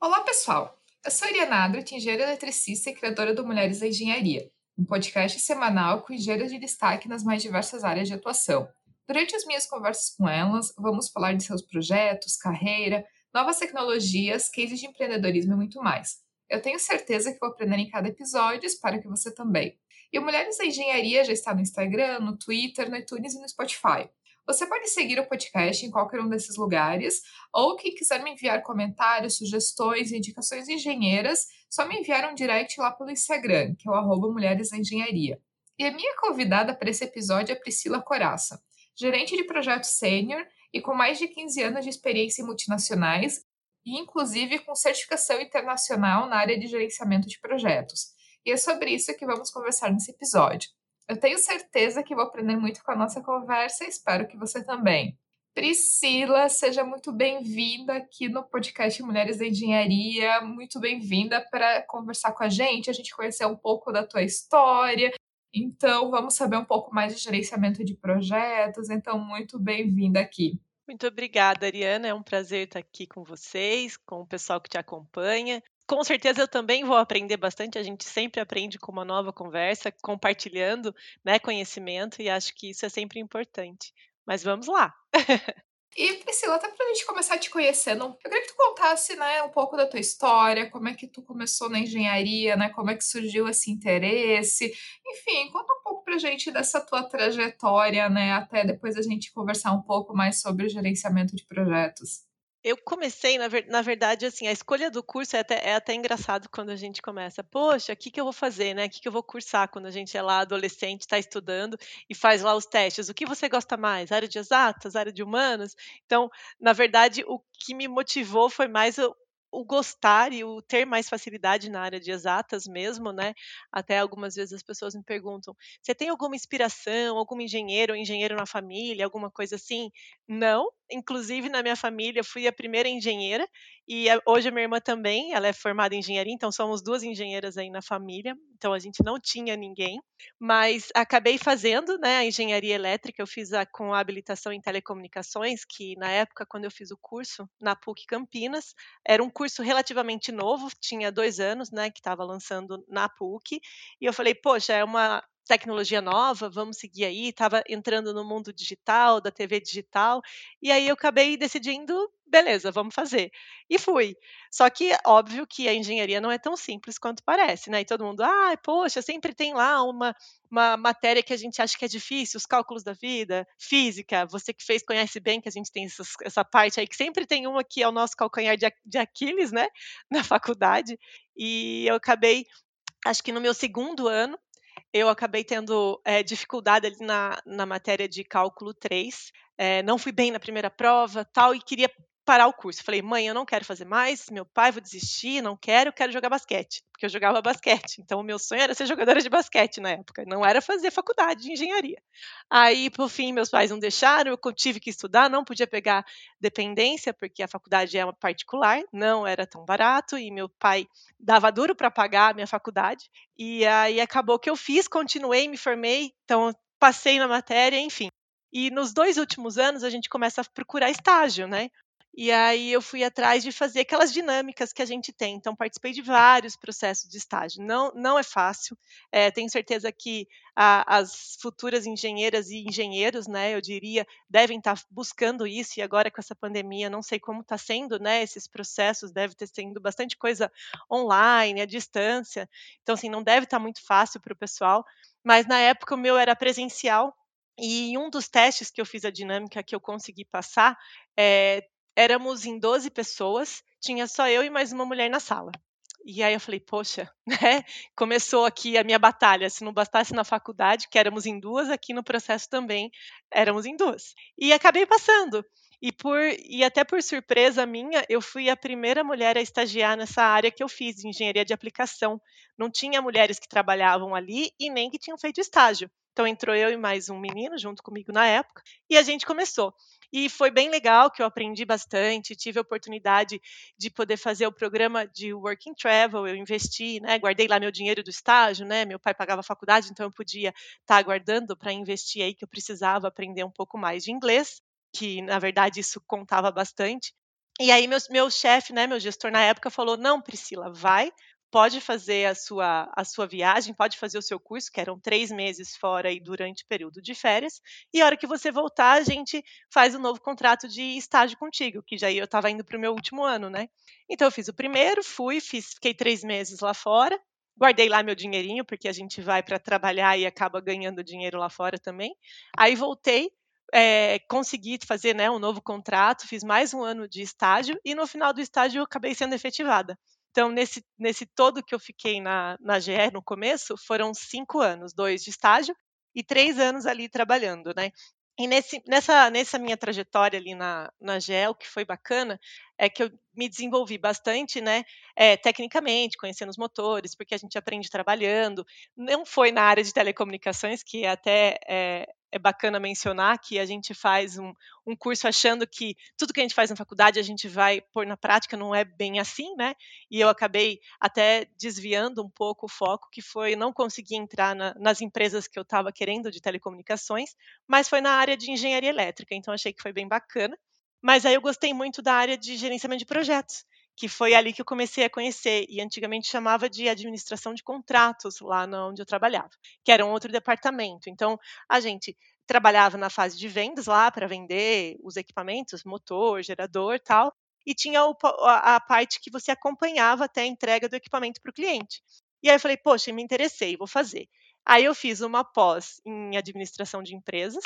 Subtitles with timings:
[0.00, 0.80] Olá, pessoal!
[1.04, 6.02] Eu sou Ariana Adrat, engenheira eletricista e criadora do Mulheres da Engenharia, um podcast semanal
[6.02, 8.68] com engenheiras de destaque nas mais diversas áreas de atuação.
[9.08, 14.78] Durante as minhas conversas com elas, vamos falar de seus projetos, carreira, novas tecnologias, cases
[14.78, 16.18] de empreendedorismo e muito mais.
[16.48, 19.76] Eu tenho certeza que vou aprender em cada episódio e espero que você também.
[20.12, 23.48] E o Mulheres da Engenharia já está no Instagram, no Twitter, no iTunes e no
[23.48, 24.08] Spotify.
[24.48, 27.20] Você pode seguir o podcast em qualquer um desses lugares,
[27.52, 32.90] ou quem quiser me enviar comentários, sugestões indicações engenheiras, só me enviar um direct lá
[32.90, 35.38] pelo Instagram, que é o arroba Mulheres Engenharia.
[35.78, 38.58] E a minha convidada para esse episódio é Priscila Coraça,
[38.98, 40.42] gerente de projeto sênior
[40.72, 43.44] e com mais de 15 anos de experiência em multinacionais,
[43.84, 48.14] e inclusive com certificação internacional na área de gerenciamento de projetos.
[48.46, 50.70] E é sobre isso que vamos conversar nesse episódio.
[51.08, 54.62] Eu tenho certeza que vou aprender muito com a nossa conversa e espero que você
[54.62, 55.18] também.
[55.54, 60.42] Priscila, seja muito bem-vinda aqui no podcast Mulheres da Engenharia.
[60.42, 65.10] Muito bem-vinda para conversar com a gente, a gente conhecer um pouco da tua história.
[65.52, 68.90] Então, vamos saber um pouco mais de gerenciamento de projetos.
[68.90, 70.60] Então, muito bem-vinda aqui.
[70.86, 72.08] Muito obrigada, Ariana.
[72.08, 76.42] É um prazer estar aqui com vocês, com o pessoal que te acompanha com certeza
[76.42, 77.78] eu também vou aprender bastante.
[77.78, 82.84] A gente sempre aprende com uma nova conversa, compartilhando né, conhecimento, e acho que isso
[82.84, 83.92] é sempre importante.
[84.26, 84.94] Mas vamos lá!
[85.96, 89.42] E Priscila, até para a gente começar te conhecendo, eu queria que tu contasse, né,
[89.42, 92.94] um pouco da tua história, como é que tu começou na engenharia, né, como é
[92.94, 94.72] que surgiu esse interesse,
[95.04, 99.32] enfim, conta um pouco para a gente dessa tua trajetória, né, até depois a gente
[99.32, 102.27] conversar um pouco mais sobre o gerenciamento de projetos.
[102.62, 105.94] Eu comecei, na, ver, na, verdade, assim, a escolha do curso é até, é até
[105.94, 107.42] engraçado quando a gente começa.
[107.44, 108.86] Poxa, o que, que eu vou fazer, né?
[108.86, 111.78] O que, que eu vou cursar quando a gente é lá adolescente, está estudando
[112.10, 113.08] e faz lá os testes?
[113.08, 114.10] O que você gosta mais?
[114.10, 115.76] Área de exatas, área de humanas?
[116.04, 116.28] Então,
[116.60, 119.14] na verdade, o que me motivou foi mais o,
[119.50, 123.34] o gostar e o ter mais facilidade na área de exatas mesmo, né?
[123.72, 128.36] Até algumas vezes as pessoas me perguntam: você tem alguma inspiração, algum engenheiro ou engenheiro
[128.36, 129.90] na família, alguma coisa assim?
[130.28, 133.48] Não, inclusive na minha família fui a primeira engenheira
[133.88, 137.02] e a, hoje a minha irmã também, ela é formada em engenharia, então somos duas
[137.02, 140.00] engenheiras aí na família, então a gente não tinha ninguém,
[140.38, 145.64] mas acabei fazendo, né, a engenharia elétrica, eu fiz a, com a habilitação em telecomunicações,
[145.64, 148.74] que na época quando eu fiz o curso na PUC Campinas,
[149.06, 153.60] era um curso relativamente novo, tinha dois anos, né, que estava lançando na PUC,
[154.00, 157.28] e eu falei, poxa, é uma tecnologia nova, vamos seguir aí.
[157.30, 160.20] Estava entrando no mundo digital, da TV digital,
[160.62, 163.32] e aí eu acabei decidindo, beleza, vamos fazer.
[163.68, 164.14] E fui.
[164.52, 167.80] Só que, óbvio que a engenharia não é tão simples quanto parece, né?
[167.80, 170.14] E todo mundo, ah, poxa, sempre tem lá uma,
[170.50, 174.52] uma matéria que a gente acha que é difícil, os cálculos da vida, física, você
[174.52, 177.46] que fez conhece bem que a gente tem essas, essa parte aí, que sempre tem
[177.46, 179.66] uma que é o nosso calcanhar de, de Aquiles, né?
[180.10, 180.98] Na faculdade.
[181.36, 182.44] E eu acabei
[183.06, 184.38] acho que no meu segundo ano,
[184.92, 189.32] eu acabei tendo é, dificuldade ali na, na matéria de cálculo 3.
[189.56, 191.90] É, eh, não fui bem na primeira prova, tal, e queria
[192.28, 192.84] parar o curso.
[192.84, 196.28] Falei, mãe, eu não quero fazer mais, meu pai, vou desistir, não quero, quero jogar
[196.28, 198.02] basquete, porque eu jogava basquete.
[198.02, 201.40] Então, o meu sonho era ser jogadora de basquete na época, não era fazer faculdade
[201.44, 201.96] de engenharia.
[202.50, 206.04] Aí, por fim, meus pais não deixaram, eu tive que estudar, não podia pegar
[206.38, 210.86] dependência, porque a faculdade é uma particular, não era tão barato, e meu pai
[211.18, 213.08] dava duro para pagar a minha faculdade.
[213.38, 218.08] E aí acabou que eu fiz, continuei, me formei, então passei na matéria, enfim.
[218.52, 221.70] E nos dois últimos anos a gente começa a procurar estágio, né?
[222.20, 225.36] E aí eu fui atrás de fazer aquelas dinâmicas que a gente tem.
[225.36, 227.62] Então, participei de vários processos de estágio.
[227.62, 228.76] Não, não é fácil.
[229.12, 230.26] É, tenho certeza que
[230.56, 235.78] a, as futuras engenheiras e engenheiros, né, eu diria, devem estar buscando isso.
[235.78, 239.12] E agora com essa pandemia, não sei como está sendo, né, esses processos.
[239.12, 240.50] Deve ter sendo bastante coisa
[240.92, 242.50] online, à distância.
[242.82, 244.84] Então, assim, não deve estar muito fácil para o pessoal.
[245.22, 247.14] Mas na época o meu era presencial.
[247.56, 250.76] E um dos testes que eu fiz a dinâmica que eu consegui passar
[251.16, 251.62] é,
[251.98, 255.50] éramos em 12 pessoas, tinha só eu e mais uma mulher na sala.
[256.04, 257.64] E aí eu falei, poxa, né?
[257.96, 259.50] Começou aqui a minha batalha.
[259.50, 262.88] Se não bastasse na faculdade, que éramos em duas, aqui no processo também
[263.32, 264.14] éramos em duas.
[264.38, 265.44] E acabei passando.
[265.82, 270.22] E, por, e até por surpresa minha, eu fui a primeira mulher a estagiar nessa
[270.22, 272.20] área que eu fiz, de engenharia de aplicação.
[272.56, 275.90] Não tinha mulheres que trabalhavam ali e nem que tinham feito estágio.
[276.12, 279.72] Então entrou eu e mais um menino junto comigo na época, e a gente começou.
[280.12, 283.40] E foi bem legal, que eu aprendi bastante, tive a oportunidade
[283.76, 288.02] de poder fazer o programa de Working Travel, eu investi, né, guardei lá meu dinheiro
[288.02, 290.48] do estágio, né, meu pai pagava a faculdade, então eu podia
[290.80, 294.62] estar tá guardando para investir aí, que eu precisava aprender um pouco mais de inglês,
[294.94, 297.12] que na verdade isso contava bastante.
[297.60, 301.12] E aí meu, meu chefe, né, meu gestor na época falou: "Não, Priscila, vai,
[301.50, 305.30] pode fazer a sua, a sua viagem, pode fazer o seu curso, que eram três
[305.30, 307.60] meses fora e durante o período de férias,
[307.92, 309.42] e a hora que você voltar, a gente
[309.72, 312.92] faz um novo contrato de estágio contigo, que já eu estava indo para o meu
[312.92, 313.68] último ano, né?
[314.08, 317.18] Então eu fiz o primeiro, fui, fiz, fiquei três meses lá fora,
[317.56, 321.50] guardei lá meu dinheirinho, porque a gente vai para trabalhar e acaba ganhando dinheiro lá
[321.50, 322.14] fora também.
[322.56, 323.30] Aí voltei,
[323.72, 328.06] é, consegui fazer né, um novo contrato, fiz mais um ano de estágio e no
[328.06, 329.98] final do estágio eu acabei sendo efetivada.
[330.38, 334.94] Então, nesse, nesse todo que eu fiquei na, na GE no começo, foram cinco anos,
[334.94, 335.74] dois de estágio
[336.14, 337.90] e três anos ali trabalhando, né?
[338.38, 342.38] E nesse, nessa, nessa minha trajetória ali na, na GEL, que foi bacana,
[342.78, 344.84] é que eu me desenvolvi bastante, né,
[345.16, 348.64] é, tecnicamente, conhecendo os motores, porque a gente aprende trabalhando.
[348.96, 353.94] Não foi na área de telecomunicações, que até é, é bacana mencionar que a gente
[353.94, 354.52] faz um,
[354.86, 358.06] um, curso achando que tudo que a gente faz na faculdade a gente vai pôr
[358.06, 359.74] na prática, não é bem assim, né?
[360.10, 364.74] E eu acabei até desviando um pouco o foco, que foi não conseguir entrar na,
[364.74, 367.34] nas empresas que eu estava querendo de telecomunicações,
[367.66, 370.56] mas foi na área de engenharia elétrica, então achei que foi bem bacana.
[371.00, 373.64] Mas aí eu gostei muito da área de gerenciamento de projetos
[373.98, 378.38] que foi ali que eu comecei a conhecer, e antigamente chamava de administração de contratos,
[378.40, 379.50] lá onde eu trabalhava,
[379.84, 381.10] que era um outro departamento.
[381.10, 381.36] Então,
[381.68, 382.16] a gente
[382.46, 387.34] trabalhava na fase de vendas lá para vender os equipamentos, motor, gerador tal,
[387.66, 388.00] e tinha
[388.44, 392.00] a, parte que você acompanhava até a entrega do equipamento para o cliente.
[392.40, 394.28] E aí eu falei, poxa, me interessei, vou fazer.
[394.64, 397.64] Aí eu fiz uma pós em administração de empresas,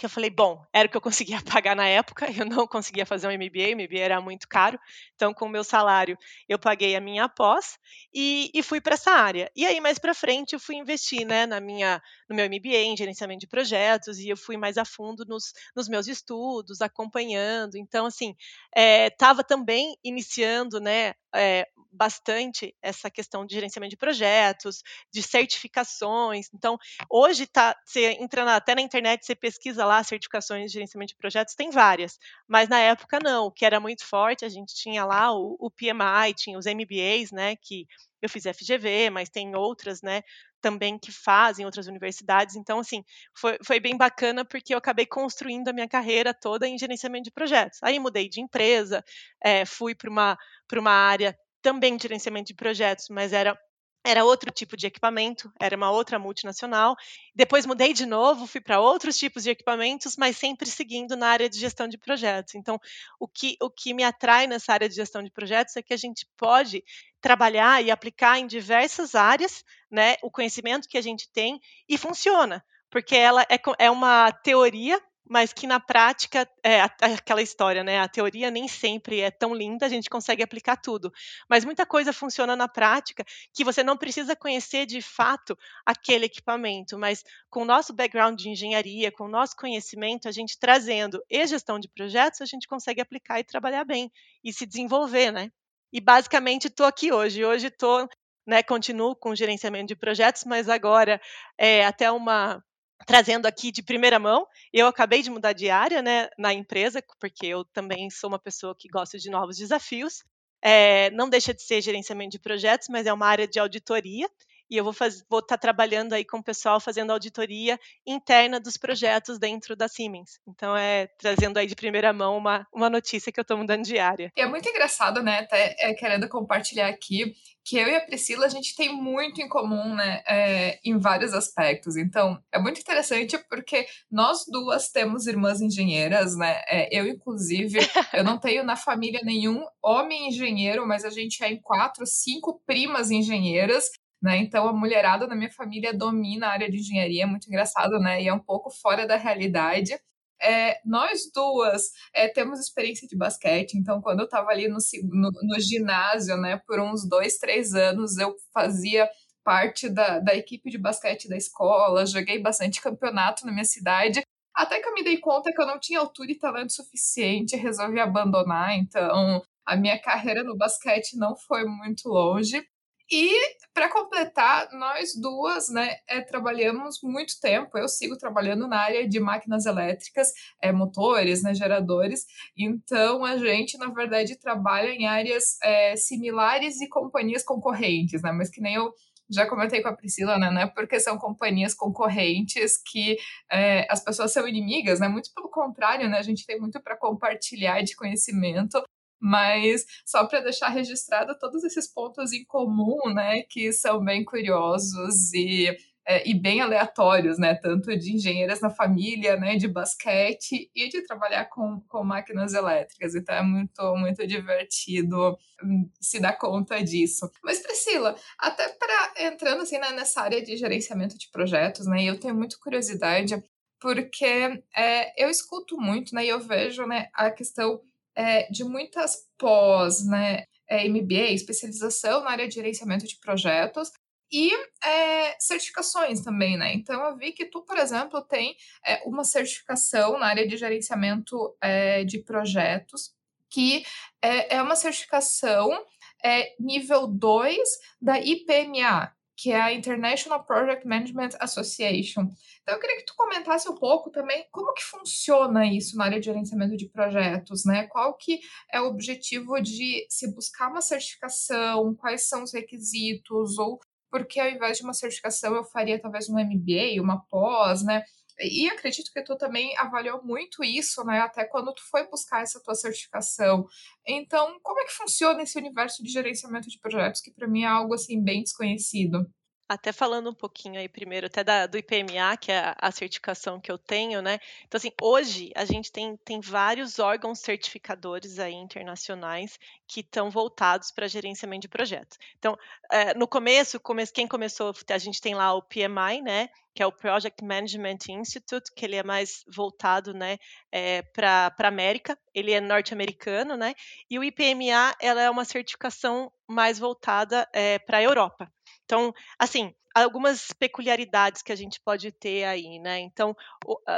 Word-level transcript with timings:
que 0.00 0.06
eu 0.06 0.10
falei, 0.10 0.30
bom, 0.30 0.64
era 0.72 0.88
o 0.88 0.90
que 0.90 0.96
eu 0.96 1.00
conseguia 1.00 1.40
pagar 1.44 1.76
na 1.76 1.86
época, 1.86 2.26
eu 2.32 2.46
não 2.46 2.66
conseguia 2.66 3.04
fazer 3.04 3.28
um 3.28 3.32
MBA, 3.32 3.76
MBA 3.76 4.00
era 4.00 4.18
muito 4.18 4.48
caro, 4.48 4.80
então 5.14 5.34
com 5.34 5.44
o 5.44 5.48
meu 5.48 5.62
salário 5.62 6.16
eu 6.48 6.58
paguei 6.58 6.96
a 6.96 7.00
minha 7.00 7.28
pós 7.28 7.78
e, 8.12 8.50
e 8.54 8.62
fui 8.62 8.80
para 8.80 8.94
essa 8.94 9.10
área. 9.10 9.50
E 9.54 9.66
aí 9.66 9.78
mais 9.78 9.98
para 9.98 10.14
frente 10.14 10.54
eu 10.54 10.60
fui 10.60 10.76
investir, 10.76 11.26
né, 11.26 11.44
na 11.44 11.60
minha, 11.60 12.02
no 12.28 12.34
meu 12.34 12.46
MBA 12.46 12.78
em 12.78 12.96
gerenciamento 12.96 13.40
de 13.40 13.46
projetos 13.46 14.18
e 14.18 14.30
eu 14.30 14.38
fui 14.38 14.56
mais 14.56 14.78
a 14.78 14.86
fundo 14.86 15.26
nos, 15.26 15.52
nos 15.76 15.86
meus 15.86 16.08
estudos, 16.08 16.80
acompanhando. 16.80 17.76
Então 17.76 18.06
assim, 18.06 18.34
estava 18.74 19.42
é, 19.42 19.44
também 19.44 19.96
iniciando, 20.02 20.80
né, 20.80 21.12
é, 21.34 21.66
bastante 21.92 22.74
essa 22.80 23.10
questão 23.10 23.44
de 23.44 23.54
gerenciamento 23.54 23.90
de 23.90 23.96
projetos, 23.96 24.82
de 25.12 25.22
certificações. 25.22 26.48
Então, 26.54 26.78
hoje 27.10 27.46
tá, 27.46 27.76
você 27.84 28.16
entra 28.20 28.54
até 28.54 28.74
na 28.74 28.80
internet, 28.80 29.24
você 29.24 29.34
pesquisa 29.34 29.84
lá 29.90 30.02
certificações 30.04 30.66
de 30.66 30.74
gerenciamento 30.74 31.10
de 31.10 31.16
projetos, 31.16 31.54
tem 31.54 31.70
várias. 31.70 32.18
Mas 32.48 32.68
na 32.68 32.78
época 32.78 33.18
não, 33.22 33.46
o 33.46 33.50
que 33.52 33.64
era 33.64 33.80
muito 33.80 34.04
forte, 34.04 34.44
a 34.44 34.48
gente 34.48 34.74
tinha 34.74 35.04
lá 35.04 35.32
o, 35.32 35.56
o 35.58 35.70
PMI, 35.70 36.34
tinha 36.34 36.58
os 36.58 36.66
MBAs, 36.66 37.32
né, 37.32 37.56
que 37.56 37.86
eu 38.22 38.28
fiz 38.28 38.44
FGV, 38.44 39.10
mas 39.10 39.28
tem 39.28 39.54
outras, 39.56 40.02
né, 40.02 40.22
também 40.60 40.98
que 40.98 41.10
fazem 41.10 41.64
outras 41.64 41.86
universidades. 41.86 42.54
Então, 42.54 42.78
assim, 42.78 43.02
foi, 43.34 43.58
foi 43.64 43.80
bem 43.80 43.96
bacana 43.96 44.44
porque 44.44 44.74
eu 44.74 44.78
acabei 44.78 45.06
construindo 45.06 45.68
a 45.68 45.72
minha 45.72 45.88
carreira 45.88 46.32
toda 46.32 46.68
em 46.68 46.78
gerenciamento 46.78 47.24
de 47.24 47.30
projetos. 47.30 47.78
Aí 47.82 47.98
mudei 47.98 48.28
de 48.28 48.40
empresa, 48.40 49.04
é, 49.42 49.64
fui 49.64 49.94
para 49.94 50.10
uma, 50.10 50.38
uma 50.74 50.92
área 50.92 51.36
também 51.62 51.96
de 51.96 52.02
gerenciamento 52.04 52.48
de 52.48 52.54
projetos, 52.54 53.06
mas 53.10 53.32
era 53.32 53.58
era 54.04 54.24
outro 54.24 54.50
tipo 54.50 54.76
de 54.76 54.86
equipamento, 54.86 55.52
era 55.60 55.76
uma 55.76 55.90
outra 55.90 56.18
multinacional. 56.18 56.96
Depois 57.34 57.66
mudei 57.66 57.92
de 57.92 58.06
novo, 58.06 58.46
fui 58.46 58.60
para 58.60 58.80
outros 58.80 59.16
tipos 59.16 59.42
de 59.42 59.50
equipamentos, 59.50 60.16
mas 60.16 60.36
sempre 60.36 60.68
seguindo 60.68 61.16
na 61.16 61.28
área 61.28 61.48
de 61.48 61.58
gestão 61.58 61.86
de 61.86 61.98
projetos. 61.98 62.54
Então, 62.54 62.80
o 63.18 63.28
que, 63.28 63.56
o 63.60 63.70
que 63.70 63.92
me 63.92 64.02
atrai 64.02 64.46
nessa 64.46 64.72
área 64.72 64.88
de 64.88 64.94
gestão 64.94 65.22
de 65.22 65.30
projetos 65.30 65.76
é 65.76 65.82
que 65.82 65.92
a 65.92 65.98
gente 65.98 66.26
pode 66.36 66.82
trabalhar 67.20 67.84
e 67.84 67.90
aplicar 67.90 68.38
em 68.38 68.46
diversas 68.46 69.14
áreas 69.14 69.62
né, 69.90 70.16
o 70.22 70.30
conhecimento 70.30 70.88
que 70.88 70.96
a 70.96 71.02
gente 71.02 71.30
tem 71.30 71.60
e 71.88 71.98
funciona, 71.98 72.64
porque 72.88 73.14
ela 73.14 73.42
é, 73.42 73.60
é 73.78 73.90
uma 73.90 74.32
teoria 74.32 75.00
mas 75.30 75.52
que 75.52 75.64
na 75.64 75.78
prática 75.78 76.50
é 76.60 76.80
aquela 76.80 77.40
história, 77.40 77.84
né? 77.84 78.00
A 78.00 78.08
teoria 78.08 78.50
nem 78.50 78.66
sempre 78.66 79.20
é 79.20 79.30
tão 79.30 79.54
linda, 79.54 79.86
a 79.86 79.88
gente 79.88 80.10
consegue 80.10 80.42
aplicar 80.42 80.76
tudo, 80.76 81.12
mas 81.48 81.64
muita 81.64 81.86
coisa 81.86 82.12
funciona 82.12 82.56
na 82.56 82.66
prática 82.66 83.24
que 83.54 83.62
você 83.62 83.84
não 83.84 83.96
precisa 83.96 84.34
conhecer 84.34 84.86
de 84.86 85.00
fato 85.00 85.56
aquele 85.86 86.24
equipamento, 86.24 86.98
mas 86.98 87.22
com 87.48 87.62
o 87.62 87.64
nosso 87.64 87.92
background 87.92 88.40
de 88.40 88.48
engenharia, 88.48 89.12
com 89.12 89.26
o 89.26 89.28
nosso 89.28 89.54
conhecimento, 89.54 90.26
a 90.26 90.32
gente 90.32 90.58
trazendo 90.58 91.22
e 91.30 91.46
gestão 91.46 91.78
de 91.78 91.88
projetos, 91.88 92.40
a 92.40 92.44
gente 92.44 92.66
consegue 92.66 93.00
aplicar 93.00 93.38
e 93.38 93.44
trabalhar 93.44 93.84
bem 93.84 94.10
e 94.42 94.52
se 94.52 94.66
desenvolver, 94.66 95.30
né? 95.30 95.52
E 95.92 96.00
basicamente 96.00 96.66
estou 96.66 96.86
aqui 96.86 97.12
hoje. 97.12 97.44
Hoje 97.44 97.68
estou, 97.68 98.08
né, 98.44 98.64
continuo 98.64 99.14
com 99.14 99.32
gerenciamento 99.32 99.86
de 99.86 99.96
projetos, 99.96 100.42
mas 100.44 100.68
agora 100.68 101.20
é 101.56 101.86
até 101.86 102.10
uma 102.10 102.60
trazendo 103.06 103.46
aqui 103.46 103.70
de 103.70 103.82
primeira 103.82 104.18
mão. 104.18 104.46
Eu 104.72 104.86
acabei 104.86 105.22
de 105.22 105.30
mudar 105.30 105.52
de 105.52 105.70
área 105.70 106.02
né, 106.02 106.28
na 106.38 106.52
empresa, 106.52 107.02
porque 107.18 107.46
eu 107.46 107.64
também 107.64 108.10
sou 108.10 108.28
uma 108.28 108.38
pessoa 108.38 108.74
que 108.78 108.88
gosta 108.88 109.18
de 109.18 109.30
novos 109.30 109.56
desafios. 109.56 110.22
É, 110.62 111.10
não 111.10 111.28
deixa 111.28 111.54
de 111.54 111.62
ser 111.62 111.80
gerenciamento 111.80 112.32
de 112.32 112.38
projetos, 112.38 112.88
mas 112.90 113.06
é 113.06 113.12
uma 113.12 113.26
área 113.26 113.48
de 113.48 113.58
auditoria 113.58 114.28
e 114.70 114.76
eu 114.76 114.84
vou 114.84 114.92
estar 114.92 115.10
vou 115.28 115.42
tá 115.42 115.58
trabalhando 115.58 116.12
aí 116.12 116.24
com 116.24 116.38
o 116.38 116.42
pessoal 116.42 116.78
fazendo 116.78 117.10
auditoria 117.10 117.78
interna 118.06 118.60
dos 118.60 118.76
projetos 118.76 119.38
dentro 119.38 119.74
da 119.74 119.88
Siemens. 119.88 120.38
Então 120.46 120.76
é 120.76 121.08
trazendo 121.18 121.58
aí 121.58 121.66
de 121.66 121.74
primeira 121.74 122.12
mão 122.12 122.36
uma, 122.36 122.66
uma 122.72 122.88
notícia 122.88 123.32
que 123.32 123.40
eu 123.40 123.42
estou 123.42 123.56
mudando. 123.56 123.80
E 124.36 124.40
é 124.40 124.46
muito 124.46 124.68
engraçado, 124.68 125.22
né? 125.22 125.40
Até 125.40 125.74
é, 125.78 125.94
querendo 125.94 126.28
compartilhar 126.28 126.88
aqui 126.88 127.34
que 127.64 127.76
eu 127.76 127.88
e 127.88 127.96
a 127.96 128.00
Priscila 128.00 128.46
a 128.46 128.48
gente 128.48 128.74
tem 128.76 128.94
muito 128.94 129.40
em 129.40 129.48
comum, 129.48 129.94
né? 129.94 130.22
É, 130.26 130.78
em 130.84 130.98
vários 130.98 131.32
aspectos. 131.32 131.96
Então 131.96 132.40
é 132.52 132.58
muito 132.58 132.80
interessante 132.80 133.38
porque 133.48 133.86
nós 134.10 134.44
duas 134.46 134.90
temos 134.90 135.26
irmãs 135.26 135.60
engenheiras, 135.60 136.36
né? 136.36 136.62
É, 136.68 136.88
eu 136.96 137.06
inclusive 137.06 137.78
eu 138.14 138.22
não 138.22 138.38
tenho 138.38 138.62
na 138.62 138.76
família 138.76 139.20
nenhum 139.24 139.64
homem 139.82 140.28
engenheiro, 140.28 140.86
mas 140.86 141.04
a 141.04 141.10
gente 141.10 141.42
é 141.42 141.50
em 141.50 141.60
quatro, 141.60 142.06
cinco 142.06 142.60
primas 142.66 143.10
engenheiras 143.10 143.90
né? 144.22 144.36
Então 144.38 144.68
a 144.68 144.72
mulherada 144.72 145.26
da 145.26 145.34
minha 145.34 145.50
família 145.50 145.94
domina 145.94 146.46
a 146.48 146.52
área 146.52 146.70
de 146.70 146.78
engenharia, 146.78 147.24
é 147.24 147.26
muito 147.26 147.48
engraçado, 147.48 147.98
né? 147.98 148.22
E 148.22 148.28
é 148.28 148.34
um 148.34 148.38
pouco 148.38 148.70
fora 148.70 149.06
da 149.06 149.16
realidade. 149.16 149.98
É, 150.42 150.80
nós 150.86 151.30
duas 151.34 151.90
é, 152.14 152.26
temos 152.28 152.60
experiência 152.60 153.06
de 153.06 153.16
basquete, 153.16 153.74
então 153.74 154.00
quando 154.00 154.20
eu 154.20 154.24
estava 154.24 154.50
ali 154.50 154.68
no, 154.68 154.78
no, 155.04 155.30
no, 155.30 155.60
ginásio, 155.60 156.36
né, 156.38 156.58
por 156.66 156.80
uns 156.80 157.06
dois, 157.06 157.36
três 157.36 157.74
anos, 157.74 158.16
eu 158.16 158.34
fazia 158.54 159.06
parte 159.44 159.88
da, 159.90 160.18
da 160.18 160.34
equipe 160.34 160.70
de 160.70 160.78
basquete 160.78 161.28
da 161.28 161.36
escola, 161.36 162.06
joguei 162.06 162.38
bastante 162.40 162.80
campeonato 162.80 163.44
na 163.44 163.52
minha 163.52 163.66
cidade, 163.66 164.22
até 164.54 164.80
que 164.80 164.88
eu 164.88 164.94
me 164.94 165.04
dei 165.04 165.18
conta 165.18 165.52
que 165.52 165.60
eu 165.60 165.66
não 165.66 165.78
tinha 165.78 166.00
altura 166.00 166.32
e 166.32 166.38
talento 166.38 166.72
suficiente, 166.72 167.56
resolvi 167.56 168.00
abandonar, 168.00 168.74
então 168.78 169.42
a 169.66 169.76
minha 169.76 169.98
carreira 170.00 170.42
no 170.42 170.56
basquete 170.56 171.16
não 171.16 171.36
foi 171.36 171.64
muito 171.64 172.08
longe. 172.08 172.66
E 173.10 173.34
para 173.74 173.90
completar, 173.90 174.68
nós 174.72 175.14
duas, 175.20 175.68
né, 175.68 175.96
é, 176.08 176.20
trabalhamos 176.20 177.00
muito 177.02 177.40
tempo. 177.40 177.76
Eu 177.76 177.88
sigo 177.88 178.16
trabalhando 178.16 178.68
na 178.68 178.78
área 178.78 179.08
de 179.08 179.18
máquinas 179.18 179.66
elétricas, 179.66 180.28
é, 180.62 180.70
motores, 180.70 181.42
né, 181.42 181.52
geradores. 181.54 182.24
Então 182.56 183.24
a 183.24 183.36
gente, 183.36 183.76
na 183.78 183.88
verdade, 183.88 184.38
trabalha 184.38 184.90
em 184.90 185.06
áreas 185.06 185.58
é, 185.62 185.96
similares 185.96 186.80
e 186.80 186.88
companhias 186.88 187.42
concorrentes, 187.42 188.22
né? 188.22 188.30
Mas 188.32 188.48
que 188.48 188.60
nem 188.60 188.74
eu 188.74 188.92
já 189.28 189.46
comentei 189.46 189.80
com 189.80 189.88
a 189.88 189.96
Priscila, 189.96 190.38
né? 190.38 190.50
Não 190.50 190.60
é 190.60 190.66
porque 190.66 190.98
são 191.00 191.16
companhias 191.18 191.74
concorrentes 191.74 192.80
que 192.84 193.16
é, 193.50 193.86
as 193.90 194.02
pessoas 194.02 194.32
são 194.32 194.46
inimigas, 194.46 195.00
né? 195.00 195.08
Muito 195.08 195.30
pelo 195.34 195.48
contrário, 195.48 196.08
né? 196.08 196.18
A 196.18 196.22
gente 196.22 196.44
tem 196.46 196.60
muito 196.60 196.80
para 196.80 196.96
compartilhar 196.96 197.82
de 197.82 197.96
conhecimento 197.96 198.82
Mas 199.20 199.84
só 200.06 200.26
para 200.26 200.40
deixar 200.40 200.68
registrado 200.68 201.36
todos 201.38 201.62
esses 201.64 201.92
pontos 201.92 202.32
em 202.32 202.44
comum, 202.44 203.12
né, 203.14 203.42
que 203.42 203.72
são 203.72 204.02
bem 204.02 204.24
curiosos 204.24 205.32
e 205.34 205.76
é, 206.10 206.28
e 206.28 206.34
bem 206.34 206.60
aleatórios, 206.60 207.38
né? 207.38 207.54
Tanto 207.54 207.96
de 207.96 208.12
engenheiras 208.12 208.60
na 208.60 208.68
família, 208.68 209.36
né? 209.36 209.54
De 209.56 209.68
basquete 209.68 210.68
e 210.74 210.88
de 210.88 211.02
trabalhar 211.02 211.44
com, 211.46 211.80
com 211.86 212.02
máquinas 212.02 212.52
elétricas. 212.52 213.14
Então 213.14 213.34
é 213.34 213.42
muito, 213.42 213.96
muito 213.96 214.26
divertido 214.26 215.38
hum, 215.62 215.88
se 216.00 216.18
dar 216.18 216.32
conta 216.32 216.82
disso. 216.82 217.30
Mas, 217.44 217.60
Priscila, 217.60 218.16
até 218.38 218.68
para 218.70 219.12
entrando 219.18 219.62
assim 219.62 219.78
né, 219.78 219.92
nessa 219.92 220.22
área 220.22 220.42
de 220.42 220.56
gerenciamento 220.56 221.16
de 221.16 221.30
projetos, 221.30 221.86
né? 221.86 222.02
Eu 222.02 222.18
tenho 222.18 222.34
muita 222.34 222.56
curiosidade 222.58 223.40
porque 223.80 224.62
é, 224.76 225.24
eu 225.24 225.30
escuto 225.30 225.76
muito, 225.80 226.14
né? 226.14 226.24
E 226.24 226.28
eu 226.28 226.40
vejo, 226.40 226.86
né? 226.86 227.08
A 227.14 227.30
questão 227.30 227.80
é, 228.20 228.46
de 228.50 228.64
muitas 228.64 229.16
pós, 229.38 230.06
né? 230.06 230.44
É, 230.68 230.86
MBA, 230.88 231.32
especialização 231.32 232.22
na 232.22 232.30
área 232.30 232.46
de 232.46 232.54
gerenciamento 232.54 233.04
de 233.04 233.18
projetos, 233.18 233.90
e 234.30 234.52
é, 234.84 235.36
certificações 235.40 236.20
também, 236.20 236.56
né? 236.56 236.72
Então 236.74 237.02
eu 237.02 237.16
vi 237.16 237.32
que 237.32 237.46
tu, 237.46 237.64
por 237.64 237.76
exemplo, 237.76 238.22
tem 238.22 238.54
é, 238.86 239.02
uma 239.04 239.24
certificação 239.24 240.18
na 240.18 240.26
área 240.26 240.46
de 240.46 240.56
gerenciamento 240.56 241.56
é, 241.60 242.04
de 242.04 242.18
projetos, 242.18 243.12
que 243.48 243.84
é, 244.22 244.62
uma 244.62 244.76
certificação 244.76 245.84
nível 246.60 247.06
2 247.06 247.58
da 248.00 248.20
IPMA, 248.20 249.10
que 249.40 249.52
é 249.52 249.60
a 249.60 249.72
International 249.72 250.44
Project 250.44 250.86
Management 250.86 251.30
Association. 251.40 252.28
Então, 252.62 252.74
eu 252.74 252.78
queria 252.78 252.98
que 252.98 253.06
tu 253.06 253.14
comentasse 253.16 253.66
um 253.70 253.74
pouco 253.74 254.10
também 254.10 254.44
como 254.52 254.74
que 254.74 254.82
funciona 254.82 255.64
isso 255.64 255.96
na 255.96 256.04
área 256.04 256.20
de 256.20 256.26
gerenciamento 256.26 256.76
de 256.76 256.86
projetos, 256.86 257.64
né? 257.64 257.86
Qual 257.86 258.14
que 258.18 258.38
é 258.70 258.80
o 258.82 258.88
objetivo 258.88 259.58
de 259.62 260.06
se 260.10 260.30
buscar 260.34 260.68
uma 260.68 260.82
certificação, 260.82 261.94
quais 261.94 262.28
são 262.28 262.42
os 262.42 262.52
requisitos, 262.52 263.56
ou 263.56 263.80
porque 264.10 264.38
ao 264.38 264.50
invés 264.50 264.76
de 264.76 264.84
uma 264.84 264.92
certificação 264.92 265.54
eu 265.54 265.64
faria 265.64 265.98
talvez 265.98 266.28
um 266.28 266.38
MBA, 266.38 267.00
uma 267.00 267.24
pós, 267.30 267.82
né? 267.82 268.02
E 268.40 268.68
acredito 268.70 269.10
que 269.12 269.22
tu 269.22 269.36
também 269.36 269.76
avaliou 269.78 270.22
muito 270.24 270.64
isso, 270.64 271.04
né? 271.04 271.20
Até 271.20 271.44
quando 271.44 271.74
tu 271.74 271.82
foi 271.90 272.06
buscar 272.08 272.42
essa 272.42 272.62
tua 272.62 272.74
certificação. 272.74 273.66
Então, 274.06 274.58
como 274.62 274.80
é 274.80 274.84
que 274.84 274.92
funciona 274.92 275.42
esse 275.42 275.58
universo 275.58 276.02
de 276.02 276.10
gerenciamento 276.10 276.68
de 276.68 276.78
projetos 276.78 277.20
que 277.20 277.32
para 277.32 277.46
mim 277.48 277.62
é 277.62 277.66
algo 277.66 277.94
assim 277.94 278.22
bem 278.22 278.42
desconhecido? 278.42 279.26
Até 279.70 279.92
falando 279.92 280.28
um 280.28 280.34
pouquinho 280.34 280.80
aí 280.80 280.88
primeiro, 280.88 281.28
até 281.28 281.44
da, 281.44 281.64
do 281.64 281.78
IPMA, 281.78 282.36
que 282.36 282.50
é 282.50 282.74
a, 282.76 282.90
certificação 282.90 283.60
que 283.60 283.70
eu 283.70 283.78
tenho, 283.78 284.20
né? 284.20 284.40
Então, 284.66 284.76
assim, 284.76 284.90
hoje 285.00 285.52
a 285.54 285.64
gente 285.64 285.92
tem, 285.92 286.16
tem 286.24 286.40
vários 286.40 286.98
órgãos 286.98 287.38
certificadores 287.38 288.40
aí 288.40 288.52
internacionais 288.52 289.60
que 289.86 290.00
estão 290.00 290.28
voltados 290.28 290.90
para 290.90 291.06
gerenciamento 291.06 291.62
de 291.62 291.68
projetos. 291.68 292.18
Então, 292.36 292.58
é, 292.90 293.14
no 293.14 293.28
começo, 293.28 293.80
quem 294.12 294.26
começou, 294.26 294.74
a 294.88 294.98
gente 294.98 295.20
tem 295.20 295.36
lá 295.36 295.54
o 295.54 295.62
PMI, 295.62 296.20
né? 296.20 296.48
Que 296.74 296.82
é 296.82 296.86
o 296.86 296.90
Project 296.90 297.44
Management 297.44 297.98
Institute, 298.08 298.72
que 298.74 298.84
ele 298.84 298.96
é 298.96 299.04
mais 299.04 299.44
voltado, 299.46 300.12
né, 300.12 300.38
é, 300.72 301.02
para 301.02 301.54
a 301.56 301.68
América. 301.68 302.18
Ele 302.34 302.50
é 302.50 302.60
norte-americano, 302.60 303.56
né? 303.56 303.74
E 304.10 304.18
o 304.18 304.24
IPMA, 304.24 304.96
ela 305.00 305.22
é 305.22 305.30
uma 305.30 305.44
certificação 305.44 306.32
mais 306.48 306.76
voltada 306.76 307.48
é, 307.52 307.78
para 307.78 307.98
a 307.98 308.02
Europa. 308.02 308.52
Então, 308.90 309.14
assim, 309.38 309.72
algumas 309.94 310.48
peculiaridades 310.58 311.42
que 311.42 311.52
a 311.52 311.56
gente 311.56 311.80
pode 311.80 312.10
ter 312.10 312.42
aí, 312.42 312.80
né? 312.80 312.98
Então, 312.98 313.36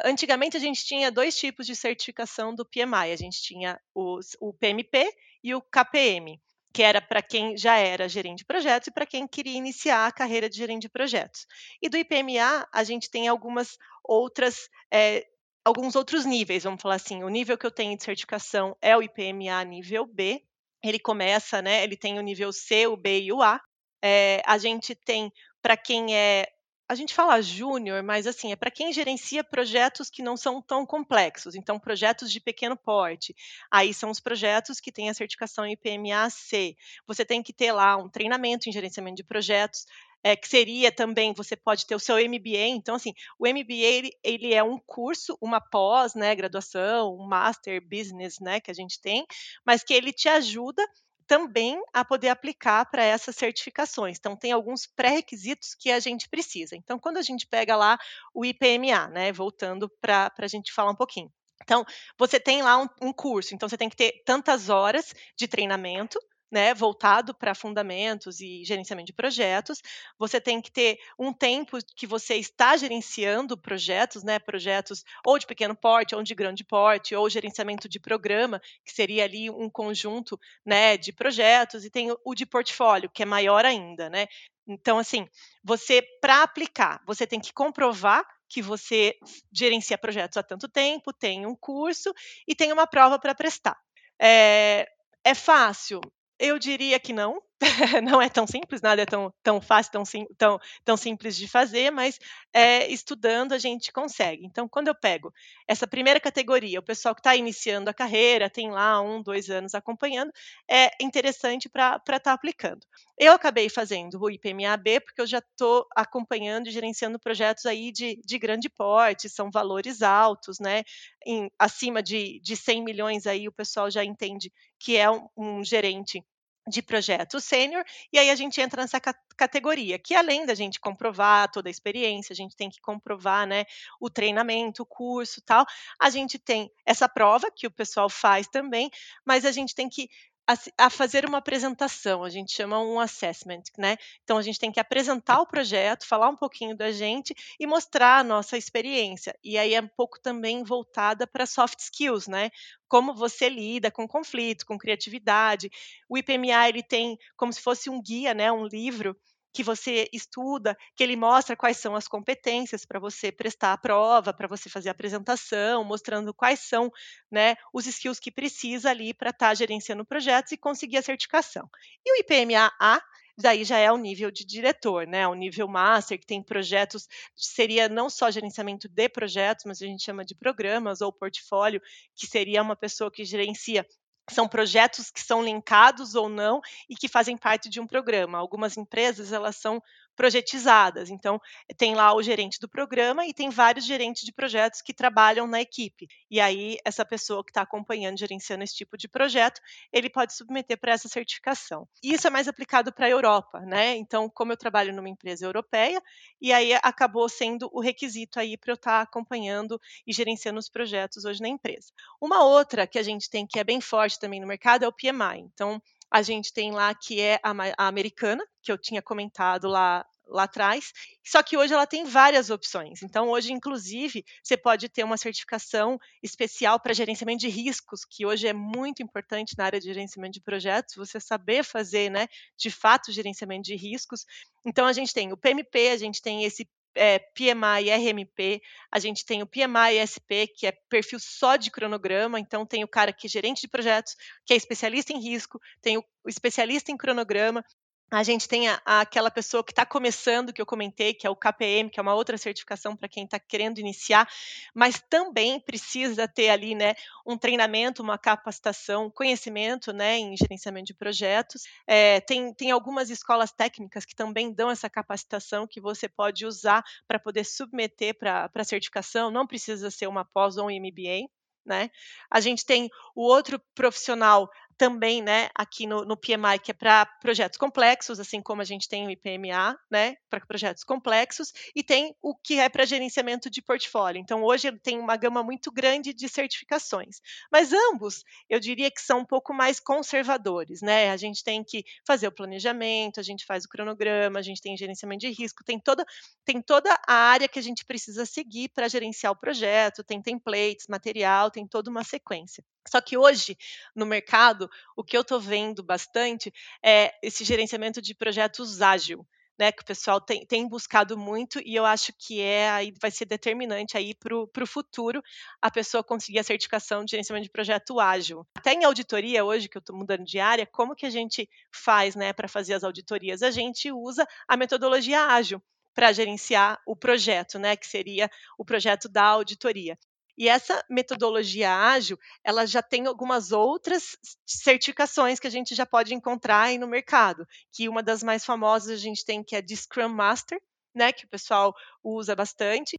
antigamente 0.05 0.55
a 0.55 0.61
gente 0.61 0.85
tinha 0.85 1.11
dois 1.11 1.35
tipos 1.35 1.65
de 1.65 1.75
certificação 1.75 2.55
do 2.55 2.67
PMI. 2.67 3.11
A 3.11 3.17
gente 3.17 3.41
tinha 3.41 3.81
os, 3.95 4.37
o 4.39 4.53
PMP 4.53 5.11
e 5.43 5.55
o 5.55 5.63
KPM, 5.63 6.39
que 6.75 6.83
era 6.83 7.01
para 7.01 7.23
quem 7.23 7.57
já 7.57 7.79
era 7.79 8.07
gerente 8.07 8.41
de 8.41 8.45
projetos 8.45 8.89
e 8.89 8.93
para 8.93 9.07
quem 9.07 9.27
queria 9.27 9.57
iniciar 9.57 10.07
a 10.07 10.13
carreira 10.13 10.47
de 10.47 10.59
gerente 10.59 10.83
de 10.83 10.91
projetos. 10.91 11.47
E 11.81 11.89
do 11.89 11.97
IPMA 11.97 12.69
a 12.71 12.85
gente 12.85 13.11
tem 13.11 13.29
algumas 13.29 13.79
outras 14.05 14.69
é, 14.93 15.25
alguns 15.65 15.97
outros 15.97 16.27
níveis, 16.27 16.65
vamos 16.65 16.83
falar 16.83 16.97
assim. 16.97 17.25
O 17.25 17.31
nível 17.31 17.57
que 17.57 17.65
eu 17.65 17.71
tenho 17.71 17.97
de 17.97 18.05
certificação 18.05 18.77
é 18.83 18.95
o 18.95 19.03
IPMA 19.03 19.65
nível 19.65 20.05
B. 20.05 20.45
Ele 20.85 20.99
começa, 20.99 21.63
né? 21.63 21.83
Ele 21.83 21.97
tem 21.97 22.19
o 22.19 22.23
nível 22.23 22.53
C, 22.53 22.87
o 22.87 22.95
B 22.95 23.23
e 23.23 23.33
o 23.33 23.41
A. 23.41 23.59
É, 24.03 24.43
a 24.45 24.59
gente 24.59 24.95
tem 24.95 25.33
para 25.63 25.77
quem 25.77 26.17
é 26.17 26.49
a 26.93 26.95
gente 26.95 27.15
fala 27.15 27.41
júnior, 27.41 28.03
mas 28.03 28.27
assim, 28.27 28.53
é 28.53 28.57
para 28.57 28.71
quem 28.71 28.93
gerencia 28.93 29.43
projetos 29.43 30.11
que 30.11 30.23
não 30.23 30.37
são 30.37 30.61
tão 30.61 30.85
complexos, 30.85 31.55
então 31.55 31.79
projetos 31.79 32.31
de 32.31 32.39
pequeno 32.39 32.77
porte. 32.77 33.35
Aí 33.71 33.95
são 33.95 34.11
os 34.11 34.21
projetos 34.21 34.79
que 34.79 34.93
têm 34.93 35.09
a 35.09 35.15
certificação 35.15 35.67
IPMA-C. 35.67 36.77
Você 37.07 37.25
tem 37.25 37.43
que 37.43 37.53
ter 37.53 37.73
lá 37.73 37.97
um 37.97 38.11
treinamento 38.11 38.69
em 38.69 38.73
gerenciamento 38.73 39.17
de 39.17 39.25
projetos, 39.25 39.87
é, 40.23 40.37
que 40.37 40.47
seria 40.47 40.93
também, 40.93 41.33
você 41.33 41.57
pode 41.57 41.87
ter 41.87 41.95
o 41.95 42.01
seu 42.01 42.17
MBA. 42.17 42.69
Então, 42.69 42.95
assim, 42.95 43.15
o 43.39 43.49
MBA, 43.49 43.73
ele, 43.73 44.11
ele 44.23 44.53
é 44.53 44.63
um 44.63 44.79
curso, 44.79 45.37
uma 45.41 45.61
pós, 45.61 46.15
né, 46.15 46.35
graduação, 46.35 47.17
um 47.17 47.27
master 47.27 47.81
business, 47.81 48.39
né, 48.39 48.61
que 48.61 48.71
a 48.71 48.75
gente 48.75 49.01
tem, 49.01 49.25
mas 49.65 49.83
que 49.83 49.95
ele 49.95 50.13
te 50.13 50.29
ajuda 50.29 50.87
também 51.27 51.81
a 51.93 52.05
poder 52.05 52.29
aplicar 52.29 52.85
para 52.87 53.05
essas 53.05 53.37
certificações. 53.37 54.19
Então, 54.19 54.37
tem 54.37 54.53
alguns 54.53 54.87
pré-requisitos 54.87 55.75
que 55.75 55.91
a 55.91 56.01
gente 56.01 56.29
precisa. 56.29 56.77
Então, 56.77 56.99
quando 56.99 57.17
a 57.17 57.23
gente 57.23 57.47
pega 57.47 57.77
lá 57.77 57.99
o 58.35 58.45
IPMA, 58.45 59.09
né, 59.09 59.33
voltando 59.33 59.89
para 60.01 60.33
a 60.37 60.47
gente 60.47 60.73
falar 60.73 60.91
um 60.91 60.97
pouquinho. 60.97 61.31
Então, 61.63 61.85
você 62.19 62.41
tem 62.41 62.61
lá 62.63 62.79
um, 62.79 62.89
um, 63.01 63.13
curso, 63.13 63.55
então 63.55 63.69
você 63.69 63.79
tem 63.79 63.89
que 63.89 63.97
ter 63.97 64.23
tantas 64.25 64.69
horas 64.69 65.15
de 65.37 65.47
treinamento, 65.47 66.19
né, 66.53 66.75
voltado 66.75 67.35
para 67.35 67.55
fundamentos 67.55 68.39
e 68.41 68.63
gerenciamento 68.63 69.07
de 69.07 69.13
projetos. 69.15 69.81
Você 70.19 70.39
tem 70.39 70.61
que 70.61 70.71
ter 70.71 70.99
um 71.19 71.33
tempo 71.33 71.79
que 71.97 72.07
você 72.07 72.35
está 72.35 72.77
gerenciando 72.77 73.57
projetos, 73.57 74.23
né, 74.23 74.39
projetos 74.39 75.03
ou 75.27 75.39
de 75.39 75.47
pequeno 75.47 75.75
porte, 75.75 76.15
ou 76.15 76.23
de 76.23 76.35
grande 76.35 76.63
porte, 76.63 77.15
ou 77.15 77.31
gerenciamento 77.31 77.89
de 77.89 77.99
programa, 77.99 78.61
que 78.85 78.93
seria 78.93 79.25
ali 79.25 79.49
um 79.49 79.71
conjunto, 79.71 80.39
né, 80.65 80.99
de 80.99 81.11
projetos, 81.11 81.87
e 81.87 81.91
tem 81.91 82.15
o 82.23 82.35
de 82.35 82.45
portfólio, 82.45 83.09
que 83.09 83.23
é 83.23 83.27
maior 83.27 83.65
ainda, 83.65 84.11
né? 84.11 84.27
Então, 84.67 84.99
assim, 84.99 85.27
você, 85.65 86.03
para 86.21 86.43
aplicar, 86.43 87.03
você 87.07 87.27
tem 87.27 87.41
que 87.41 87.53
comprovar 87.53 88.25
que 88.49 88.61
você 88.61 89.17
gerencia 89.51 89.97
projetos 89.97 90.37
há 90.37 90.43
tanto 90.43 90.69
tempo, 90.69 91.13
tem 91.13 91.47
um 91.47 91.57
curso 91.57 92.13
e 92.47 92.55
tem 92.55 92.71
uma 92.71 92.87
prova 92.87 93.19
para 93.19 93.35
prestar. 93.35 93.77
É, 94.21 94.87
é 95.25 95.35
fácil? 95.35 96.01
Eu 96.45 96.59
diria 96.59 96.99
que 96.99 97.13
não, 97.13 97.41
não 98.03 98.21
é 98.21 98.29
tão 98.29 98.49
simples, 98.49 98.83
nada 98.83 99.03
é 99.03 99.07
tão, 99.07 99.33
tão 99.45 99.61
fácil, 99.61 99.93
tão, 99.93 100.05
sim, 100.05 100.27
tão, 100.37 100.59
tão 100.85 100.97
simples 100.97 101.37
de 101.37 101.47
fazer, 101.47 101.93
mas 101.93 102.19
é, 102.53 102.89
estudando 102.89 103.53
a 103.53 103.59
gente 103.59 103.93
consegue. 103.93 104.45
Então, 104.45 104.69
quando 104.69 104.89
eu 104.89 104.95
pego 104.95 105.33
essa 105.69 105.87
primeira 105.87 106.19
categoria, 106.19 106.81
o 106.81 106.83
pessoal 106.83 107.15
que 107.15 107.21
está 107.21 107.37
iniciando 107.37 107.89
a 107.89 107.95
carreira, 107.95 108.51
tem 108.51 108.73
lá 108.73 109.01
um, 109.01 109.23
dois 109.23 109.51
anos 109.51 109.73
acompanhando, 109.73 110.33
é 110.69 110.91
interessante 111.01 111.69
para 111.69 111.95
estar 111.97 112.19
tá 112.19 112.33
aplicando. 112.33 112.85
Eu 113.17 113.35
acabei 113.35 113.69
fazendo 113.69 114.21
o 114.21 114.29
IPMAB 114.29 115.01
porque 115.05 115.21
eu 115.21 115.27
já 115.29 115.39
estou 115.39 115.87
acompanhando 115.95 116.67
e 116.67 116.73
gerenciando 116.73 117.21
projetos 117.21 117.67
aí 117.67 117.93
de, 117.93 118.21
de 118.25 118.37
grande 118.37 118.69
porte, 118.69 119.29
são 119.29 119.49
valores 119.49 120.03
altos, 120.03 120.59
né? 120.59 120.83
Em, 121.25 121.49
acima 121.57 122.03
de, 122.03 122.41
de 122.41 122.57
100 122.57 122.83
milhões 122.83 123.29
aí 123.29 123.47
o 123.47 123.53
pessoal 123.53 123.89
já 123.89 124.05
entende 124.05 124.53
que 124.77 124.97
é 124.97 125.09
um, 125.09 125.29
um 125.37 125.65
gerente 125.65 126.21
de 126.69 126.81
projeto 126.81 127.41
sênior, 127.41 127.85
e 128.13 128.19
aí 128.19 128.31
a 128.31 128.35
gente 128.35 128.61
entra 128.61 128.83
nessa 128.83 129.01
categoria, 129.37 129.99
que 129.99 130.15
além 130.15 130.47
da 130.47 130.55
gente 130.55 130.79
comprovar 130.79 131.51
toda 131.51 131.69
a 131.69 131.71
experiência, 131.71 132.33
a 132.33 132.37
gente 132.37 132.57
tem 132.57 132.71
que 132.71 132.81
comprovar 132.81 133.47
né, 133.47 133.65
o 134.01 134.09
treinamento, 134.09 134.83
o 134.83 134.87
curso 134.87 135.43
tal, 135.45 135.67
a 136.01 136.09
gente 136.11 136.39
tem 136.39 136.71
essa 136.87 137.09
prova 137.09 137.51
que 137.51 137.67
o 137.67 137.71
pessoal 137.71 138.09
faz 138.09 138.47
também, 138.47 138.91
mas 139.25 139.45
a 139.45 139.51
gente 139.51 139.75
tem 139.75 139.89
que 139.89 140.09
a, 140.53 140.87
a, 140.87 140.91
fazer 140.91 141.25
uma 141.25 141.39
apresentação, 141.39 142.23
a 142.25 142.31
gente 142.31 142.53
chama 142.53 142.79
um 142.81 143.01
assessment, 143.01 143.63
né? 143.79 143.97
Então 144.23 144.39
a 144.39 144.43
gente 144.43 144.59
tem 144.59 144.71
que 144.71 144.81
apresentar 144.81 145.41
o 145.41 145.47
projeto, 145.47 146.07
falar 146.07 146.29
um 146.29 146.37
pouquinho 146.37 146.77
da 146.77 146.91
gente 146.91 147.35
e 147.59 147.67
mostrar 147.67 148.19
a 148.19 148.25
nossa 148.25 148.57
experiência. 148.57 149.35
E 149.43 149.57
aí 149.59 149.75
é 149.75 149.81
um 149.81 149.89
pouco 149.89 150.21
também 150.21 150.63
voltada 150.63 151.27
para 151.27 151.47
soft 151.47 151.79
skills, 151.81 152.27
né? 152.29 152.51
Como 152.89 153.15
você 153.15 153.49
lida 153.49 153.91
com 153.91 154.07
conflitos, 154.07 154.65
com 154.65 154.79
criatividade. 154.79 155.71
O 156.09 156.19
IPMA 156.19 156.69
ele 156.69 156.83
tem 156.83 157.19
como 157.37 157.53
se 157.53 157.61
fosse 157.61 157.89
um 157.89 158.01
guia, 158.01 158.35
né? 158.35 158.53
Um 158.53 158.67
livro 158.67 159.17
que 159.53 159.63
você 159.63 160.09
estuda, 160.13 160.77
que 160.97 161.03
ele 161.03 161.17
mostra 161.17 161.57
quais 161.57 161.77
são 161.77 161.95
as 161.95 162.09
competências 162.09 162.85
para 162.85 162.99
você 162.99 163.31
prestar 163.31 163.73
a 163.73 163.79
prova, 163.79 164.33
para 164.33 164.49
você 164.49 164.71
fazer 164.71 164.89
a 164.89 164.93
apresentação, 164.93 165.85
mostrando 165.85 166.33
quais 166.33 166.61
são 166.61 166.91
né, 167.31 167.57
os 167.73 167.87
skills 167.87 168.19
que 168.19 168.31
precisa 168.31 168.91
ali 168.91 169.13
para 169.13 169.31
estar 169.31 169.49
tá 169.49 169.55
gerenciando 169.55 170.05
projetos 170.05 170.53
e 170.53 170.57
conseguir 170.57 170.99
a 170.99 171.03
certificação. 171.03 171.69
E 172.05 172.13
o 172.13 172.21
IPMA-A 172.21 173.01
daí 173.39 173.65
já 173.65 173.79
é 173.79 173.91
o 173.91 173.97
nível 173.97 174.31
de 174.31 174.45
diretor, 174.45 175.07
né? 175.07 175.27
O 175.27 175.35
nível 175.35 175.67
master, 175.67 176.19
que 176.19 176.27
tem 176.27 176.43
projetos, 176.43 177.09
seria 177.35 177.89
não 177.89 178.11
só 178.11 178.31
gerenciamento 178.31 178.89
de 178.89 179.09
projetos, 179.09 179.65
mas 179.67 179.81
a 179.83 179.87
gente 179.87 180.03
chama 180.03 180.25
de 180.25 180.35
programas 180.35 181.01
ou 181.01 181.13
portfólio, 181.13 181.81
que 182.15 182.27
seria 182.27 182.63
uma 182.63 182.77
pessoa 182.77 183.11
que 183.11 183.25
gerencia 183.25 183.87
são 184.31 184.47
projetos 184.47 185.11
que 185.11 185.21
são 185.21 185.43
linkados 185.43 186.15
ou 186.15 186.29
não 186.29 186.61
e 186.89 186.95
que 186.95 187.09
fazem 187.09 187.37
parte 187.37 187.69
de 187.69 187.81
um 187.81 187.87
programa. 187.87 188.39
Algumas 188.39 188.77
empresas 188.77 189.33
elas 189.33 189.57
são 189.57 189.83
projetizadas, 190.15 191.11
então 191.11 191.41
tem 191.77 191.95
lá 191.95 192.15
o 192.15 192.23
gerente 192.23 192.61
do 192.61 192.69
programa 192.69 193.27
e 193.27 193.33
tem 193.33 193.49
vários 193.49 193.85
gerentes 193.85 194.25
de 194.25 194.33
projetos 194.33 194.83
que 194.83 194.93
trabalham 194.93 195.47
na 195.47 195.61
equipe. 195.61 196.07
E 196.31 196.41
aí 196.41 196.77
essa 196.85 197.05
pessoa 197.05 197.43
que 197.43 197.51
está 197.51 197.63
acompanhando, 197.63 198.19
gerenciando 198.19 198.63
esse 198.63 198.75
tipo 198.75 198.97
de 198.97 199.09
projeto, 199.09 199.61
ele 199.93 200.11
pode 200.11 200.35
submeter 200.35 200.79
para 200.79 200.93
essa 200.93 201.09
certificação. 201.09 201.89
E 202.03 202.13
isso 202.13 202.27
é 202.27 202.31
mais 202.31 202.47
aplicado 202.47 202.93
para 202.93 203.07
a 203.07 203.11
Europa, 203.11 203.61
né? 203.61 203.97
Então, 203.97 204.29
como 204.29 204.53
eu 204.53 204.57
trabalho 204.57 204.95
numa 204.95 205.09
empresa 205.09 205.47
europeia, 205.47 206.03
e 206.41 206.53
aí 206.53 206.75
acabou 206.83 207.29
sendo 207.29 207.71
o 207.73 207.81
requisito 207.81 208.39
aí 208.39 208.57
para 208.57 208.73
eu 208.73 208.75
estar 208.75 208.99
tá 208.99 209.01
acompanhando 209.01 209.81
e 210.07 210.13
gerenciando 210.13 210.59
os 210.59 210.69
projetos 210.69 211.25
hoje 211.25 211.41
na 211.41 211.49
empresa. 211.49 211.91
Uma 212.21 212.45
outra 212.45 212.87
que 212.87 212.99
a 212.99 213.03
gente 213.03 213.31
tem 213.31 213.47
que 213.47 213.59
é 213.59 213.65
bem 213.65 213.81
forte 213.81 214.12
também 214.19 214.41
no 214.41 214.47
mercado 214.47 214.85
é 214.85 214.89
o 214.89 214.93
PMI. 214.93 215.41
Então, 215.53 215.81
a 216.11 216.23
gente 216.23 216.53
tem 216.53 216.73
lá 216.73 216.95
que 216.95 217.21
é 217.21 217.41
a, 217.43 217.53
a 217.79 217.89
americana, 217.89 218.45
que 218.63 218.71
eu 218.71 218.79
tinha 218.79 219.03
comentado 219.03 219.69
lá 219.69 220.05
lá 220.33 220.45
atrás, 220.45 220.93
só 221.25 221.43
que 221.43 221.57
hoje 221.57 221.73
ela 221.73 221.87
tem 221.87 222.05
várias 222.05 222.51
opções. 222.51 223.03
Então, 223.03 223.29
hoje, 223.29 223.53
inclusive, 223.53 224.25
você 224.43 224.57
pode 224.57 224.89
ter 224.89 225.05
uma 225.05 225.17
certificação 225.17 225.99
especial 226.23 226.81
para 226.81 226.95
gerenciamento 226.95 227.41
de 227.41 227.49
riscos, 227.49 228.05
que 228.05 228.27
hoje 228.27 228.49
é 228.49 228.53
muito 228.53 229.03
importante 229.03 229.55
na 229.57 229.65
área 229.65 229.81
de 229.81 229.87
gerenciamento 229.87 230.35
de 230.35 230.41
projetos, 230.41 230.95
você 230.97 231.21
saber 231.21 231.63
fazer, 231.65 232.11
né, 232.11 232.27
de 232.57 232.71
fato, 232.71 233.13
gerenciamento 233.13 233.65
de 233.65 233.77
riscos. 233.77 234.25
Então, 234.65 234.87
a 234.87 234.93
gente 234.93 235.13
tem 235.13 235.33
o 235.33 235.37
PMP, 235.37 235.91
a 235.91 235.97
gente 235.97 236.21
tem 236.21 236.45
esse 236.45 236.69
é, 236.95 237.19
PMI 237.19 237.91
RMP, 237.91 238.63
a 238.91 238.99
gente 238.99 239.25
tem 239.25 239.43
o 239.43 239.47
PMI 239.47 239.99
SP, 240.03 240.47
que 240.47 240.67
é 240.67 240.73
perfil 240.89 241.19
só 241.19 241.57
de 241.57 241.71
cronograma, 241.71 242.39
então 242.39 242.67
tem 242.67 242.85
o 242.85 242.89
cara 242.89 243.13
que 243.13 243.27
é 243.27 243.31
gerente 243.31 243.63
de 243.63 243.69
projetos, 243.69 244.15
que 244.45 244.53
é 244.53 244.57
especialista 244.57 245.13
em 245.13 245.21
risco, 245.21 245.61
tem 245.81 245.99
o 245.99 246.05
especialista 246.27 246.93
em 246.93 246.97
cronograma, 246.97 247.65
a 248.13 248.23
gente 248.23 248.47
tem 248.47 248.69
a, 248.69 248.81
a, 248.85 249.01
aquela 249.01 249.31
pessoa 249.31 249.65
que 249.65 249.73
está 249.73 249.87
começando, 249.87 250.53
que 250.53 250.61
eu 250.61 250.67
comentei, 250.67 251.15
que 251.15 251.27
é 251.27 251.31
o 251.31 251.35
KPM, 251.35 251.89
que 251.89 251.99
é 251.99 252.03
uma 252.03 252.15
outra 252.15 252.37
certificação 252.37 252.95
para 252.95 253.09
quem 253.09 253.25
está 253.25 253.41
querendo 253.41 253.79
iniciar, 253.79 254.29
mas 254.75 255.03
também 255.09 255.59
precisa 255.59 256.29
ter 256.29 256.51
ali, 256.51 256.75
né, 256.75 256.95
um 257.27 257.39
treinamento, 257.39 258.03
uma 258.03 258.19
capacitação, 258.19 259.11
conhecimento, 259.11 259.95
né, 259.95 260.19
em 260.19 260.37
gerenciamento 260.37 260.89
de 260.89 260.95
projetos. 260.95 261.63
É, 261.87 262.21
tem, 262.21 262.53
tem 262.53 262.71
algumas 262.71 263.09
escolas 263.09 263.51
técnicas 263.51 264.05
que 264.05 264.15
também 264.15 264.53
dão 264.53 264.71
essa 264.71 264.91
capacitação 264.91 265.67
que 265.67 265.81
você 265.81 266.07
pode 266.07 266.45
usar 266.45 266.85
para 267.09 267.19
poder 267.19 267.45
submeter 267.45 268.19
para 268.19 268.51
a 268.55 268.65
certificação. 268.65 269.31
Não 269.31 269.47
precisa 269.47 269.91
ser 269.91 270.07
uma 270.07 270.23
pós 270.23 270.59
ou 270.59 270.67
um 270.67 270.71
MBA. 270.71 271.31
Né? 271.65 271.91
A 272.29 272.41
gente 272.41 272.67
tem 272.67 272.91
o 273.15 273.23
outro 273.23 273.59
profissional 273.75 274.51
também, 274.83 275.23
né, 275.23 275.49
aqui 275.55 275.87
no, 275.87 276.05
no 276.05 276.17
PMI, 276.17 276.59
que 276.61 276.73
é 276.73 276.75
para 276.75 277.07
projetos 277.07 277.57
complexos, 277.57 278.19
assim 278.19 278.43
como 278.43 278.63
a 278.63 278.65
gente 278.65 278.89
tem 278.89 279.07
o 279.07 279.11
IPMA, 279.11 279.79
né, 279.89 280.17
para 280.29 280.45
projetos 280.45 280.83
complexos, 280.83 281.53
e 281.73 281.85
tem 281.85 282.17
o 282.21 282.35
que 282.35 282.59
é 282.59 282.69
para 282.69 282.85
gerenciamento 282.85 283.49
de 283.49 283.63
portfólio. 283.63 284.19
Então, 284.19 284.43
hoje 284.43 284.67
ele 284.67 284.81
tem 284.81 284.99
uma 284.99 285.17
gama 285.17 285.41
muito 285.41 285.71
grande 285.71 286.13
de 286.13 286.29
certificações. 286.29 287.21
Mas 287.53 287.73
ambos, 287.73 288.25
eu 288.51 288.59
diria 288.59 288.91
que 288.91 289.01
são 289.01 289.21
um 289.21 289.25
pouco 289.25 289.55
mais 289.55 289.79
conservadores, 289.79 290.83
né? 290.83 291.13
A 291.13 291.17
gente 291.17 291.45
tem 291.45 291.63
que 291.63 291.85
fazer 292.05 292.27
o 292.27 292.33
planejamento, 292.33 293.21
a 293.21 293.23
gente 293.23 293.47
faz 293.47 293.65
o 293.65 293.69
cronograma, 293.69 294.41
a 294.41 294.43
gente 294.43 294.61
tem 294.61 294.77
gerenciamento 294.77 295.21
de 295.21 295.31
risco, 295.31 295.63
tem 295.63 295.79
toda, 295.79 296.05
tem 296.45 296.61
toda 296.61 296.93
a 297.07 297.15
área 297.15 297.47
que 297.47 297.61
a 297.61 297.63
gente 297.63 297.85
precisa 297.85 298.27
seguir 298.27 298.71
para 298.71 298.89
gerenciar 298.89 299.31
o 299.33 299.39
projeto, 299.39 300.03
tem 300.03 300.21
templates, 300.21 300.89
material, 300.89 301.53
tem 301.53 301.69
toda 301.69 301.89
uma 301.89 302.03
sequência. 302.03 302.65
Só 302.89 303.01
que 303.01 303.17
hoje, 303.17 303.57
no 303.95 304.05
mercado, 304.07 304.71
o 304.97 305.05
que 305.05 305.17
eu 305.17 305.23
estou 305.23 305.41
vendo 305.41 305.83
bastante 305.83 306.53
é 306.85 307.15
esse 307.23 307.45
gerenciamento 307.45 308.01
de 308.03 308.15
projetos 308.15 308.83
ágil. 308.83 309.27
Né, 309.59 309.71
que 309.71 309.83
o 309.83 309.85
pessoal 309.85 310.19
tem, 310.19 310.47
tem, 310.47 310.67
buscado 310.67 311.17
muito 311.17 311.61
e 311.63 311.77
eu 311.77 311.85
acho 311.85 312.11
que 312.19 312.41
é 312.41 312.71
aí 312.71 312.93
vai 313.01 313.11
ser 313.11 313.27
determinante 313.27 313.99
aí 313.99 314.15
para 314.15 314.35
o 314.35 314.67
futuro 314.67 315.23
a 315.61 315.71
pessoa 315.71 316.03
conseguir 316.03 316.39
a 316.39 316.43
certificação 316.43 317.05
de 317.05 317.11
gerenciamento 317.11 317.45
de 317.45 317.51
projeto 317.51 318.01
ágil. 318.01 318.47
Até 318.57 318.73
em 318.73 318.83
auditoria 318.83 319.45
hoje 319.45 319.69
que 319.69 319.77
eu 319.77 319.81
estou 319.81 319.95
mudando 319.95 320.25
de 320.25 320.41
área, 320.41 320.67
como 320.67 320.97
que 320.97 321.05
a 321.05 321.11
gente 321.11 321.49
faz, 321.71 322.17
né, 322.17 322.33
para 322.33 322.49
fazer 322.49 322.73
as 322.73 322.83
auditorias? 322.83 323.43
A 323.43 323.51
gente 323.51 323.93
usa 323.93 324.27
a 324.49 324.57
metodologia 324.57 325.27
ágil 325.27 325.63
para 325.95 326.13
gerenciar 326.13 326.81
o 326.87 326.97
projeto, 326.97 327.59
né, 327.59 327.77
que 327.77 327.87
seria 327.87 328.31
o 328.59 328.65
projeto 328.65 329.09
da 329.09 329.25
auditoria. 329.25 329.99
E 330.37 330.49
essa 330.49 330.83
metodologia 330.89 331.71
ágil, 331.71 332.19
ela 332.43 332.67
já 332.67 332.83
tem 332.83 333.07
algumas 333.07 333.53
outras 333.53 334.17
certificações 334.47 335.39
que 335.39 335.47
a 335.47 335.51
gente 335.51 335.75
já 335.75 335.85
pode 335.85 336.15
encontrar 336.15 336.63
aí 336.63 336.79
no 336.79 336.87
mercado, 336.87 337.47
que 337.71 337.89
uma 337.89 338.03
das 338.03 338.23
mais 338.23 338.45
famosas 338.45 338.91
a 338.91 338.97
gente 338.97 339.25
tem 339.25 339.43
que 339.45 339.55
é 339.55 339.63
de 339.63 339.77
Scrum 339.77 340.09
Master, 340.09 340.61
né, 340.95 341.13
que 341.13 341.25
o 341.25 341.29
pessoal 341.29 341.75
usa 342.03 342.35
bastante, 342.35 342.99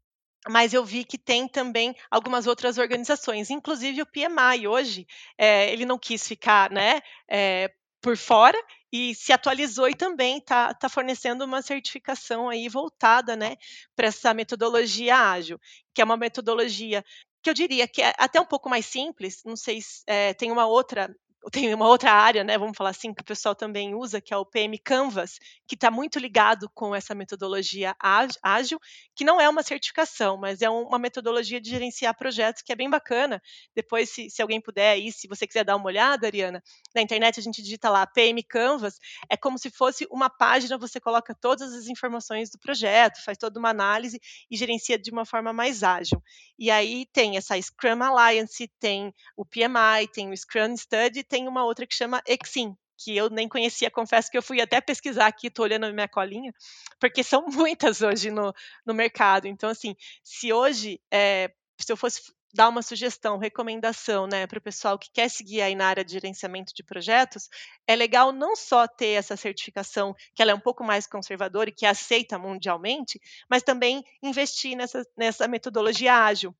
mas 0.49 0.73
eu 0.73 0.83
vi 0.83 1.05
que 1.05 1.17
tem 1.17 1.47
também 1.47 1.95
algumas 2.11 2.47
outras 2.47 2.77
organizações, 2.77 3.49
inclusive 3.49 4.01
o 4.01 4.05
PMI 4.05 4.67
hoje, 4.67 5.07
é, 5.37 5.71
ele 5.71 5.85
não 5.85 5.97
quis 5.97 6.27
ficar, 6.27 6.69
né, 6.69 7.01
é, 7.29 7.71
por 8.01 8.17
fora 8.17 8.57
e 8.93 9.15
se 9.15 9.33
atualizou 9.33 9.89
e 9.89 9.95
também 9.95 10.37
está 10.37 10.71
tá 10.71 10.87
fornecendo 10.87 11.43
uma 11.45 11.63
certificação 11.63 12.47
aí 12.47 12.69
voltada 12.69 13.35
né, 13.35 13.55
para 13.95 14.05
essa 14.05 14.35
metodologia 14.35 15.17
ágil, 15.17 15.59
que 15.95 15.99
é 15.99 16.05
uma 16.05 16.15
metodologia 16.15 17.03
que 17.41 17.49
eu 17.49 17.55
diria 17.55 17.87
que 17.87 18.03
é 18.03 18.13
até 18.19 18.39
um 18.39 18.45
pouco 18.45 18.69
mais 18.69 18.85
simples, 18.85 19.41
não 19.43 19.55
sei 19.55 19.81
se 19.81 20.03
é, 20.05 20.33
tem 20.35 20.51
uma 20.51 20.67
outra 20.67 21.13
tem 21.51 21.73
uma 21.73 21.87
outra 21.87 22.11
área, 22.11 22.43
né, 22.43 22.57
vamos 22.57 22.77
falar 22.77 22.91
assim, 22.91 23.13
que 23.13 23.21
o 23.21 23.25
pessoal 23.25 23.55
também 23.55 23.93
usa, 23.95 24.21
que 24.21 24.33
é 24.33 24.37
o 24.37 24.45
PM 24.45 24.77
Canvas, 24.79 25.39
que 25.67 25.75
está 25.75 25.91
muito 25.91 26.19
ligado 26.19 26.69
com 26.73 26.95
essa 26.95 27.13
metodologia 27.13 27.95
ágil, 28.41 28.79
que 29.15 29.23
não 29.23 29.39
é 29.41 29.49
uma 29.49 29.63
certificação, 29.63 30.37
mas 30.37 30.61
é 30.61 30.69
uma 30.69 30.99
metodologia 30.99 31.59
de 31.59 31.69
gerenciar 31.69 32.15
projetos 32.15 32.61
que 32.61 32.71
é 32.71 32.75
bem 32.75 32.89
bacana. 32.89 33.41
Depois, 33.75 34.09
se, 34.09 34.29
se 34.29 34.41
alguém 34.41 34.61
puder 34.61 34.91
aí, 34.91 35.11
se 35.11 35.27
você 35.27 35.45
quiser 35.45 35.63
dar 35.65 35.75
uma 35.75 35.85
olhada, 35.85 36.27
Ariana, 36.27 36.61
na 36.95 37.01
internet 37.01 37.39
a 37.39 37.43
gente 37.43 37.61
digita 37.61 37.89
lá 37.89 38.05
PM 38.07 38.41
Canvas, 38.43 38.97
é 39.29 39.35
como 39.35 39.57
se 39.57 39.69
fosse 39.69 40.07
uma 40.11 40.29
página, 40.29 40.77
você 40.77 40.99
coloca 40.99 41.35
todas 41.35 41.73
as 41.73 41.87
informações 41.87 42.49
do 42.49 42.59
projeto, 42.59 43.23
faz 43.23 43.37
toda 43.37 43.59
uma 43.59 43.69
análise 43.69 44.19
e 44.49 44.55
gerencia 44.55 44.97
de 44.97 45.11
uma 45.11 45.25
forma 45.25 45.51
mais 45.51 45.83
ágil. 45.83 46.21
E 46.57 46.69
aí 46.71 47.05
tem 47.11 47.37
essa 47.37 47.59
Scrum 47.61 48.01
Alliance, 48.01 48.69
tem 48.79 49.13
o 49.35 49.45
PMI, 49.45 50.07
tem 50.13 50.31
o 50.31 50.37
Scrum 50.37 50.75
Study, 50.77 51.23
tem 51.33 51.47
uma 51.47 51.65
outra 51.65 51.87
que 51.87 51.95
chama 51.95 52.21
Exim, 52.27 52.77
que 52.95 53.17
eu 53.17 53.27
nem 53.27 53.49
conhecia, 53.49 53.89
confesso 53.89 54.29
que 54.29 54.37
eu 54.37 54.41
fui 54.43 54.61
até 54.61 54.79
pesquisar 54.79 55.25
aqui, 55.25 55.47
estou 55.47 55.65
olhando 55.65 55.87
a 55.87 55.91
minha 55.91 56.07
colinha, 56.07 56.53
porque 56.99 57.23
são 57.23 57.47
muitas 57.49 58.03
hoje 58.03 58.29
no, 58.29 58.53
no 58.85 58.93
mercado. 58.93 59.47
Então, 59.47 59.67
assim, 59.67 59.95
se 60.23 60.53
hoje, 60.53 61.01
é, 61.11 61.51
se 61.81 61.91
eu 61.91 61.97
fosse 61.97 62.21
dar 62.53 62.69
uma 62.69 62.83
sugestão, 62.83 63.39
recomendação, 63.39 64.27
né, 64.27 64.45
para 64.45 64.59
o 64.59 64.61
pessoal 64.61 64.99
que 64.99 65.09
quer 65.11 65.27
seguir 65.27 65.63
aí 65.63 65.73
na 65.73 65.87
área 65.87 66.05
de 66.05 66.11
gerenciamento 66.11 66.71
de 66.71 66.83
projetos, 66.83 67.49
é 67.87 67.95
legal 67.95 68.31
não 68.31 68.55
só 68.55 68.87
ter 68.87 69.13
essa 69.13 69.35
certificação, 69.35 70.13
que 70.35 70.41
ela 70.43 70.51
é 70.51 70.55
um 70.55 70.59
pouco 70.59 70.83
mais 70.83 71.07
conservadora 71.07 71.71
e 71.71 71.73
que 71.73 71.87
é 71.87 71.89
aceita 71.89 72.37
mundialmente, 72.37 73.19
mas 73.49 73.63
também 73.63 74.03
investir 74.21 74.77
nessa, 74.77 75.03
nessa 75.17 75.47
metodologia 75.47 76.13
ágil, 76.13 76.55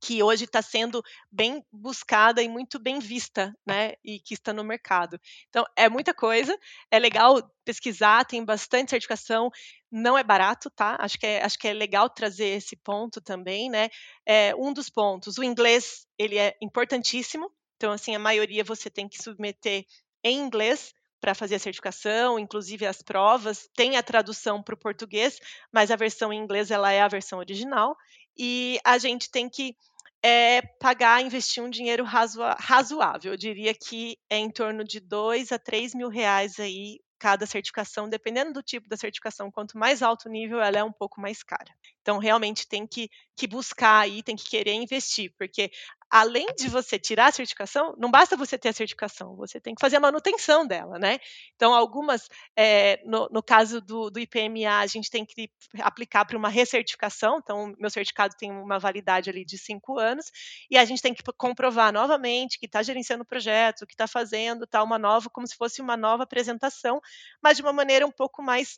que 0.00 0.22
hoje 0.22 0.44
está 0.44 0.62
sendo 0.62 1.02
bem 1.30 1.64
buscada 1.72 2.42
e 2.42 2.48
muito 2.48 2.78
bem 2.78 2.98
vista, 2.98 3.54
né? 3.66 3.94
E 4.04 4.18
que 4.20 4.34
está 4.34 4.52
no 4.52 4.64
mercado. 4.64 5.20
Então, 5.48 5.64
é 5.76 5.88
muita 5.88 6.14
coisa, 6.14 6.56
é 6.90 6.98
legal 6.98 7.42
pesquisar, 7.64 8.24
tem 8.24 8.44
bastante 8.44 8.90
certificação, 8.90 9.50
não 9.90 10.16
é 10.16 10.24
barato, 10.24 10.70
tá? 10.70 10.96
Acho 11.00 11.18
que 11.18 11.26
é, 11.26 11.42
acho 11.44 11.58
que 11.58 11.68
é 11.68 11.72
legal 11.72 12.08
trazer 12.10 12.56
esse 12.56 12.76
ponto 12.76 13.20
também, 13.20 13.70
né? 13.70 13.88
É, 14.26 14.54
um 14.56 14.72
dos 14.72 14.88
pontos, 14.88 15.38
o 15.38 15.44
inglês, 15.44 16.06
ele 16.18 16.38
é 16.38 16.56
importantíssimo, 16.60 17.50
então, 17.76 17.92
assim, 17.92 18.14
a 18.14 18.18
maioria 18.18 18.62
você 18.62 18.88
tem 18.88 19.08
que 19.08 19.20
submeter 19.20 19.84
em 20.24 20.38
inglês, 20.38 20.94
para 21.22 21.36
fazer 21.36 21.54
a 21.54 21.58
certificação, 21.60 22.36
inclusive 22.36 22.84
as 22.84 23.00
provas, 23.00 23.70
tem 23.76 23.96
a 23.96 24.02
tradução 24.02 24.60
para 24.60 24.74
o 24.74 24.78
português, 24.78 25.38
mas 25.72 25.92
a 25.92 25.96
versão 25.96 26.32
em 26.32 26.42
inglês 26.42 26.72
ela 26.72 26.90
é 26.90 27.00
a 27.00 27.06
versão 27.06 27.38
original 27.38 27.96
e 28.36 28.78
a 28.84 28.98
gente 28.98 29.30
tem 29.30 29.48
que 29.48 29.76
é, 30.22 30.62
pagar, 30.80 31.22
investir 31.22 31.62
um 31.62 31.70
dinheiro 31.70 32.04
razoável. 32.04 33.32
Eu 33.32 33.36
diria 33.36 33.74
que 33.74 34.16
é 34.30 34.38
em 34.38 34.50
torno 34.50 34.84
de 34.84 35.00
2 35.00 35.50
a 35.52 35.58
3 35.58 35.94
mil 35.94 36.08
reais 36.08 36.60
aí 36.60 37.00
cada 37.18 37.46
certificação, 37.46 38.08
dependendo 38.08 38.52
do 38.52 38.62
tipo 38.64 38.88
da 38.88 38.96
certificação, 38.96 39.48
quanto 39.48 39.78
mais 39.78 40.02
alto 40.02 40.28
o 40.28 40.32
nível, 40.32 40.60
ela 40.60 40.78
é 40.78 40.82
um 40.82 40.90
pouco 40.90 41.20
mais 41.20 41.40
cara. 41.40 41.72
Então, 42.00 42.18
realmente 42.18 42.66
tem 42.66 42.84
que, 42.84 43.08
que 43.36 43.46
buscar 43.46 44.00
aí, 44.00 44.24
tem 44.24 44.34
que 44.34 44.50
querer 44.50 44.72
investir, 44.72 45.32
porque 45.38 45.70
além 46.12 46.44
de 46.58 46.68
você 46.68 46.98
tirar 46.98 47.28
a 47.28 47.32
certificação, 47.32 47.94
não 47.96 48.10
basta 48.10 48.36
você 48.36 48.58
ter 48.58 48.68
a 48.68 48.72
certificação, 48.74 49.34
você 49.34 49.58
tem 49.58 49.74
que 49.74 49.80
fazer 49.80 49.96
a 49.96 50.00
manutenção 50.00 50.66
dela, 50.66 50.98
né? 50.98 51.18
Então, 51.56 51.72
algumas, 51.72 52.28
é, 52.54 53.00
no, 53.06 53.30
no, 53.32 53.42
caso 53.42 53.80
do, 53.80 54.10
do, 54.10 54.20
IPMA, 54.20 54.78
a 54.78 54.86
gente 54.86 55.08
tem 55.08 55.24
que 55.24 55.50
aplicar 55.80 56.26
para 56.26 56.36
uma 56.36 56.50
recertificação, 56.50 57.38
então, 57.38 57.74
meu 57.78 57.88
certificado 57.88 58.34
tem 58.38 58.52
uma 58.52 58.78
validade 58.78 59.30
ali 59.30 59.42
de 59.42 59.56
cinco 59.56 59.98
anos, 59.98 60.30
e 60.70 60.76
a 60.76 60.84
gente 60.84 61.00
tem 61.00 61.14
que 61.14 61.22
comprovar 61.38 61.90
novamente 61.90 62.58
que 62.58 62.66
está 62.66 62.82
gerenciando 62.82 63.22
o 63.22 63.26
projeto, 63.26 63.86
que 63.86 63.94
está 63.94 64.06
fazendo, 64.06 64.66
tá 64.66 64.82
uma 64.82 64.98
nova, 64.98 65.30
como 65.30 65.46
se 65.46 65.56
fosse 65.56 65.80
uma 65.80 65.96
nova 65.96 66.24
apresentação, 66.24 67.00
mas 67.42 67.56
de 67.56 67.62
uma 67.62 67.72
maneira 67.72 68.06
um 68.06 68.12
pouco 68.12 68.42
mais 68.42 68.74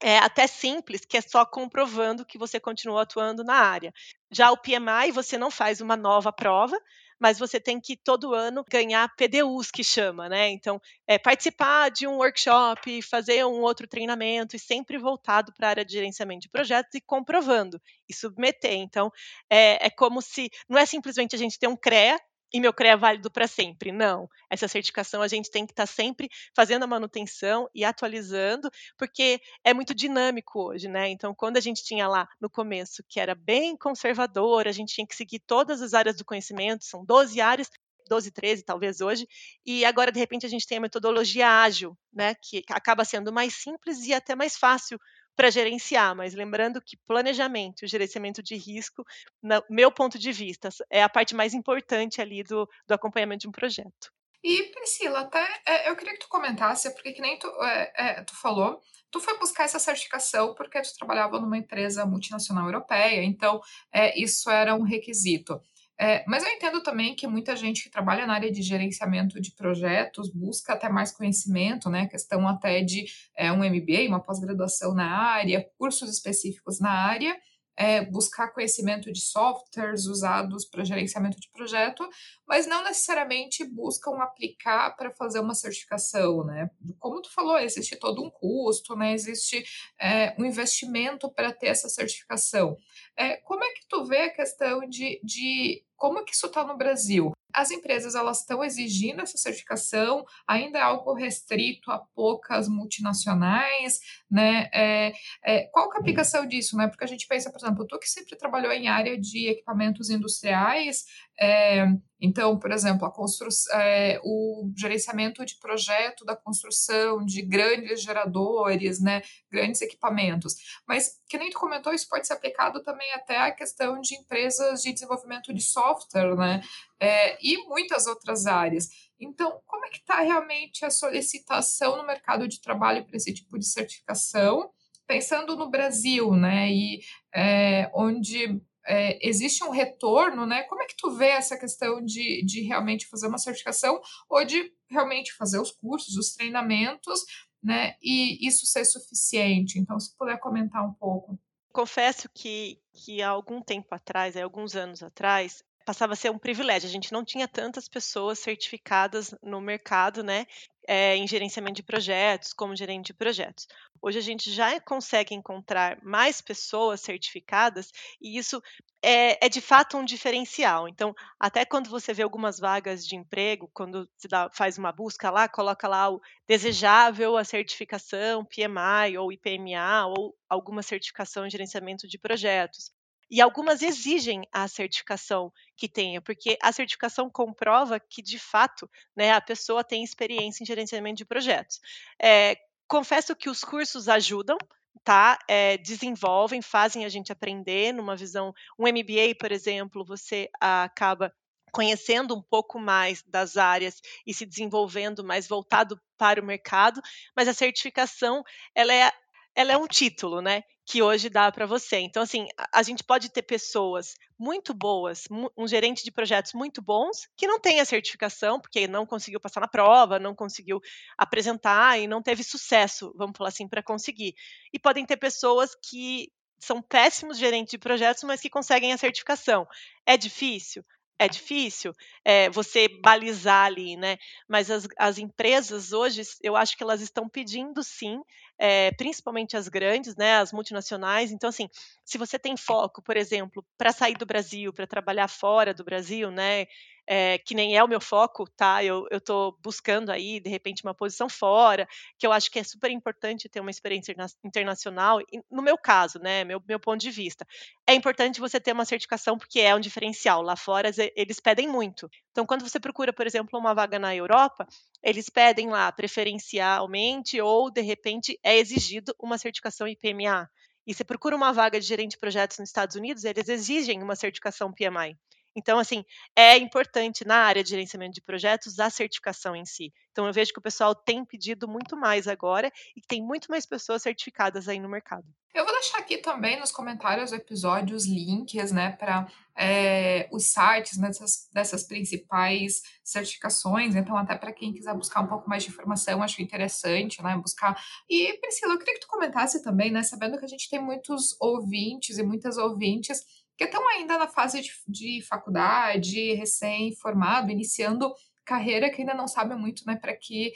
é, 0.00 0.18
até 0.18 0.46
simples, 0.46 1.04
que 1.04 1.16
é 1.16 1.20
só 1.20 1.44
comprovando 1.44 2.24
que 2.24 2.38
você 2.38 2.60
continua 2.60 3.02
atuando 3.02 3.42
na 3.42 3.54
área. 3.54 3.92
Já 4.30 4.50
o 4.50 4.56
PMI, 4.56 5.10
você 5.12 5.36
não 5.36 5.50
faz 5.50 5.80
uma 5.80 5.96
nova 5.96 6.32
prova, 6.32 6.78
mas 7.18 7.38
você 7.38 7.58
tem 7.58 7.80
que 7.80 7.96
todo 7.96 8.32
ano 8.32 8.64
ganhar 8.70 9.12
PDUs 9.16 9.70
que 9.70 9.82
chama, 9.82 10.28
né? 10.28 10.48
Então, 10.50 10.80
é, 11.06 11.18
participar 11.18 11.90
de 11.90 12.06
um 12.06 12.18
workshop, 12.18 13.02
fazer 13.02 13.44
um 13.44 13.60
outro 13.60 13.88
treinamento 13.88 14.54
e 14.54 14.58
sempre 14.58 14.96
voltado 14.98 15.52
para 15.52 15.66
a 15.66 15.70
área 15.70 15.84
de 15.84 15.92
gerenciamento 15.92 16.42
de 16.42 16.48
projetos 16.48 16.94
e 16.94 17.00
comprovando 17.00 17.80
e 18.08 18.14
submeter. 18.14 18.74
Então, 18.74 19.10
é, 19.50 19.86
é 19.86 19.90
como 19.90 20.22
se 20.22 20.50
não 20.68 20.78
é 20.78 20.86
simplesmente 20.86 21.34
a 21.34 21.38
gente 21.38 21.58
ter 21.58 21.66
um 21.66 21.76
CREA 21.76 22.20
e 22.52 22.60
meu 22.60 22.72
CREA 22.72 22.92
é 22.92 22.96
válido 22.96 23.30
para 23.30 23.46
sempre. 23.46 23.92
Não. 23.92 24.28
Essa 24.50 24.68
certificação 24.68 25.22
a 25.22 25.28
gente 25.28 25.50
tem 25.50 25.66
que 25.66 25.72
estar 25.72 25.86
tá 25.86 25.92
sempre 25.92 26.28
fazendo 26.54 26.84
a 26.84 26.86
manutenção 26.86 27.68
e 27.74 27.84
atualizando, 27.84 28.70
porque 28.96 29.40
é 29.64 29.74
muito 29.74 29.94
dinâmico 29.94 30.60
hoje, 30.68 30.88
né? 30.88 31.08
Então, 31.08 31.34
quando 31.34 31.56
a 31.56 31.60
gente 31.60 31.84
tinha 31.84 32.08
lá 32.08 32.26
no 32.40 32.48
começo 32.48 33.02
que 33.08 33.20
era 33.20 33.34
bem 33.34 33.76
conservador, 33.76 34.66
a 34.66 34.72
gente 34.72 34.94
tinha 34.94 35.06
que 35.06 35.14
seguir 35.14 35.40
todas 35.40 35.82
as 35.82 35.94
áreas 35.94 36.16
do 36.16 36.24
conhecimento, 36.24 36.84
são 36.84 37.04
12 37.04 37.40
áreas, 37.40 37.70
12, 38.08 38.30
13 38.30 38.64
talvez 38.64 39.00
hoje, 39.00 39.28
e 39.64 39.84
agora 39.84 40.10
de 40.10 40.18
repente 40.18 40.46
a 40.46 40.48
gente 40.48 40.66
tem 40.66 40.78
a 40.78 40.80
metodologia 40.80 41.46
ágil, 41.62 41.96
né, 42.12 42.34
que 42.42 42.64
acaba 42.70 43.04
sendo 43.04 43.32
mais 43.32 43.54
simples 43.54 44.04
e 44.06 44.14
até 44.14 44.34
mais 44.34 44.56
fácil 44.56 44.98
para 45.38 45.52
gerenciar, 45.52 46.16
mas 46.16 46.34
lembrando 46.34 46.82
que 46.82 46.96
planejamento, 47.06 47.86
gerenciamento 47.86 48.42
de 48.42 48.56
risco, 48.56 49.04
no 49.40 49.62
meu 49.70 49.88
ponto 49.88 50.18
de 50.18 50.32
vista, 50.32 50.68
é 50.90 51.00
a 51.00 51.08
parte 51.08 51.32
mais 51.32 51.54
importante 51.54 52.20
ali 52.20 52.42
do, 52.42 52.68
do 52.88 52.92
acompanhamento 52.92 53.42
de 53.42 53.48
um 53.48 53.52
projeto. 53.52 54.10
E 54.42 54.64
Priscila, 54.64 55.20
até 55.20 55.48
é, 55.64 55.90
eu 55.90 55.94
queria 55.94 56.14
que 56.14 56.18
tu 56.18 56.28
comentasse, 56.28 56.92
porque 56.92 57.12
que 57.12 57.22
nem 57.22 57.38
tu, 57.38 57.46
é, 57.62 57.92
é, 57.96 58.24
tu 58.24 58.34
falou, 58.34 58.80
tu 59.12 59.20
foi 59.20 59.38
buscar 59.38 59.62
essa 59.62 59.78
certificação 59.78 60.56
porque 60.56 60.82
tu 60.82 60.92
trabalhava 60.98 61.38
numa 61.38 61.56
empresa 61.56 62.04
multinacional 62.04 62.66
europeia, 62.66 63.22
então 63.22 63.60
é, 63.92 64.20
isso 64.20 64.50
era 64.50 64.74
um 64.74 64.82
requisito. 64.82 65.60
É, 66.00 66.24
mas 66.28 66.44
eu 66.44 66.50
entendo 66.50 66.80
também 66.80 67.14
que 67.16 67.26
muita 67.26 67.56
gente 67.56 67.82
que 67.82 67.90
trabalha 67.90 68.24
na 68.24 68.34
área 68.34 68.52
de 68.52 68.62
gerenciamento 68.62 69.40
de 69.40 69.52
projetos 69.52 70.30
busca 70.32 70.74
até 70.74 70.88
mais 70.88 71.10
conhecimento, 71.10 71.90
né? 71.90 72.06
Questão 72.06 72.46
até 72.46 72.82
de 72.82 73.06
é, 73.36 73.50
um 73.50 73.64
MBA, 73.64 74.06
uma 74.06 74.22
pós-graduação 74.22 74.94
na 74.94 75.10
área, 75.10 75.68
cursos 75.76 76.08
específicos 76.08 76.78
na 76.78 76.90
área, 76.90 77.36
é, 77.78 78.04
buscar 78.04 78.48
conhecimento 78.48 79.12
de 79.12 79.20
softwares 79.20 80.06
usados 80.06 80.64
para 80.64 80.82
gerenciamento 80.82 81.38
de 81.38 81.48
projeto, 81.52 82.04
mas 82.44 82.66
não 82.66 82.82
necessariamente 82.82 83.64
buscam 83.64 84.16
aplicar 84.20 84.96
para 84.96 85.12
fazer 85.12 85.38
uma 85.38 85.54
certificação, 85.54 86.44
né? 86.44 86.68
Como 86.98 87.22
tu 87.22 87.32
falou, 87.32 87.56
existe 87.56 87.94
todo 87.94 88.20
um 88.20 88.30
custo, 88.30 88.96
né? 88.96 89.12
Existe 89.12 89.64
é, 90.00 90.34
um 90.36 90.44
investimento 90.44 91.30
para 91.32 91.52
ter 91.52 91.68
essa 91.68 91.88
certificação. 91.88 92.76
É, 93.16 93.36
como 93.36 93.62
é 93.62 93.70
que 93.70 93.86
tu 93.88 94.04
vê 94.04 94.22
a 94.22 94.34
questão 94.34 94.80
de, 94.80 95.20
de 95.22 95.84
como 95.96 96.24
que 96.24 96.34
isso 96.34 96.46
está 96.46 96.64
no 96.64 96.76
Brasil? 96.76 97.32
As 97.52 97.70
empresas 97.70 98.14
elas 98.14 98.40
estão 98.40 98.62
exigindo 98.62 99.22
essa 99.22 99.38
certificação, 99.38 100.24
ainda 100.46 100.78
é 100.78 100.82
algo 100.82 101.14
restrito 101.14 101.90
a 101.90 101.98
poucas 101.98 102.68
multinacionais, 102.68 104.00
né? 104.30 104.68
É, 104.72 105.12
é, 105.44 105.62
qual 105.72 105.88
que 105.88 105.96
é 105.96 105.98
a 105.98 106.00
aplicação 106.00 106.46
disso, 106.46 106.76
né? 106.76 106.88
Porque 106.88 107.04
a 107.04 107.08
gente 107.08 107.26
pensa, 107.26 107.50
por 107.50 107.58
exemplo, 107.58 107.86
tu 107.86 107.98
que 107.98 108.08
sempre 108.08 108.36
trabalhou 108.36 108.72
em 108.72 108.88
área 108.88 109.18
de 109.18 109.48
equipamentos 109.48 110.10
industriais, 110.10 111.04
é, 111.40 111.86
então, 112.20 112.58
por 112.58 112.72
exemplo, 112.72 113.06
a 113.06 113.12
construção, 113.12 113.78
é, 113.78 114.20
o 114.24 114.72
gerenciamento 114.76 115.44
de 115.44 115.56
projeto 115.58 116.24
da 116.24 116.34
construção 116.34 117.24
de 117.24 117.42
grandes 117.42 118.02
geradores, 118.02 119.00
né, 119.00 119.22
grandes 119.50 119.80
equipamentos. 119.80 120.54
Mas, 120.86 121.20
que 121.28 121.38
nem 121.38 121.50
tu 121.50 121.58
comentou, 121.58 121.92
isso 121.92 122.08
pode 122.08 122.26
ser 122.26 122.32
aplicado 122.32 122.82
também 122.82 123.12
até 123.12 123.36
à 123.36 123.52
questão 123.52 124.00
de 124.00 124.16
empresas 124.16 124.82
de 124.82 124.92
desenvolvimento 124.92 125.54
de 125.54 125.62
software, 125.62 126.34
né, 126.34 126.60
é, 127.00 127.38
e 127.40 127.56
muitas 127.68 128.06
outras 128.06 128.46
áreas. 128.46 128.88
Então, 129.20 129.60
como 129.66 129.86
é 129.86 129.90
que 129.90 129.98
está 129.98 130.20
realmente 130.20 130.84
a 130.84 130.90
solicitação 130.90 131.96
no 131.96 132.06
mercado 132.06 132.48
de 132.48 132.60
trabalho 132.60 133.04
para 133.04 133.16
esse 133.16 133.32
tipo 133.32 133.58
de 133.58 133.66
certificação? 133.66 134.70
Pensando 135.06 135.56
no 135.56 135.70
Brasil, 135.70 136.34
né, 136.34 136.70
e 136.70 137.00
é, 137.34 137.90
onde 137.94 138.60
é, 138.88 139.18
existe 139.26 139.62
um 139.62 139.70
retorno, 139.70 140.46
né? 140.46 140.62
Como 140.62 140.82
é 140.82 140.86
que 140.86 140.96
tu 140.96 141.10
vê 141.10 141.28
essa 141.28 141.58
questão 141.58 142.02
de, 142.02 142.44
de 142.44 142.62
realmente 142.62 143.06
fazer 143.06 143.28
uma 143.28 143.38
certificação 143.38 144.00
ou 144.28 144.44
de 144.44 144.72
realmente 144.90 145.34
fazer 145.34 145.60
os 145.60 145.70
cursos, 145.70 146.16
os 146.16 146.32
treinamentos, 146.32 147.24
né? 147.62 147.94
E 148.02 148.46
isso 148.46 148.66
ser 148.66 148.84
suficiente? 148.84 149.78
Então, 149.78 150.00
se 150.00 150.16
puder 150.16 150.40
comentar 150.40 150.84
um 150.84 150.94
pouco. 150.94 151.38
Confesso 151.72 152.28
que, 152.34 152.80
que 152.92 153.22
há 153.22 153.28
algum 153.28 153.60
tempo 153.60 153.94
atrás, 153.94 154.36
há 154.36 154.42
alguns 154.42 154.74
anos 154.74 155.02
atrás, 155.02 155.62
passava 155.84 156.14
a 156.14 156.16
ser 156.16 156.30
um 156.30 156.38
privilégio. 156.38 156.88
A 156.88 156.92
gente 156.92 157.12
não 157.12 157.24
tinha 157.24 157.46
tantas 157.46 157.88
pessoas 157.88 158.38
certificadas 158.38 159.34
no 159.42 159.60
mercado, 159.60 160.22
né? 160.22 160.46
É, 160.90 161.14
em 161.16 161.28
gerenciamento 161.28 161.76
de 161.76 161.82
projetos, 161.82 162.54
como 162.54 162.74
gerente 162.74 163.08
de 163.08 163.14
projetos. 163.14 163.68
Hoje 164.00 164.18
a 164.18 164.22
gente 164.22 164.50
já 164.50 164.80
consegue 164.80 165.34
encontrar 165.34 165.98
mais 166.02 166.40
pessoas 166.40 167.02
certificadas 167.02 167.92
e 168.18 168.38
isso 168.38 168.62
é, 169.02 169.44
é, 169.44 169.48
de 169.50 169.60
fato 169.60 169.98
um 169.98 170.04
diferencial. 170.04 170.88
Então, 170.88 171.14
até 171.38 171.66
quando 171.66 171.90
você 171.90 172.14
vê 172.14 172.22
algumas 172.22 172.58
vagas 172.58 173.06
de 173.06 173.16
emprego, 173.16 173.70
quando 173.74 174.08
dá, 174.30 174.48
faz 174.50 174.78
uma 174.78 174.90
busca 174.90 175.30
lá, 175.30 175.46
coloca 175.46 175.86
lá 175.86 176.10
o 176.10 176.22
desejável 176.46 177.36
a 177.36 177.44
certificação 177.44 178.42
PMI 178.44 179.18
ou 179.18 179.30
IPMA 179.30 180.06
ou 180.06 180.34
alguma 180.48 180.82
certificação 180.82 181.46
em 181.46 181.50
gerenciamento 181.50 182.08
de 182.08 182.18
projetos. 182.18 182.90
E 183.30 183.40
algumas 183.40 183.82
exigem 183.82 184.42
a 184.52 184.66
certificação 184.66 185.52
que 185.76 185.88
tenha, 185.88 186.20
porque 186.20 186.56
a 186.62 186.72
certificação 186.72 187.28
comprova 187.30 188.00
que, 188.00 188.22
de 188.22 188.38
fato, 188.38 188.88
né, 189.16 189.32
a 189.32 189.40
pessoa 189.40 189.84
tem 189.84 190.02
experiência 190.02 190.62
em 190.62 190.66
gerenciamento 190.66 191.18
de 191.18 191.24
projetos. 191.24 191.80
É, 192.20 192.56
confesso 192.86 193.36
que 193.36 193.50
os 193.50 193.62
cursos 193.62 194.08
ajudam, 194.08 194.56
tá? 195.04 195.38
É, 195.48 195.76
desenvolvem, 195.78 196.62
fazem 196.62 197.04
a 197.04 197.08
gente 197.08 197.30
aprender 197.30 197.92
numa 197.92 198.16
visão. 198.16 198.52
Um 198.78 198.88
MBA, 198.88 199.34
por 199.38 199.52
exemplo, 199.52 200.04
você 200.04 200.48
acaba 200.60 201.32
conhecendo 201.70 202.34
um 202.34 202.42
pouco 202.42 202.78
mais 202.78 203.22
das 203.22 203.56
áreas 203.56 204.00
e 204.26 204.32
se 204.32 204.46
desenvolvendo 204.46 205.22
mais 205.22 205.46
voltado 205.46 206.00
para 206.16 206.40
o 206.40 206.44
mercado, 206.44 207.00
mas 207.36 207.46
a 207.46 207.54
certificação 207.54 208.42
ela 208.74 208.92
é 208.92 209.12
ela 209.58 209.72
é 209.72 209.76
um 209.76 209.88
título, 209.88 210.40
né? 210.40 210.62
Que 210.86 211.02
hoje 211.02 211.28
dá 211.28 211.50
para 211.50 211.66
você. 211.66 211.98
Então, 211.98 212.22
assim, 212.22 212.46
a, 212.72 212.80
gente 212.80 213.02
pode 213.02 213.28
ter 213.28 213.42
pessoas 213.42 214.14
muito 214.38 214.72
boas, 214.72 215.24
um 215.56 215.66
gerente 215.66 216.04
de 216.04 216.12
projetos 216.12 216.52
muito 216.52 216.80
bons, 216.80 217.26
que 217.36 217.44
não 217.44 217.58
tem 217.58 217.80
a 217.80 217.84
certificação, 217.84 218.60
porque 218.60 218.86
não 218.86 219.04
conseguiu 219.04 219.40
passar 219.40 219.58
na 219.58 219.66
prova, 219.66 220.20
não 220.20 220.32
conseguiu 220.32 220.80
apresentar 221.18 221.98
e 221.98 222.06
não 222.06 222.22
teve 222.22 222.44
sucesso, 222.44 223.12
vamos 223.16 223.36
falar 223.36 223.48
assim, 223.48 223.66
para 223.66 223.82
conseguir. 223.82 224.32
E 224.72 224.78
podem 224.78 225.04
ter 225.04 225.16
pessoas 225.16 225.74
que 225.74 226.30
são 226.60 226.80
péssimos 226.80 227.36
gerentes 227.36 227.72
de 227.72 227.78
projetos, 227.78 228.22
mas 228.22 228.40
que 228.40 228.48
conseguem 228.48 228.92
a 228.92 228.96
certificação. 228.96 229.66
É 230.06 230.16
difícil? 230.16 230.84
é 231.18 231.28
difícil 231.28 231.92
é, 232.24 232.48
você 232.48 232.86
balizar 233.02 233.66
ali, 233.66 233.96
né? 233.96 234.16
Mas 234.48 234.70
as, 234.70 234.86
as, 234.96 235.18
empresas 235.18 235.92
hoje, 235.92 236.22
eu 236.42 236.54
acho 236.54 236.76
que 236.76 236.82
elas 236.82 237.00
estão 237.00 237.28
pedindo 237.28 237.82
sim, 237.82 238.22
é, 238.58 238.90
principalmente 238.92 239.56
as 239.56 239.68
grandes, 239.68 240.16
né? 240.16 240.36
As 240.36 240.52
multinacionais. 240.52 241.30
Então, 241.30 241.48
assim, 241.48 241.68
se 242.04 242.18
você 242.18 242.38
tem 242.38 242.56
foco, 242.56 243.02
por 243.02 243.16
exemplo, 243.16 243.64
para 243.76 243.92
sair 243.92 244.16
do 244.16 244.26
Brasil, 244.26 244.72
para 244.72 244.86
trabalhar 244.86 245.28
fora 245.28 245.72
do 245.72 245.84
Brasil, 245.84 246.30
né? 246.30 246.66
é, 247.10 247.38
que 247.38 247.54
nem 247.54 247.74
é 247.74 247.82
o 247.82 247.88
meu 247.88 248.02
foco, 248.02 248.46
tá? 248.50 248.84
Eu 248.84 249.08
estou 249.10 249.56
buscando 249.62 250.12
aí, 250.12 250.38
de 250.38 250.50
repente, 250.50 250.84
uma 250.84 250.94
posição 250.94 251.26
fora, 251.26 251.88
que 252.18 252.26
eu 252.26 252.32
acho 252.32 252.50
que 252.50 252.58
é 252.58 252.62
super 252.62 252.90
importante 252.90 253.48
ter 253.48 253.60
uma 253.60 253.70
experiência 253.70 254.14
internacional. 254.44 255.18
E 255.22 255.40
no 255.50 255.62
meu 255.62 255.78
caso, 255.78 256.18
né? 256.18 256.44
Meu, 256.44 256.62
meu 256.68 256.78
ponto 256.78 257.00
de 257.00 257.10
vista. 257.10 257.46
É 257.86 257.94
importante 257.94 258.40
você 258.40 258.60
ter 258.60 258.72
uma 258.72 258.84
certificação 258.84 259.38
porque 259.38 259.58
é 259.58 259.74
um 259.74 259.80
diferencial. 259.80 260.42
Lá 260.42 260.54
fora, 260.54 260.90
eles 261.16 261.40
pedem 261.40 261.66
muito. 261.66 262.10
Então, 262.38 262.46
quando 262.46 262.62
você 262.62 262.78
procura, 262.78 263.12
por 263.12 263.26
exemplo, 263.26 263.58
uma 263.58 263.74
vaga 263.74 263.98
na 263.98 264.14
Europa, 264.14 264.64
eles 265.02 265.28
pedem 265.28 265.70
lá 265.70 265.90
preferencialmente 265.90 267.40
ou, 267.40 267.68
de 267.68 267.80
repente, 267.80 268.38
é 268.44 268.56
exigido 268.56 269.12
uma 269.18 269.36
certificação 269.36 269.88
IPMA. 269.88 270.48
E 270.86 270.94
você 270.94 271.02
procura 271.02 271.34
uma 271.34 271.52
vaga 271.52 271.80
de 271.80 271.84
gerente 271.84 272.12
de 272.12 272.18
projetos 272.18 272.56
nos 272.60 272.68
Estados 272.68 272.94
Unidos, 272.94 273.24
eles 273.24 273.48
exigem 273.48 274.00
uma 274.04 274.14
certificação 274.14 274.72
PMI. 274.72 275.18
Então, 275.56 275.78
assim, 275.78 276.04
é 276.36 276.56
importante 276.56 277.26
na 277.26 277.36
área 277.36 277.64
de 277.64 277.70
gerenciamento 277.70 278.14
de 278.14 278.22
projetos 278.22 278.78
a 278.78 278.88
certificação 278.90 279.56
em 279.56 279.64
si. 279.64 279.92
Então, 280.12 280.26
eu 280.26 280.32
vejo 280.32 280.52
que 280.52 280.58
o 280.58 280.62
pessoal 280.62 280.94
tem 280.94 281.24
pedido 281.24 281.66
muito 281.66 281.96
mais 281.96 282.28
agora 282.28 282.72
e 282.96 283.00
tem 283.00 283.22
muito 283.22 283.50
mais 283.50 283.66
pessoas 283.66 284.02
certificadas 284.02 284.68
aí 284.68 284.78
no 284.78 284.88
mercado. 284.88 285.26
Eu 285.54 285.64
vou 285.64 285.72
deixar 285.74 285.98
aqui 285.98 286.18
também 286.18 286.60
nos 286.60 286.70
comentários 286.70 287.30
do 287.30 287.36
episódio 287.36 287.96
os 287.96 288.06
links, 288.06 288.70
né, 288.70 288.92
para 288.92 289.26
é, 289.56 290.28
os 290.30 290.44
sites 290.44 290.98
dessas, 290.98 291.48
dessas 291.52 291.82
principais 291.82 292.82
certificações. 293.02 293.96
Então, 293.96 294.16
até 294.16 294.36
para 294.36 294.52
quem 294.52 294.72
quiser 294.72 294.94
buscar 294.94 295.20
um 295.20 295.26
pouco 295.26 295.48
mais 295.48 295.64
de 295.64 295.70
informação, 295.70 296.22
acho 296.22 296.42
interessante, 296.42 297.20
né, 297.22 297.36
buscar. 297.36 297.76
E, 298.08 298.34
Priscila, 298.38 298.74
eu 298.74 298.78
queria 298.78 298.94
que 298.94 299.00
tu 299.00 299.08
comentasse 299.08 299.62
também, 299.62 299.90
né, 299.90 300.02
sabendo 300.02 300.38
que 300.38 300.44
a 300.44 300.48
gente 300.48 300.68
tem 300.68 300.80
muitos 300.80 301.36
ouvintes 301.40 302.18
e 302.18 302.22
muitas 302.22 302.56
ouvintes 302.56 303.24
que 303.58 303.64
estão 303.64 303.86
ainda 303.88 304.16
na 304.16 304.28
fase 304.28 304.62
de, 304.62 304.70
de 304.86 305.20
faculdade, 305.22 306.34
recém-formado, 306.34 307.50
iniciando 307.50 308.14
carreira 308.48 308.88
que 308.90 309.02
ainda 309.02 309.12
não 309.12 309.28
sabe 309.28 309.54
muito 309.54 309.82
né, 309.86 309.94
para 309.94 310.16
que, 310.16 310.54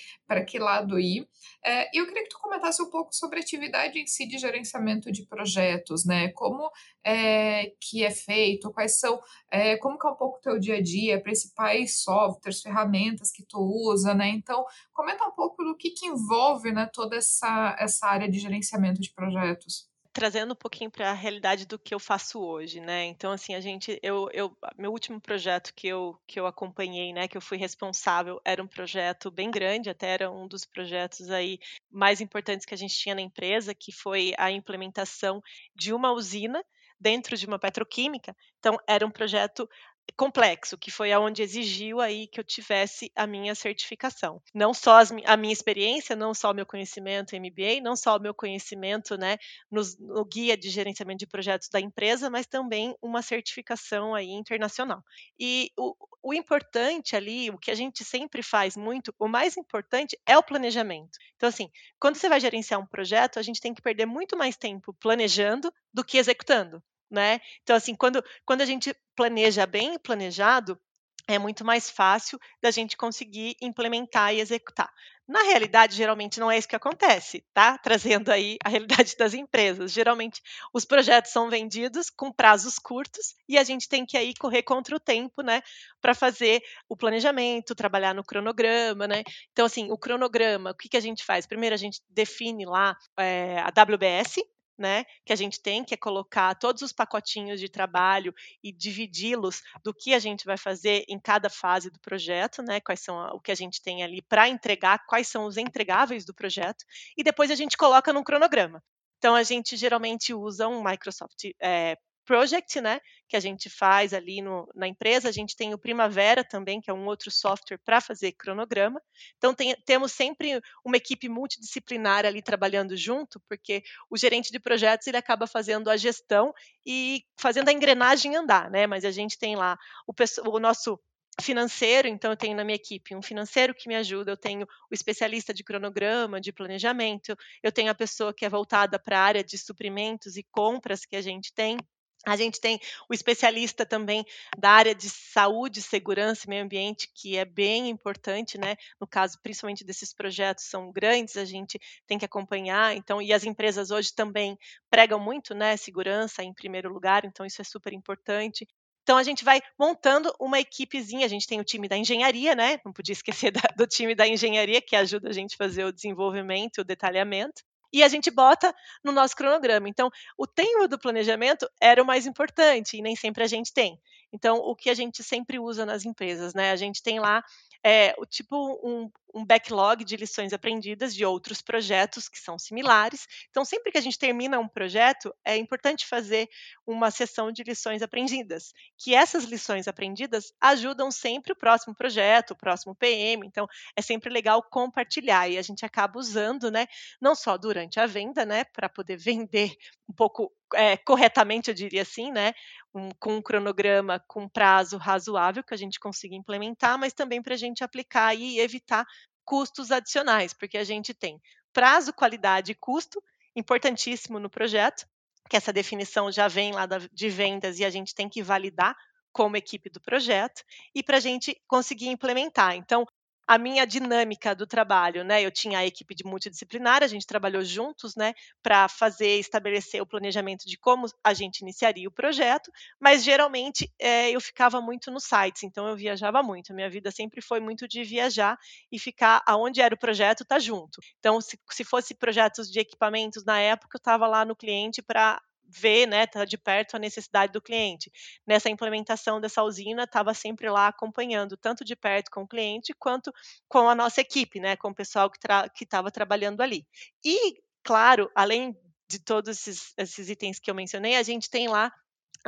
que 0.48 0.58
lado 0.58 0.98
ir. 0.98 1.28
É, 1.62 1.90
eu 1.96 2.06
queria 2.06 2.22
que 2.22 2.30
tu 2.30 2.38
comentasse 2.38 2.80
um 2.80 2.88
pouco 2.88 3.14
sobre 3.14 3.38
a 3.38 3.42
atividade 3.42 3.98
em 3.98 4.06
si 4.06 4.26
de 4.26 4.38
gerenciamento 4.38 5.12
de 5.12 5.26
projetos, 5.26 6.06
né? 6.06 6.30
Como 6.32 6.70
é, 7.04 7.72
que 7.78 8.02
é 8.02 8.10
feito, 8.10 8.72
quais 8.72 8.98
são, 8.98 9.20
é, 9.50 9.76
como 9.76 9.98
que 9.98 10.06
é 10.06 10.10
um 10.10 10.16
pouco 10.16 10.38
o 10.38 10.40
teu 10.40 10.58
dia 10.58 10.76
a 10.76 10.82
dia, 10.82 11.22
principais 11.22 12.02
softwares, 12.02 12.62
ferramentas 12.62 13.30
que 13.30 13.44
tu 13.44 13.58
usa, 13.58 14.14
né? 14.14 14.30
Então, 14.30 14.64
comenta 14.94 15.26
um 15.26 15.32
pouco 15.32 15.62
do 15.62 15.76
que, 15.76 15.90
que 15.90 16.06
envolve 16.06 16.72
né, 16.72 16.88
toda 16.90 17.16
essa, 17.16 17.76
essa 17.78 18.06
área 18.06 18.30
de 18.30 18.38
gerenciamento 18.38 19.02
de 19.02 19.12
projetos 19.12 19.91
trazendo 20.12 20.52
um 20.52 20.56
pouquinho 20.56 20.90
para 20.90 21.10
a 21.10 21.14
realidade 21.14 21.66
do 21.66 21.78
que 21.78 21.94
eu 21.94 21.98
faço 21.98 22.40
hoje, 22.40 22.80
né? 22.80 23.04
Então, 23.04 23.32
assim, 23.32 23.54
a 23.54 23.60
gente, 23.60 23.98
eu, 24.02 24.28
eu, 24.32 24.56
meu 24.76 24.92
último 24.92 25.20
projeto 25.20 25.72
que 25.74 25.88
eu, 25.88 26.18
que 26.26 26.38
eu 26.38 26.46
acompanhei, 26.46 27.12
né, 27.12 27.26
que 27.26 27.36
eu 27.36 27.40
fui 27.40 27.56
responsável, 27.56 28.40
era 28.44 28.62
um 28.62 28.66
projeto 28.66 29.30
bem 29.30 29.50
grande, 29.50 29.88
até 29.90 30.08
era 30.08 30.30
um 30.30 30.46
dos 30.46 30.64
projetos 30.64 31.30
aí 31.30 31.58
mais 31.90 32.20
importantes 32.20 32.66
que 32.66 32.74
a 32.74 32.78
gente 32.78 32.94
tinha 32.94 33.14
na 33.14 33.22
empresa, 33.22 33.74
que 33.74 33.92
foi 33.92 34.34
a 34.38 34.50
implementação 34.50 35.42
de 35.74 35.92
uma 35.94 36.12
usina 36.12 36.62
dentro 37.00 37.36
de 37.36 37.46
uma 37.46 37.58
petroquímica. 37.58 38.36
Então, 38.58 38.76
era 38.86 39.04
um 39.04 39.10
projeto 39.10 39.68
complexo, 40.16 40.78
que 40.78 40.90
foi 40.90 41.12
aonde 41.12 41.42
exigiu 41.42 42.00
aí 42.00 42.26
que 42.26 42.38
eu 42.38 42.44
tivesse 42.44 43.10
a 43.14 43.26
minha 43.26 43.54
certificação. 43.54 44.40
Não 44.54 44.74
só 44.74 44.98
as, 44.98 45.10
a 45.26 45.36
minha 45.36 45.52
experiência, 45.52 46.14
não 46.14 46.34
só 46.34 46.50
o 46.50 46.54
meu 46.54 46.66
conhecimento 46.66 47.36
MBA, 47.36 47.80
não 47.82 47.96
só 47.96 48.16
o 48.16 48.20
meu 48.20 48.34
conhecimento 48.34 49.16
né, 49.16 49.38
no, 49.70 49.82
no, 50.00 50.24
guia 50.24 50.56
de 50.56 50.70
gerenciamento 50.70 51.18
de 51.18 51.26
projetos 51.26 51.68
da 51.68 51.80
empresa, 51.80 52.30
mas 52.30 52.46
também 52.46 52.94
uma 53.02 53.22
certificação 53.22 54.14
aí 54.14 54.30
internacional. 54.30 55.02
E 55.38 55.70
o, 55.76 55.94
o 56.22 56.34
importante 56.34 57.16
ali, 57.16 57.50
o 57.50 57.58
que 57.58 57.70
a 57.70 57.74
gente 57.74 58.04
sempre 58.04 58.42
faz 58.42 58.76
muito, 58.76 59.14
o 59.18 59.28
mais 59.28 59.56
importante 59.56 60.18
é 60.26 60.36
o 60.36 60.42
planejamento. 60.42 61.18
Então, 61.36 61.48
assim, 61.48 61.70
quando 61.98 62.16
você 62.16 62.28
vai 62.28 62.40
gerenciar 62.40 62.80
um 62.80 62.86
projeto, 62.86 63.38
a 63.38 63.42
gente 63.42 63.60
tem 63.60 63.74
que 63.74 63.82
perder 63.82 64.06
muito 64.06 64.36
mais 64.36 64.56
tempo 64.56 64.94
planejando 64.94 65.72
do 65.92 66.04
que 66.04 66.18
executando 66.18 66.82
né? 67.12 67.40
Então, 67.62 67.76
assim, 67.76 67.94
quando, 67.94 68.24
quando 68.44 68.62
a 68.62 68.66
gente 68.66 68.94
planeja 69.14 69.66
bem 69.66 69.98
planejado, 69.98 70.80
é 71.28 71.38
muito 71.38 71.64
mais 71.64 71.90
fácil 71.90 72.38
da 72.60 72.70
gente 72.70 72.96
conseguir 72.96 73.56
implementar 73.60 74.34
e 74.34 74.40
executar. 74.40 74.92
Na 75.26 75.44
realidade, 75.44 75.94
geralmente 75.94 76.40
não 76.40 76.50
é 76.50 76.58
isso 76.58 76.68
que 76.68 76.74
acontece, 76.74 77.44
tá? 77.54 77.78
Trazendo 77.78 78.30
aí 78.30 78.58
a 78.64 78.68
realidade 78.68 79.14
das 79.16 79.34
empresas. 79.34 79.92
Geralmente, 79.92 80.42
os 80.74 80.84
projetos 80.84 81.30
são 81.30 81.48
vendidos 81.48 82.10
com 82.10 82.32
prazos 82.32 82.78
curtos 82.78 83.34
e 83.48 83.56
a 83.56 83.62
gente 83.62 83.88
tem 83.88 84.04
que 84.04 84.16
aí 84.16 84.34
correr 84.34 84.62
contra 84.62 84.96
o 84.96 85.00
tempo, 85.00 85.42
né, 85.42 85.62
para 86.00 86.14
fazer 86.14 86.60
o 86.88 86.96
planejamento, 86.96 87.74
trabalhar 87.74 88.14
no 88.14 88.24
cronograma, 88.24 89.06
né? 89.06 89.22
Então, 89.52 89.64
assim, 89.64 89.90
o 89.90 89.96
cronograma, 89.96 90.70
o 90.70 90.74
que, 90.74 90.88
que 90.88 90.96
a 90.96 91.00
gente 91.00 91.24
faz? 91.24 91.46
Primeiro, 91.46 91.74
a 91.74 91.78
gente 91.78 92.00
define 92.10 92.66
lá 92.66 92.96
é, 93.16 93.60
a 93.60 93.68
WBS, 93.68 94.42
né, 94.76 95.04
que 95.24 95.32
a 95.32 95.36
gente 95.36 95.60
tem, 95.60 95.84
que 95.84 95.94
é 95.94 95.96
colocar 95.96 96.54
todos 96.54 96.82
os 96.82 96.92
pacotinhos 96.92 97.60
de 97.60 97.68
trabalho 97.68 98.34
e 98.62 98.72
dividi-los 98.72 99.62
do 99.84 99.94
que 99.94 100.14
a 100.14 100.18
gente 100.18 100.44
vai 100.44 100.56
fazer 100.56 101.04
em 101.08 101.20
cada 101.20 101.48
fase 101.50 101.90
do 101.90 102.00
projeto, 102.00 102.62
né, 102.62 102.80
quais 102.80 103.00
são 103.00 103.16
o 103.34 103.40
que 103.40 103.52
a 103.52 103.54
gente 103.54 103.82
tem 103.82 104.02
ali 104.02 104.22
para 104.22 104.48
entregar, 104.48 105.04
quais 105.06 105.28
são 105.28 105.46
os 105.46 105.56
entregáveis 105.56 106.24
do 106.24 106.34
projeto, 106.34 106.84
e 107.16 107.22
depois 107.22 107.50
a 107.50 107.54
gente 107.54 107.76
coloca 107.76 108.12
num 108.12 108.24
cronograma. 108.24 108.82
Então 109.18 109.34
a 109.34 109.42
gente 109.42 109.76
geralmente 109.76 110.34
usa 110.34 110.66
um 110.66 110.82
Microsoft 110.82 111.44
é, 111.60 111.96
Project, 112.24 112.80
né, 112.80 113.00
que 113.28 113.36
a 113.36 113.40
gente 113.40 113.68
faz 113.68 114.14
ali 114.14 114.40
no, 114.40 114.68
na 114.74 114.86
empresa. 114.86 115.28
A 115.28 115.32
gente 115.32 115.56
tem 115.56 115.74
o 115.74 115.78
Primavera 115.78 116.44
também, 116.44 116.80
que 116.80 116.90
é 116.90 116.94
um 116.94 117.06
outro 117.06 117.30
software 117.30 117.78
para 117.84 118.00
fazer 118.00 118.32
cronograma. 118.32 119.00
Então, 119.36 119.54
tem, 119.54 119.74
temos 119.84 120.12
sempre 120.12 120.60
uma 120.84 120.96
equipe 120.96 121.28
multidisciplinar 121.28 122.24
ali 122.24 122.42
trabalhando 122.42 122.96
junto, 122.96 123.40
porque 123.48 123.82
o 124.10 124.16
gerente 124.16 124.52
de 124.52 124.60
projetos 124.60 125.06
ele 125.06 125.16
acaba 125.16 125.46
fazendo 125.46 125.90
a 125.90 125.96
gestão 125.96 126.52
e 126.86 127.24
fazendo 127.36 127.68
a 127.68 127.72
engrenagem 127.72 128.36
andar, 128.36 128.70
né? 128.70 128.86
Mas 128.86 129.04
a 129.04 129.10
gente 129.10 129.38
tem 129.38 129.56
lá 129.56 129.78
o, 130.06 130.12
o 130.50 130.58
nosso 130.58 130.98
financeiro, 131.40 132.08
então 132.08 132.30
eu 132.30 132.36
tenho 132.36 132.56
na 132.56 132.64
minha 132.64 132.76
equipe 132.76 133.14
um 133.14 133.22
financeiro 133.22 133.74
que 133.74 133.88
me 133.88 133.96
ajuda, 133.96 134.32
eu 134.32 134.36
tenho 134.36 134.66
o 134.90 134.94
especialista 134.94 135.54
de 135.54 135.64
cronograma, 135.64 136.40
de 136.40 136.52
planejamento, 136.52 137.36
eu 137.62 137.72
tenho 137.72 137.90
a 137.90 137.94
pessoa 137.94 138.34
que 138.34 138.44
é 138.44 138.48
voltada 138.48 138.98
para 138.98 139.18
a 139.18 139.22
área 139.22 139.44
de 139.44 139.56
suprimentos 139.56 140.36
e 140.36 140.42
compras 140.42 141.06
que 141.06 141.16
a 141.16 141.22
gente 141.22 141.52
tem, 141.54 141.78
a 142.26 142.36
gente 142.36 142.60
tem 142.60 142.80
o 143.08 143.14
especialista 143.14 143.84
também 143.84 144.24
da 144.56 144.70
área 144.70 144.94
de 144.94 145.10
saúde, 145.10 145.82
segurança 145.82 146.46
e 146.46 146.48
meio 146.48 146.64
ambiente, 146.64 147.10
que 147.14 147.36
é 147.36 147.44
bem 147.44 147.88
importante, 147.88 148.58
né? 148.58 148.76
No 149.00 149.06
caso, 149.06 149.38
principalmente 149.42 149.84
desses 149.84 150.14
projetos 150.14 150.64
são 150.64 150.92
grandes, 150.92 151.36
a 151.36 151.44
gente 151.44 151.80
tem 152.06 152.18
que 152.18 152.24
acompanhar. 152.24 152.96
Então, 152.96 153.20
e 153.20 153.32
as 153.32 153.44
empresas 153.44 153.90
hoje 153.90 154.14
também 154.14 154.56
pregam 154.90 155.18
muito, 155.18 155.54
né? 155.54 155.76
Segurança 155.76 156.42
em 156.42 156.54
primeiro 156.54 156.92
lugar, 156.92 157.24
então 157.24 157.44
isso 157.44 157.60
é 157.60 157.64
super 157.64 157.92
importante. 157.92 158.66
Então 159.02 159.16
a 159.16 159.22
gente 159.24 159.44
vai 159.44 159.60
montando 159.78 160.32
uma 160.40 160.60
equipezinha. 160.60 161.26
A 161.26 161.28
gente 161.28 161.46
tem 161.46 161.60
o 161.60 161.64
time 161.64 161.88
da 161.88 161.96
engenharia, 161.96 162.54
né? 162.54 162.78
Não 162.84 162.92
podia 162.92 163.12
esquecer 163.18 163.50
da, 163.50 163.62
do 163.76 163.86
time 163.86 164.14
da 164.14 164.28
engenharia 164.28 164.80
que 164.80 164.94
ajuda 164.94 165.28
a 165.28 165.32
gente 165.32 165.54
a 165.54 165.58
fazer 165.58 165.84
o 165.84 165.92
desenvolvimento, 165.92 166.78
o 166.78 166.84
detalhamento 166.84 167.62
e 167.92 168.02
a 168.02 168.08
gente 168.08 168.30
bota 168.30 168.74
no 169.04 169.12
nosso 169.12 169.36
cronograma. 169.36 169.88
Então, 169.88 170.10
o 170.38 170.46
tempo 170.46 170.88
do 170.88 170.98
planejamento 170.98 171.68
era 171.80 172.02
o 172.02 172.06
mais 172.06 172.26
importante 172.26 172.96
e 172.96 173.02
nem 173.02 173.16
sempre 173.16 173.44
a 173.44 173.46
gente 173.46 173.72
tem. 173.72 173.98
Então, 174.32 174.56
o 174.56 174.74
que 174.74 174.88
a 174.88 174.94
gente 174.94 175.22
sempre 175.22 175.58
usa 175.58 175.84
nas 175.84 176.04
empresas, 176.04 176.54
né? 176.54 176.70
A 176.70 176.76
gente 176.76 177.02
tem 177.02 177.20
lá 177.20 177.44
é, 177.84 178.14
o 178.16 178.24
tipo 178.24 178.56
um, 178.82 179.10
um, 179.34 179.44
backlog 179.44 180.04
de 180.04 180.16
lições 180.16 180.52
aprendidas 180.52 181.14
de 181.14 181.24
outros 181.24 181.60
projetos 181.60 182.28
que 182.28 182.38
são 182.38 182.56
similares. 182.58 183.26
Então, 183.50 183.64
sempre 183.64 183.90
que 183.90 183.98
a 183.98 184.00
gente 184.00 184.18
termina 184.18 184.58
um 184.58 184.68
projeto, 184.68 185.34
é 185.44 185.56
importante 185.56 186.06
fazer 186.06 186.48
uma 186.86 187.10
sessão 187.10 187.50
de 187.50 187.64
lições 187.64 188.00
aprendidas, 188.00 188.72
que 188.96 189.14
essas 189.14 189.44
lições 189.44 189.88
aprendidas 189.88 190.52
ajudam 190.60 191.10
sempre 191.10 191.52
o 191.52 191.56
próximo 191.56 191.94
projeto, 191.94 192.52
o 192.52 192.56
próximo 192.56 192.94
PM. 192.94 193.46
Então, 193.46 193.66
é 193.96 194.00
sempre 194.00 194.30
legal 194.30 194.62
compartilhar 194.62 195.48
e 195.48 195.58
a 195.58 195.62
gente 195.62 195.84
acaba 195.84 196.18
usando, 196.18 196.70
né, 196.70 196.86
não 197.20 197.34
só 197.34 197.58
durante 197.58 197.98
a 197.98 198.06
venda, 198.06 198.46
né, 198.46 198.64
para 198.64 198.88
poder 198.88 199.16
vender 199.32 199.76
um 200.08 200.14
pouco 200.14 200.52
é, 200.74 200.96
corretamente, 200.96 201.70
eu 201.70 201.74
diria 201.74 202.02
assim, 202.02 202.30
né? 202.30 202.52
Um, 202.94 203.10
com 203.18 203.36
um 203.36 203.42
cronograma 203.42 204.22
com 204.26 204.48
prazo 204.48 204.96
razoável 204.98 205.64
que 205.64 205.74
a 205.74 205.76
gente 205.76 205.98
consiga 205.98 206.34
implementar, 206.34 206.98
mas 206.98 207.12
também 207.12 207.42
para 207.42 207.54
a 207.54 207.56
gente 207.58 207.82
aplicar 207.82 208.34
e 208.34 208.58
evitar 208.60 209.06
custos 209.44 209.90
adicionais, 209.90 210.52
porque 210.52 210.78
a 210.78 210.84
gente 210.84 211.14
tem 211.14 211.40
prazo, 211.72 212.12
qualidade 212.12 212.72
e 212.72 212.74
custo, 212.74 213.22
importantíssimo 213.56 214.38
no 214.38 214.50
projeto, 214.50 215.06
que 215.48 215.56
essa 215.56 215.72
definição 215.72 216.30
já 216.30 216.48
vem 216.48 216.72
lá 216.72 216.86
da, 216.86 216.98
de 216.98 217.28
vendas 217.28 217.78
e 217.78 217.84
a 217.84 217.90
gente 217.90 218.14
tem 218.14 218.28
que 218.28 218.42
validar 218.42 218.94
como 219.32 219.56
equipe 219.56 219.88
do 219.90 220.00
projeto 220.00 220.62
e 220.94 221.02
para 221.02 221.16
a 221.16 221.20
gente 221.20 221.60
conseguir 221.66 222.08
implementar. 222.08 222.76
Então, 222.76 223.06
a 223.46 223.58
minha 223.58 223.86
dinâmica 223.86 224.54
do 224.54 224.66
trabalho, 224.66 225.24
né? 225.24 225.42
Eu 225.42 225.50
tinha 225.50 225.78
a 225.78 225.86
equipe 225.86 226.14
de 226.14 226.24
multidisciplinar, 226.24 227.02
a 227.02 227.06
gente 227.06 227.26
trabalhou 227.26 227.64
juntos, 227.64 228.14
né, 228.16 228.34
para 228.62 228.88
fazer 228.88 229.38
estabelecer 229.38 230.00
o 230.00 230.06
planejamento 230.06 230.64
de 230.66 230.76
como 230.78 231.06
a 231.24 231.34
gente 231.34 231.60
iniciaria 231.60 232.08
o 232.08 232.12
projeto, 232.12 232.70
mas 233.00 233.22
geralmente 233.24 233.90
é, 233.98 234.30
eu 234.30 234.40
ficava 234.40 234.80
muito 234.80 235.10
nos 235.10 235.24
sites, 235.24 235.62
então 235.64 235.86
eu 235.88 235.96
viajava 235.96 236.42
muito. 236.42 236.72
A 236.72 236.74
minha 236.74 236.90
vida 236.90 237.10
sempre 237.10 237.40
foi 237.42 237.60
muito 237.60 237.86
de 237.88 238.04
viajar 238.04 238.56
e 238.90 238.98
ficar 238.98 239.42
aonde 239.46 239.80
era 239.80 239.94
o 239.94 239.98
projeto, 239.98 240.44
tá 240.44 240.58
junto. 240.58 241.00
Então, 241.18 241.40
se, 241.40 241.58
se 241.70 241.84
fosse 241.84 242.14
projetos 242.14 242.70
de 242.70 242.80
equipamentos 242.80 243.44
na 243.44 243.58
época, 243.60 243.96
eu 243.96 243.98
estava 243.98 244.26
lá 244.26 244.44
no 244.44 244.56
cliente 244.56 245.02
para 245.02 245.40
ver, 245.68 246.06
né, 246.06 246.26
tá 246.26 246.44
de 246.44 246.58
perto 246.58 246.96
a 246.96 246.98
necessidade 246.98 247.52
do 247.52 247.62
cliente. 247.62 248.10
Nessa 248.46 248.68
implementação 248.68 249.40
dessa 249.40 249.62
usina, 249.62 250.04
estava 250.04 250.34
sempre 250.34 250.68
lá 250.68 250.88
acompanhando, 250.88 251.56
tanto 251.56 251.84
de 251.84 251.96
perto 251.96 252.30
com 252.30 252.42
o 252.42 252.48
cliente, 252.48 252.94
quanto 252.98 253.32
com 253.68 253.88
a 253.88 253.94
nossa 253.94 254.20
equipe, 254.20 254.60
né, 254.60 254.76
com 254.76 254.88
o 254.88 254.94
pessoal 254.94 255.30
que 255.30 255.38
estava 255.84 256.10
tra 256.10 256.22
trabalhando 256.22 256.60
ali. 256.60 256.86
E, 257.24 257.56
claro, 257.82 258.30
além 258.34 258.76
de 259.08 259.18
todos 259.18 259.58
esses, 259.58 259.92
esses 259.98 260.30
itens 260.30 260.58
que 260.58 260.70
eu 260.70 260.74
mencionei, 260.74 261.16
a 261.16 261.22
gente 261.22 261.50
tem 261.50 261.68
lá 261.68 261.92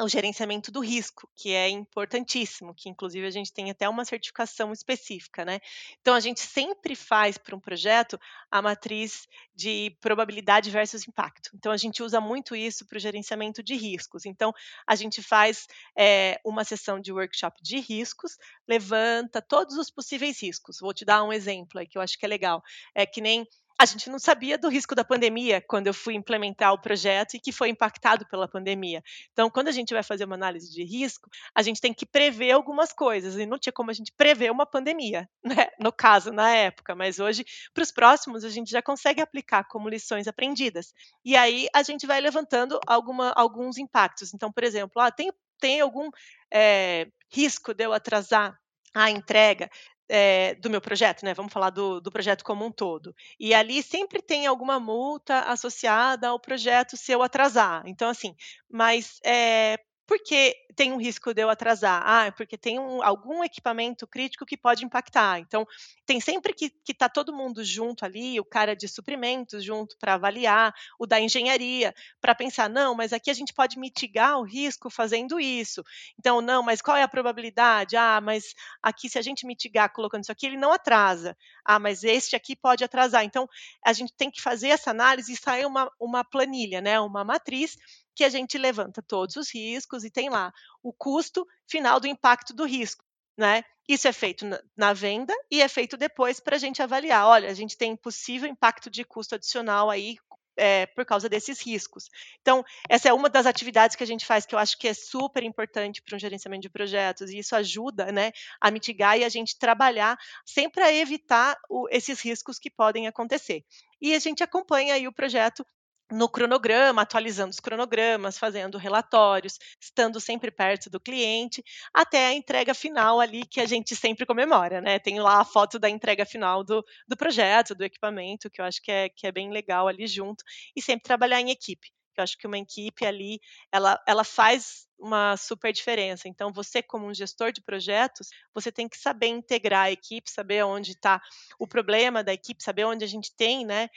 o 0.03 0.09
gerenciamento 0.09 0.73
do 0.73 0.81
risco, 0.81 1.31
que 1.37 1.53
é 1.53 1.69
importantíssimo, 1.69 2.75
que 2.75 2.89
inclusive 2.89 3.27
a 3.27 3.31
gente 3.31 3.53
tem 3.53 3.71
até 3.71 3.89
uma 3.89 4.05
certificação 4.05 4.73
específica, 4.73 5.45
né? 5.45 5.61
Então 6.01 6.15
a 6.15 6.21
gente 6.21 6.41
sempre 6.41 6.97
faz 6.97 7.39
para 7.39 7.55
um 7.55 7.61
projeto 7.61 8.19
a 8.51 8.61
matriz 8.61 9.29
de 9.55 9.97
probabilidade 10.01 10.71
versus 10.71 11.07
impacto. 11.07 11.51
Então 11.55 11.71
a 11.71 11.77
gente 11.77 12.03
usa 12.03 12.21
muito 12.21 12.57
isso 12.57 12.85
para 12.87 12.97
o 12.97 13.01
gerenciamento 13.01 13.63
de 13.63 13.75
riscos. 13.77 14.27
Então 14.27 14.53
a 14.87 14.97
gente 14.97 15.23
faz 15.23 15.67
é, 15.97 16.41
uma 16.45 16.65
sessão 16.65 17.01
de 17.01 17.13
workshop 17.13 17.63
de 17.63 17.79
riscos, 17.79 18.37
levanta 18.67 19.41
todos 19.41 19.77
os 19.77 19.91
possíveis 19.91 20.43
riscos. 20.43 20.79
Vou 20.81 20.93
te 20.93 21.05
dar 21.05 21.23
um 21.23 21.33
exemplo 21.33 21.79
aí 21.79 21.87
que 21.87 21.97
eu 21.97 22.03
acho 22.03 22.19
que 22.19 22.25
é 22.25 22.29
legal. 22.29 22.63
É 22.95 23.07
que 23.07 23.21
nem 23.21 23.47
a 23.79 23.87
gente 23.87 24.09
não 24.09 24.19
sabia 24.19 24.57
do 24.57 24.69
risco 24.69 24.95
da 24.95 25.05
pandemia 25.05 25.61
quando 25.61 25.89
eu 25.89 25.95
fui 25.95 26.15
implementar 26.15 26.73
o 26.73 26.81
projeto 26.81 27.35
e 27.35 27.41
que 27.41 27.51
foi 27.51 27.69
impactado 27.69 28.27
pela 28.27 28.47
pandemia. 28.47 29.03
Então, 29.33 29.51
quando 29.51 29.69
a 29.69 29.73
gente 29.73 29.93
vai 29.93 30.03
fazer 30.03 30.25
uma 30.25 30.37
análise 30.37 30.73
de 30.73 30.85
risco, 30.85 31.29
a 31.55 31.61
gente 31.61 31.81
tem 31.81 31.93
que 31.93 32.07
prever 32.07 32.53
algumas 32.53 32.93
coisas 32.93 33.37
e 33.37 33.45
não 33.47 33.59
tinha 33.59 33.73
como 33.73 33.91
a 33.91 33.95
gente 33.95 34.13
prever 34.13 34.51
uma 34.51 34.65
pandemia, 34.65 35.29
né? 35.45 35.69
No 35.79 35.93
caso, 35.93 36.33
na 36.33 36.55
época, 36.55 36.95
mas 36.95 37.19
hoje, 37.19 37.45
para 37.73 37.83
os 37.83 37.91
próximos, 37.91 38.45
a 38.45 38.49
gente 38.49 38.71
já 38.71 38.81
consegue 38.81 39.21
aplicar 39.21 39.65
como 39.65 39.89
lições 39.89 40.29
aprendidas. 40.29 40.95
E 41.25 41.37
aí 41.37 41.67
a 41.75 41.83
gente 41.83 42.07
vai 42.07 42.21
levantando 42.21 42.79
alguma, 42.87 43.33
alguns 43.33 43.77
impactos. 43.77 44.33
Então, 44.33 44.53
por 44.53 44.63
exemplo, 44.63 45.03
ah, 45.03 45.11
tem, 45.11 45.33
tem 45.59 45.81
algum 45.81 46.11
é, 46.53 47.09
risco 47.29 47.75
de 47.75 47.85
eu 47.85 47.93
atrasar 47.93 48.57
a 48.95 49.11
entrega 49.11 49.69
é, 50.09 50.55
do 50.57 50.71
meu 50.71 50.81
projeto, 50.81 51.25
né? 51.25 51.35
Vamos 51.35 51.53
falar 51.53 51.71
do, 51.71 52.01
do, 52.01 52.11
projeto 52.11 52.45
como 52.45 52.65
um 52.65 52.73
todo. 52.73 53.15
E 53.39 53.55
ali 53.55 53.83
sempre 53.83 54.23
tem 54.23 54.47
alguma 54.47 54.79
multa 54.79 55.41
associada 55.41 56.29
ao 56.29 56.39
projeto 56.39 56.97
se 56.97 57.13
eu 57.13 57.23
atrasar. 57.23 57.83
Então, 57.87 58.09
assim, 58.09 58.35
mas 58.69 59.19
é, 59.25 59.79
porque 60.07 60.55
tem 60.77 60.93
um 60.93 60.99
risco 60.99 61.33
de 61.33 61.43
eu 61.43 61.49
atrasar? 61.49 62.03
Ah, 62.05 62.33
porque 62.33 62.59
tem 62.59 62.79
um, 62.79 63.03
algum 63.03 63.43
equipamento 63.45 64.07
crítico 64.07 64.45
que 64.45 64.57
pode 64.57 64.85
impactar. 64.85 65.39
Então, 65.39 65.67
tem 66.05 66.21
sempre 66.21 66.53
que 66.53 66.67
estar 66.89 67.09
tá 67.09 67.09
todo 67.09 67.35
mundo 67.35 67.65
junto 67.65 68.05
ali, 68.05 68.39
o 68.39 68.45
cara 68.45 68.75
de 68.75 68.89
suprimentos 68.89 69.65
junto 69.65 69.97
para 69.99 70.15
avaliar, 70.15 70.75
o 70.99 71.07
da 71.07 71.21
engenharia, 71.21 71.95
para 72.21 72.35
pensar, 72.35 72.69
não, 72.69 72.95
mas 72.95 73.13
aqui 73.13 73.31
a 73.31 73.35
gente 73.35 73.55
pode 73.55 73.79
mitigar 73.79 74.39
o 74.39 74.43
risco 74.43 74.91
fazendo 74.91 75.41
isso. 75.41 75.83
Então, 76.19 76.41
não, 76.41 76.63
mas 76.63 76.83
qual 76.83 76.97
é 76.97 77.03
a 77.03 77.09
probabilidade? 77.09 77.97
Ah, 77.97 78.21
mas 78.21 78.55
aqui 78.83 79.09
se 79.09 79.19
a 79.19 79.23
gente 79.23 79.47
mitigar 79.47 79.93
colocando 79.93 80.25
isso 80.25 80.33
aqui, 80.33 80.47
ele 80.47 80.57
não 80.57 80.73
atrasa. 80.73 81.37
Ah, 81.65 81.79
mas 81.79 82.05
este 82.05 82.37
aqui 82.37 82.55
pode 82.57 82.85
atrasar. 82.85 83.25
Então, 83.25 83.49
a 83.85 83.93
gente 83.93 84.13
tem 84.15 84.31
que 84.31 84.43
fazer 84.43 84.69
essa 84.69 84.91
análise 84.91 85.33
e 85.33 85.37
sair 85.37 85.67
uma, 85.67 85.91
uma 85.99 86.25
planilha, 86.25 86.81
né, 86.81 87.01
uma 87.01 87.25
matriz 87.25 87.77
que 88.15 88.25
a 88.25 88.29
gente 88.29 88.57
levanta 88.59 89.03
todos 89.03 89.37
os 89.37 89.53
riscos 89.53 90.05
e 90.05 90.11
tem 90.11 90.29
lá 90.29 90.53
o 90.83 90.93
custo 90.93 91.47
final 91.67 91.99
do 91.99 92.07
impacto 92.07 92.55
do 92.55 92.65
risco. 92.65 93.05
Né? 93.37 93.65
Isso 93.89 94.07
é 94.07 94.13
feito 94.13 94.47
na, 94.77 94.93
venda 94.93 95.35
e 95.51 95.61
é 95.61 95.69
feito 95.69 95.97
depois 95.97 96.39
para 96.39 96.57
a 96.57 96.59
gente 96.59 96.81
avaliar. 96.81 97.27
Olha, 97.27 97.51
a 97.51 97.55
gente 97.55 97.77
tem 97.77 97.97
possível 97.97 98.49
impacto 98.49 98.89
de 98.89 99.05
custo 99.05 99.35
adicional 99.35 99.91
aí 99.91 100.17
é, 100.57 100.87
por 100.87 101.05
causa 101.05 101.29
desses 101.29 101.61
riscos. 101.61 102.09
Então, 102.41 102.65
essa 102.89 103.09
é 103.09 103.13
uma 103.13 103.29
das 103.29 103.47
atividades 103.47 103.97
que 103.97 104.03
a 104.03 104.07
gente 104.07 104.25
faz 104.25 104.47
que 104.47 104.55
eu 104.55 104.59
acho 104.59 104.79
que 104.79 104.89
é 104.89 104.95
super 104.95 105.43
importante 105.43 106.03
para 106.03 106.17
um 106.17 106.19
gerenciamento 106.19 106.63
de 106.63 106.71
projetos, 106.71 107.31
e 107.31 107.39
isso 107.39 107.57
ajuda 107.57 108.13
né, 108.13 108.33
a 108.61 108.71
mitigar 108.71 109.19
e 109.19 109.25
a 109.25 109.29
gente 109.29 109.59
trabalhar 109.59 110.17
sempre 110.45 110.83
a 110.83 110.93
evitar 110.93 111.59
o, 111.69 111.89
esses 111.91 112.21
riscos 112.21 112.59
que 112.59 112.71
podem 112.71 113.07
acontecer. 113.07 113.65
E 114.01 114.15
a 114.15 114.19
gente 114.19 114.43
acompanha 114.43 114.95
aí 114.95 115.09
o 115.09 115.13
projeto 115.13 115.67
no 116.13 116.29
cronograma, 116.29 117.03
atualizando 117.03 117.51
os 117.51 117.61
cronogramas, 117.61 118.39
fazendo 118.39 118.79
relatórios, 118.79 119.59
estando 119.81 120.21
sempre 120.21 120.51
perto 120.51 120.91
do 120.91 121.01
cliente, 121.01 121.63
até 121.93 122.27
a 122.27 122.33
entrega 122.35 122.75
final 122.75 123.21
ali 123.21 123.47
que 123.47 123.61
a 123.61 123.67
gente 123.67 123.97
sempre 123.97 124.27
comemora, 124.27 124.81
né? 124.81 124.99
Tem 124.99 125.19
lá 125.21 125.41
a 125.41 125.45
foto 125.45 125.79
da 125.79 125.89
entrega 125.89 126.27
final 126.27 126.63
do, 126.63 126.85
do 127.09 127.17
projeto, 127.17 127.75
do 127.75 127.85
equipamento, 127.85 128.51
que 128.51 128.61
eu 128.61 128.65
acho 128.65 128.83
que 128.83 128.91
é, 128.91 129.09
que 129.09 129.27
é 129.27 129.33
bem 129.33 129.51
legal 129.51 129.89
ali 129.89 130.07
junto, 130.07 130.45
e 130.77 130.83
sempre 130.83 131.05
trabalhar 131.05 131.41
em 131.41 131.51
equipe. 131.51 131.89
Eu 132.17 132.23
acho 132.23 132.39
que 132.39 132.47
uma 132.47 132.59
equipe 132.59 133.05
ali, 133.05 133.41
ela, 133.73 134.01
ela 134.07 134.23
faz 134.25 134.87
uma 135.05 135.37
super 135.37 135.73
diferença. 135.73 136.29
Então, 136.29 136.53
você, 136.53 136.83
como 136.83 137.07
um 137.07 137.15
gestor 137.15 137.53
de 137.53 137.63
projetos, 137.63 138.29
você 138.55 138.73
tem 138.73 138.89
que 138.89 138.97
saber 138.97 139.29
integrar 139.29 139.85
a 139.85 139.91
equipe, 139.91 140.31
saber 140.31 140.65
onde 140.65 140.93
está 140.93 141.21
o 141.59 141.67
problema 141.67 142.25
da 142.25 142.33
equipe, 142.33 142.63
saber 142.63 142.85
onde 142.85 143.05
a 143.05 143.09
gente 143.09 143.35
tem 143.37 143.65
né, 143.67 143.89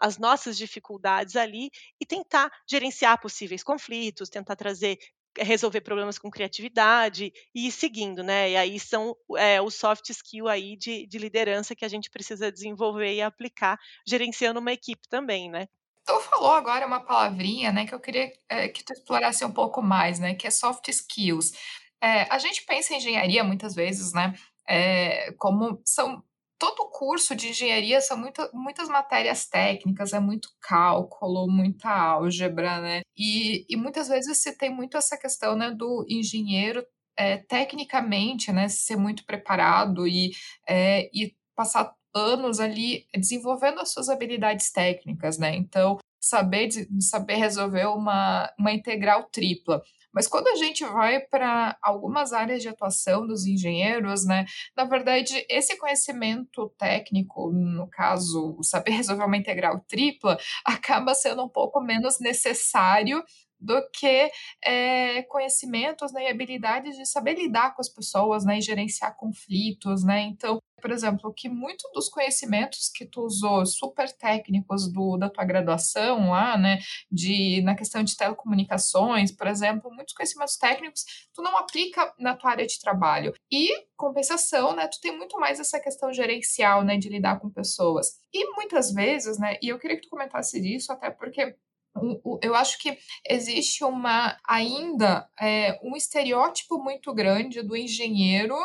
as 0.00 0.18
nossas 0.18 0.56
dificuldades 0.56 1.36
ali 1.36 1.70
e 2.00 2.04
tentar 2.04 2.50
gerenciar 2.68 3.20
possíveis 3.20 3.62
conflitos, 3.62 4.28
tentar 4.28 4.56
trazer 4.56 4.98
resolver 5.36 5.80
problemas 5.80 6.18
com 6.18 6.30
criatividade 6.30 7.32
e 7.54 7.66
ir 7.66 7.72
seguindo, 7.72 8.22
né? 8.22 8.50
E 8.50 8.56
aí 8.56 8.78
são 8.78 9.16
é, 9.36 9.60
os 9.60 9.74
soft 9.74 10.08
skill 10.10 10.46
aí 10.46 10.76
de, 10.76 11.06
de 11.06 11.18
liderança 11.18 11.74
que 11.74 11.84
a 11.84 11.88
gente 11.88 12.08
precisa 12.08 12.52
desenvolver 12.52 13.14
e 13.14 13.20
aplicar, 13.22 13.76
gerenciando 14.06 14.60
uma 14.60 14.72
equipe 14.72 15.08
também, 15.08 15.50
né? 15.50 15.66
Tu 16.06 16.20
falou 16.20 16.52
agora 16.52 16.86
uma 16.86 17.00
palavrinha, 17.00 17.72
né, 17.72 17.86
que 17.86 17.94
eu 17.94 18.00
queria 18.00 18.32
é, 18.48 18.68
que 18.68 18.84
tu 18.84 18.92
explorasse 18.92 19.44
um 19.44 19.52
pouco 19.52 19.80
mais, 19.82 20.18
né, 20.18 20.34
que 20.34 20.46
é 20.46 20.50
soft 20.50 20.88
skills. 20.88 21.52
É, 22.02 22.22
a 22.30 22.38
gente 22.38 22.64
pensa 22.66 22.92
em 22.92 22.98
engenharia 22.98 23.42
muitas 23.42 23.74
vezes, 23.74 24.12
né, 24.12 24.34
é, 24.68 25.32
como 25.38 25.80
são 25.84 26.22
todo 26.58 26.88
curso 26.90 27.34
de 27.34 27.48
engenharia 27.48 28.00
são 28.00 28.16
muita, 28.16 28.50
muitas 28.52 28.88
matérias 28.88 29.46
técnicas, 29.46 30.12
é 30.12 30.20
muito 30.20 30.48
cálculo, 30.60 31.46
muita 31.50 31.90
álgebra, 31.90 32.80
né? 32.80 33.02
E, 33.16 33.66
e 33.68 33.76
muitas 33.76 34.08
vezes 34.08 34.38
se 34.38 34.56
tem 34.56 34.70
muito 34.70 34.96
essa 34.96 35.16
questão, 35.18 35.56
né, 35.56 35.70
do 35.70 36.06
engenheiro 36.08 36.84
é, 37.16 37.38
tecnicamente, 37.38 38.52
né, 38.52 38.68
ser 38.68 38.96
muito 38.96 39.24
preparado 39.26 40.06
e, 40.06 40.32
é, 40.66 41.10
e 41.12 41.34
passar 41.54 41.92
anos 42.14 42.60
ali 42.60 43.06
desenvolvendo 43.14 43.80
as 43.80 43.92
suas 43.92 44.08
habilidades 44.08 44.70
técnicas, 44.70 45.38
né? 45.38 45.56
Então, 45.56 45.98
saber, 46.20 46.70
saber 47.00 47.34
resolver 47.34 47.86
uma, 47.86 48.50
uma 48.58 48.72
integral 48.72 49.24
tripla. 49.24 49.82
Mas 50.12 50.28
quando 50.28 50.46
a 50.46 50.54
gente 50.54 50.84
vai 50.84 51.18
para 51.20 51.76
algumas 51.82 52.32
áreas 52.32 52.62
de 52.62 52.68
atuação 52.68 53.26
dos 53.26 53.44
engenheiros, 53.46 54.24
né, 54.24 54.46
na 54.76 54.84
verdade, 54.84 55.44
esse 55.50 55.76
conhecimento 55.76 56.72
técnico, 56.78 57.50
no 57.52 57.88
caso, 57.88 58.56
saber 58.62 58.92
resolver 58.92 59.24
uma 59.24 59.36
integral 59.36 59.80
tripla, 59.88 60.38
acaba 60.64 61.14
sendo 61.14 61.42
um 61.44 61.48
pouco 61.48 61.80
menos 61.80 62.20
necessário 62.20 63.22
do 63.64 63.80
que 63.90 64.30
é, 64.62 65.22
conhecimentos 65.24 66.12
né, 66.12 66.24
e 66.24 66.30
habilidades 66.30 66.96
de 66.96 67.06
saber 67.06 67.34
lidar 67.34 67.74
com 67.74 67.80
as 67.80 67.88
pessoas 67.88 68.44
né, 68.44 68.58
e 68.58 68.62
gerenciar 68.62 69.16
conflitos. 69.16 70.04
Né? 70.04 70.22
Então, 70.22 70.60
por 70.84 70.90
exemplo, 70.90 71.32
que 71.32 71.48
muito 71.48 71.90
dos 71.94 72.10
conhecimentos 72.10 72.90
que 72.94 73.06
tu 73.06 73.22
usou, 73.22 73.64
super 73.64 74.12
técnicos 74.12 74.92
do, 74.92 75.16
da 75.16 75.30
tua 75.30 75.42
graduação 75.42 76.28
lá, 76.28 76.58
né, 76.58 76.78
de, 77.10 77.62
na 77.62 77.74
questão 77.74 78.04
de 78.04 78.14
telecomunicações, 78.14 79.32
por 79.32 79.46
exemplo, 79.46 79.90
muitos 79.90 80.12
conhecimentos 80.12 80.58
técnicos 80.58 81.04
tu 81.32 81.40
não 81.40 81.56
aplica 81.56 82.12
na 82.18 82.36
tua 82.36 82.50
área 82.50 82.66
de 82.66 82.78
trabalho. 82.78 83.32
E, 83.50 83.86
compensação, 83.96 84.76
né, 84.76 84.86
tu 84.86 85.00
tem 85.00 85.16
muito 85.16 85.38
mais 85.40 85.58
essa 85.58 85.80
questão 85.80 86.12
gerencial, 86.12 86.84
né, 86.84 86.98
de 86.98 87.08
lidar 87.08 87.40
com 87.40 87.48
pessoas. 87.48 88.18
E 88.30 88.54
muitas 88.54 88.92
vezes, 88.92 89.38
né, 89.38 89.56
e 89.62 89.70
eu 89.70 89.78
queria 89.78 89.96
que 89.96 90.02
tu 90.02 90.10
comentasse 90.10 90.60
disso, 90.60 90.92
até 90.92 91.10
porque 91.10 91.56
eu 92.42 92.54
acho 92.54 92.78
que 92.78 92.98
existe 93.28 93.84
uma 93.84 94.36
ainda 94.46 95.28
é, 95.40 95.78
um 95.82 95.96
estereótipo 95.96 96.78
muito 96.82 97.14
grande 97.14 97.62
do 97.62 97.76
engenheiro, 97.76 98.56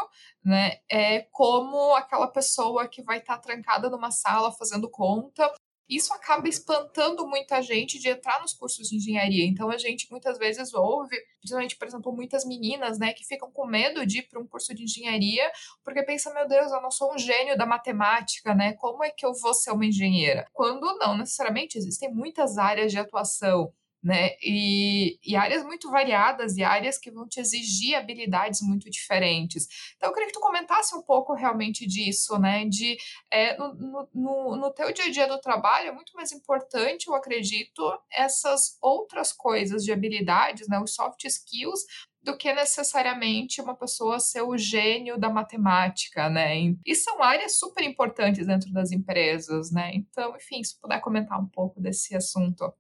né? 0.43 0.77
É 0.89 1.21
como 1.31 1.95
aquela 1.95 2.27
pessoa 2.27 2.87
que 2.87 3.03
vai 3.03 3.19
estar 3.19 3.35
tá 3.35 3.41
trancada 3.41 3.89
numa 3.89 4.11
sala 4.11 4.51
fazendo 4.51 4.89
conta 4.89 5.51
isso 5.89 6.13
acaba 6.13 6.47
espantando 6.47 7.28
muita 7.28 7.62
gente 7.62 7.97
de 7.99 8.10
entrar 8.10 8.39
nos 8.41 8.54
cursos 8.54 8.88
de 8.88 8.97
engenharia. 8.97 9.45
Então 9.45 9.69
a 9.69 9.78
gente 9.78 10.10
muitas 10.12 10.38
vezes 10.38 10.73
ouve, 10.73 11.17
principalmente, 11.39 11.75
por 11.75 11.88
exemplo, 11.88 12.13
muitas 12.13 12.45
meninas, 12.45 12.99
né, 12.99 13.13
que 13.13 13.25
ficam 13.25 13.52
com 13.52 13.65
medo 13.65 14.06
de 14.06 14.19
ir 14.19 14.30
para 14.30 14.39
um 14.39 14.47
curso 14.47 14.73
de 14.75 14.84
engenharia, 14.84 15.52
porque 15.84 16.04
pensam, 16.04 16.34
meu 16.34 16.47
Deus, 16.47 16.71
eu 16.71 16.82
não 16.82 16.91
sou 16.91 17.13
um 17.13 17.17
gênio 17.17 17.58
da 17.58 17.65
matemática, 17.65 18.54
né? 18.54 18.73
Como 18.73 19.04
é 19.04 19.10
que 19.10 19.25
eu 19.25 19.34
vou 19.34 19.54
ser 19.54 19.71
uma 19.71 19.86
engenheira? 19.86 20.45
Quando 20.54 20.97
não 20.97 21.17
necessariamente 21.17 21.78
existem 21.78 22.13
muitas 22.13 22.58
áreas 22.58 22.91
de 22.91 22.99
atuação 22.99 23.73
né? 24.01 24.31
E, 24.41 25.19
e, 25.25 25.35
áreas 25.35 25.63
muito 25.63 25.91
variadas 25.91 26.57
e 26.57 26.63
áreas 26.63 26.97
que 26.97 27.12
vão 27.12 27.27
te 27.27 27.39
exigir 27.39 27.95
habilidades 27.95 28.62
muito 28.62 28.89
diferentes. 28.89 29.67
Então, 29.95 30.09
eu 30.09 30.13
queria 30.13 30.28
que 30.28 30.34
tu 30.34 30.39
comentasse 30.39 30.95
um 30.95 31.01
pouco 31.01 31.34
realmente 31.34 31.86
disso, 31.86 32.38
né? 32.39 32.65
De 32.65 32.97
é, 33.32 33.57
no, 33.57 34.07
no, 34.13 34.55
no 34.55 34.74
teu 34.74 34.91
dia 34.93 35.05
a 35.05 35.11
dia 35.11 35.28
do 35.28 35.39
trabalho 35.41 35.89
é 35.89 35.91
muito 35.91 36.13
mais 36.13 36.32
importante, 36.32 37.07
eu 37.07 37.15
acredito, 37.15 37.84
essas 38.11 38.78
outras 38.82 39.34
coisas 39.34 39.84
de 39.84 39.91
habilidades, 39.91 40.67
né? 40.67 40.80
Os 40.80 40.93
soft 40.93 41.26
skills, 41.26 41.86
do 42.21 42.38
que 42.38 42.53
necessariamente 42.53 43.61
uma 43.61 43.76
pessoa 43.76 44.19
ser 44.19 44.41
o 44.41 44.57
gênio 44.57 45.17
da 45.17 45.30
matemática, 45.30 46.30
né? 46.30 46.55
E 46.86 46.95
são 46.95 47.24
áreas 47.24 47.57
super 47.57 47.84
importantes 47.84 48.45
dentro 48.45 48.71
das 48.71 48.91
empresas, 48.91 49.71
né? 49.71 49.91
Então, 49.93 50.36
enfim, 50.36 50.63
se 50.63 50.80
puder 50.80 50.99
comentar 50.99 51.39
um 51.39 51.47
pouco 51.47 51.82
desse 51.82 52.15
assunto. 52.15 52.71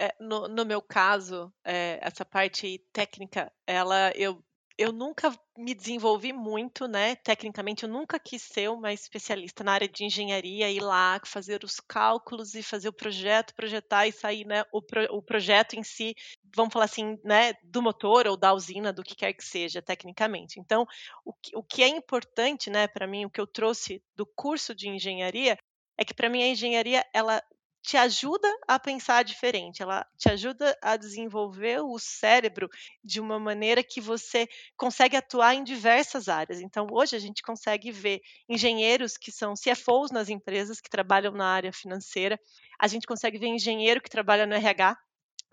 É, 0.00 0.14
no, 0.20 0.46
no, 0.48 0.64
meu 0.64 0.80
caso, 0.80 1.52
é, 1.64 1.98
essa 2.00 2.24
parte 2.24 2.78
técnica, 2.92 3.52
ela 3.66 4.12
eu 4.14 4.42
eu 4.78 4.92
nunca 4.92 5.36
me 5.56 5.74
desenvolvi 5.74 6.32
muito, 6.32 6.86
né, 6.86 7.16
tecnicamente, 7.16 7.82
eu 7.82 7.88
nunca 7.88 8.16
quis 8.16 8.40
ser 8.42 8.70
uma 8.70 8.92
especialista 8.92 9.64
na 9.64 9.72
área 9.72 9.88
de 9.88 10.04
engenharia, 10.04 10.70
ir 10.70 10.78
lá 10.78 11.20
fazer 11.24 11.64
os 11.64 11.80
cálculos 11.80 12.54
e 12.54 12.62
fazer 12.62 12.88
o 12.88 12.92
projeto, 12.92 13.56
projetar 13.56 14.06
e 14.06 14.12
sair, 14.12 14.46
né, 14.46 14.62
o, 14.72 14.80
pro, 14.80 15.02
o 15.16 15.20
projeto 15.20 15.74
em 15.74 15.82
si, 15.82 16.14
vamos 16.54 16.72
falar 16.72 16.84
assim, 16.84 17.18
né, 17.24 17.54
do 17.64 17.82
motor 17.82 18.28
ou 18.28 18.36
da 18.36 18.54
usina, 18.54 18.92
do 18.92 19.02
que 19.02 19.16
quer 19.16 19.32
que 19.32 19.44
seja, 19.44 19.82
tecnicamente. 19.82 20.60
Então, 20.60 20.86
o 21.24 21.32
o 21.54 21.62
que 21.62 21.82
é 21.82 21.88
importante, 21.88 22.70
né, 22.70 22.86
para 22.86 23.06
mim, 23.06 23.24
o 23.24 23.30
que 23.30 23.40
eu 23.40 23.46
trouxe 23.48 24.00
do 24.14 24.24
curso 24.24 24.74
de 24.76 24.88
engenharia, 24.88 25.58
é 25.96 26.04
que 26.04 26.14
para 26.14 26.30
mim 26.30 26.42
a 26.42 26.48
engenharia, 26.48 27.04
ela 27.12 27.42
te 27.88 27.96
ajuda 27.96 28.46
a 28.68 28.78
pensar 28.78 29.22
diferente, 29.24 29.82
ela 29.82 30.06
te 30.18 30.28
ajuda 30.28 30.76
a 30.82 30.94
desenvolver 30.94 31.80
o 31.80 31.98
cérebro 31.98 32.68
de 33.02 33.18
uma 33.18 33.38
maneira 33.38 33.82
que 33.82 33.98
você 33.98 34.46
consegue 34.76 35.16
atuar 35.16 35.54
em 35.54 35.64
diversas 35.64 36.28
áreas. 36.28 36.60
Então, 36.60 36.86
hoje 36.90 37.16
a 37.16 37.18
gente 37.18 37.40
consegue 37.40 37.90
ver 37.90 38.20
engenheiros 38.46 39.16
que 39.16 39.32
são 39.32 39.54
CFOs 39.54 40.10
nas 40.10 40.28
empresas 40.28 40.82
que 40.82 40.90
trabalham 40.90 41.32
na 41.32 41.46
área 41.46 41.72
financeira, 41.72 42.38
a 42.78 42.86
gente 42.86 43.06
consegue 43.06 43.38
ver 43.38 43.46
engenheiro 43.46 44.02
que 44.02 44.10
trabalha 44.10 44.44
no 44.44 44.52
RH, 44.52 44.94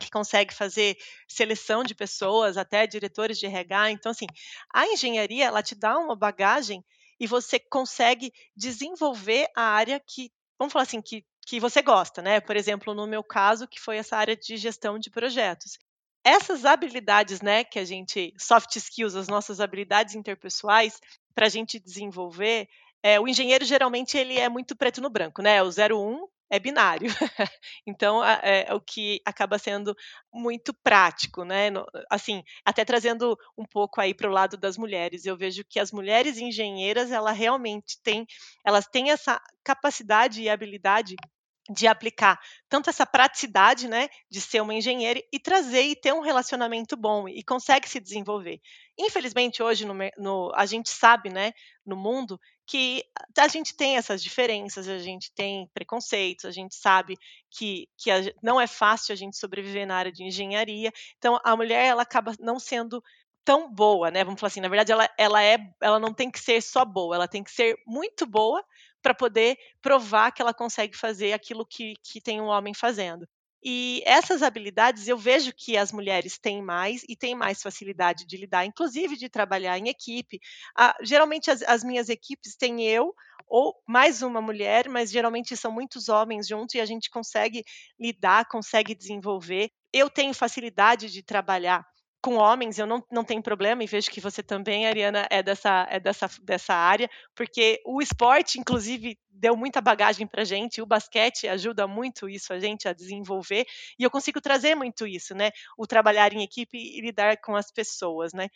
que 0.02 0.12
consegue 0.12 0.54
fazer 0.54 0.98
seleção 1.30 1.86
de 1.86 1.96
pessoas, 1.96 2.58
até 2.58 2.86
diretores 2.86 3.40
de 3.40 3.46
RH. 3.46 3.92
Então, 3.92 4.12
assim, 4.12 4.28
a 4.74 4.86
engenharia 4.88 5.46
ela 5.46 5.64
te 5.64 5.74
dá 5.74 5.98
uma 5.98 6.18
bagagem 6.18 6.84
e 7.18 7.28
você 7.28 7.58
consegue 7.58 8.34
desenvolver 8.54 9.48
a 9.56 9.62
área 9.62 10.02
que, 10.06 10.30
vamos 10.60 10.74
falar 10.74 10.84
assim, 10.84 11.02
que 11.02 11.24
que 11.46 11.60
você 11.60 11.82
gosta, 11.82 12.22
né? 12.22 12.40
Por 12.40 12.56
exemplo, 12.56 12.94
no 12.94 13.08
meu 13.08 13.24
caso, 13.24 13.68
que 13.68 13.80
foi 13.80 13.98
essa 13.98 14.18
área 14.18 14.36
de 14.36 14.58
gestão 14.58 14.98
de 14.98 15.10
projetos. 15.10 15.78
Essas 16.24 16.66
habilidades, 16.66 17.40
né, 17.42 17.64
que 17.64 17.78
a 17.78 17.86
gente, 17.86 18.34
soft 18.38 18.76
skills, 18.78 19.16
as 19.16 19.28
nossas 19.28 19.60
habilidades 19.60 20.16
interpessoais, 20.16 21.00
para 21.36 21.46
a 21.46 21.50
gente 21.50 21.80
desenvolver, 21.80 22.68
é, 23.04 23.20
o 23.20 23.28
engenheiro 23.28 23.64
geralmente 23.64 24.18
ele 24.18 24.40
é 24.40 24.50
muito 24.50 24.76
preto 24.76 25.00
no 25.00 25.10
branco, 25.12 25.44
né? 25.44 25.62
O 25.62 25.68
01 25.70 26.28
é 26.50 26.58
binário. 26.60 27.08
então, 27.86 28.24
é, 28.24 28.66
é, 28.68 28.74
o 28.74 28.82
que 28.82 29.22
acaba 29.24 29.60
sendo 29.60 29.96
muito 30.34 30.74
prático, 30.74 31.44
né? 31.44 31.70
Assim, 32.10 32.44
até 32.66 32.84
trazendo 32.84 33.38
um 33.56 33.66
pouco 33.66 34.02
aí 34.02 34.14
para 34.14 34.30
o 34.30 34.34
lado 34.34 34.58
das 34.58 34.78
mulheres, 34.78 35.26
eu 35.26 35.38
vejo 35.38 35.64
que 35.64 35.80
as 35.80 35.92
mulheres 35.92 36.38
engenheiras, 36.38 37.12
ela 37.12 37.32
realmente 37.32 38.02
têm, 38.02 38.26
elas 38.66 38.88
têm 38.88 39.12
essa 39.12 39.40
capacidade 39.64 40.42
e 40.42 40.50
habilidade 40.50 41.16
de 41.70 41.88
aplicar 41.88 42.40
tanto 42.70 42.90
essa 42.90 43.06
praticidade, 43.06 43.88
né, 43.88 44.08
de 44.30 44.40
ser 44.40 44.62
uma 44.62 44.74
engenheira 44.74 45.20
e 45.32 45.40
trazer 45.40 45.84
e 45.84 45.96
ter 45.96 46.14
um 46.14 46.22
relacionamento 46.22 46.96
bom 46.96 47.28
e 47.28 47.44
consegue 47.44 47.90
se 47.90 48.00
desenvolver. 48.00 48.60
Infelizmente 48.98 49.64
hoje 49.64 49.86
no, 49.86 49.94
no, 50.18 50.52
a 50.56 50.66
gente 50.66 50.90
sabe, 50.90 51.30
né, 51.30 51.54
no 51.86 51.96
mundo 51.96 52.40
que 52.68 53.04
a 53.38 53.48
gente 53.48 53.76
tem 53.76 53.98
essas 53.98 54.22
diferenças, 54.22 54.88
a 54.88 55.00
gente 55.00 55.32
tem 55.34 55.70
preconceitos, 55.74 56.46
a 56.46 56.52
gente 56.52 56.76
sabe 56.76 57.18
que, 57.52 57.88
que 57.98 58.12
a, 58.12 58.18
não 58.42 58.60
é 58.60 58.68
fácil 58.68 59.14
a 59.14 59.16
gente 59.16 59.38
sobreviver 59.38 59.88
na 59.88 59.96
área 59.96 60.12
de 60.12 60.24
engenharia. 60.24 60.92
Então 61.18 61.40
a 61.44 61.56
mulher 61.56 61.86
ela 61.86 62.02
acaba 62.02 62.34
não 62.40 62.60
sendo 62.60 63.04
tão 63.44 63.72
boa, 63.72 64.10
né? 64.10 64.24
Vamos 64.24 64.40
falar 64.40 64.48
assim, 64.48 64.62
na 64.62 64.68
verdade 64.68 64.92
ela, 64.92 65.10
ela 65.18 65.44
é, 65.44 65.60
ela 65.80 66.00
não 66.00 66.14
tem 66.14 66.32
que 66.32 66.40
ser 66.40 66.62
só 66.62 66.84
boa, 66.84 67.16
ela 67.16 67.28
tem 67.28 67.44
que 67.44 67.52
ser 67.52 67.78
muito 67.86 68.26
boa 68.26 68.64
para 69.06 69.14
poder 69.14 69.56
provar 69.84 70.32
que 70.32 70.42
ela 70.42 70.52
consegue 70.52 70.98
fazer 70.98 71.32
aquilo 71.32 71.64
que, 71.64 71.94
que 72.02 72.20
tem 72.20 72.42
um 72.42 72.46
homem 72.46 72.74
fazendo. 72.74 73.28
E 73.64 74.02
essas 74.04 74.42
habilidades 74.42 75.08
eu 75.08 75.16
vejo 75.16 75.54
que 75.54 75.78
as 75.78 75.92
mulheres 75.92 76.40
têm 76.40 76.60
mais 76.60 77.04
e 77.08 77.16
têm 77.16 77.36
mais 77.36 77.62
facilidade 77.62 78.26
de 78.26 78.36
lidar, 78.36 78.66
inclusive 78.66 79.16
de 79.16 79.30
trabalhar 79.30 79.78
em 79.78 79.90
equipe. 79.90 80.40
Ah, 80.76 80.98
geralmente 81.04 81.52
as, 81.52 81.62
as, 81.62 81.84
minhas 81.84 82.10
equipes 82.10 82.56
têm 82.56 82.84
eu 82.84 83.14
ou 83.48 83.76
mais 83.88 84.24
uma 84.24 84.42
mulher, 84.42 84.90
mas 84.90 85.12
geralmente 85.12 85.56
são 85.56 85.72
muitos 85.72 86.10
homens 86.10 86.48
juntos 86.48 86.74
e 86.74 86.82
a 86.82 86.86
gente 86.86 87.12
consegue 87.12 87.64
lidar, 88.00 88.48
consegue 88.48 88.96
desenvolver. 88.96 89.70
Eu 89.94 90.10
tenho 90.10 90.34
facilidade 90.34 91.12
de 91.12 91.22
trabalhar 91.22 91.86
com 92.26 92.38
homens, 92.38 92.80
eu 92.80 92.88
não, 92.88 93.06
não 93.12 93.24
tenho 93.24 93.40
problema, 93.40 93.84
e 93.84 93.88
vejo 93.88 94.10
que 94.10 94.20
você 94.20 94.42
também, 94.42 94.88
Ariana, 94.88 95.28
é 95.30 95.44
dessa, 95.44 95.88
é 95.92 96.00
dessa, 96.00 96.28
dessa 96.42 96.74
área, 96.74 97.08
porque 97.36 97.80
o 97.86 98.02
esporte, 98.02 98.60
inclusive, 98.60 99.16
deu 99.30 99.56
muita 99.56 99.80
bagagem 99.80 100.26
para 100.26 100.44
gente, 100.44 100.82
o 100.82 100.88
basquete 100.88 101.48
ajuda 101.48 101.86
muito 101.86 102.28
isso 102.28 102.52
a 102.52 102.60
gente 102.60 102.88
a 102.88 102.94
desenvolver, 102.94 103.68
e 104.00 104.04
eu 104.04 104.10
consigo 104.10 104.42
trazer 104.42 104.74
muito 104.74 105.06
isso, 105.06 105.36
né? 105.36 105.52
O 105.78 105.86
trabalhar 105.86 106.34
em 106.34 106.42
equipe 106.42 106.76
e 106.76 107.00
lidar 107.00 107.38
com 107.38 107.56
as 107.56 107.70
pessoas, 107.70 108.34
né? 108.34 108.50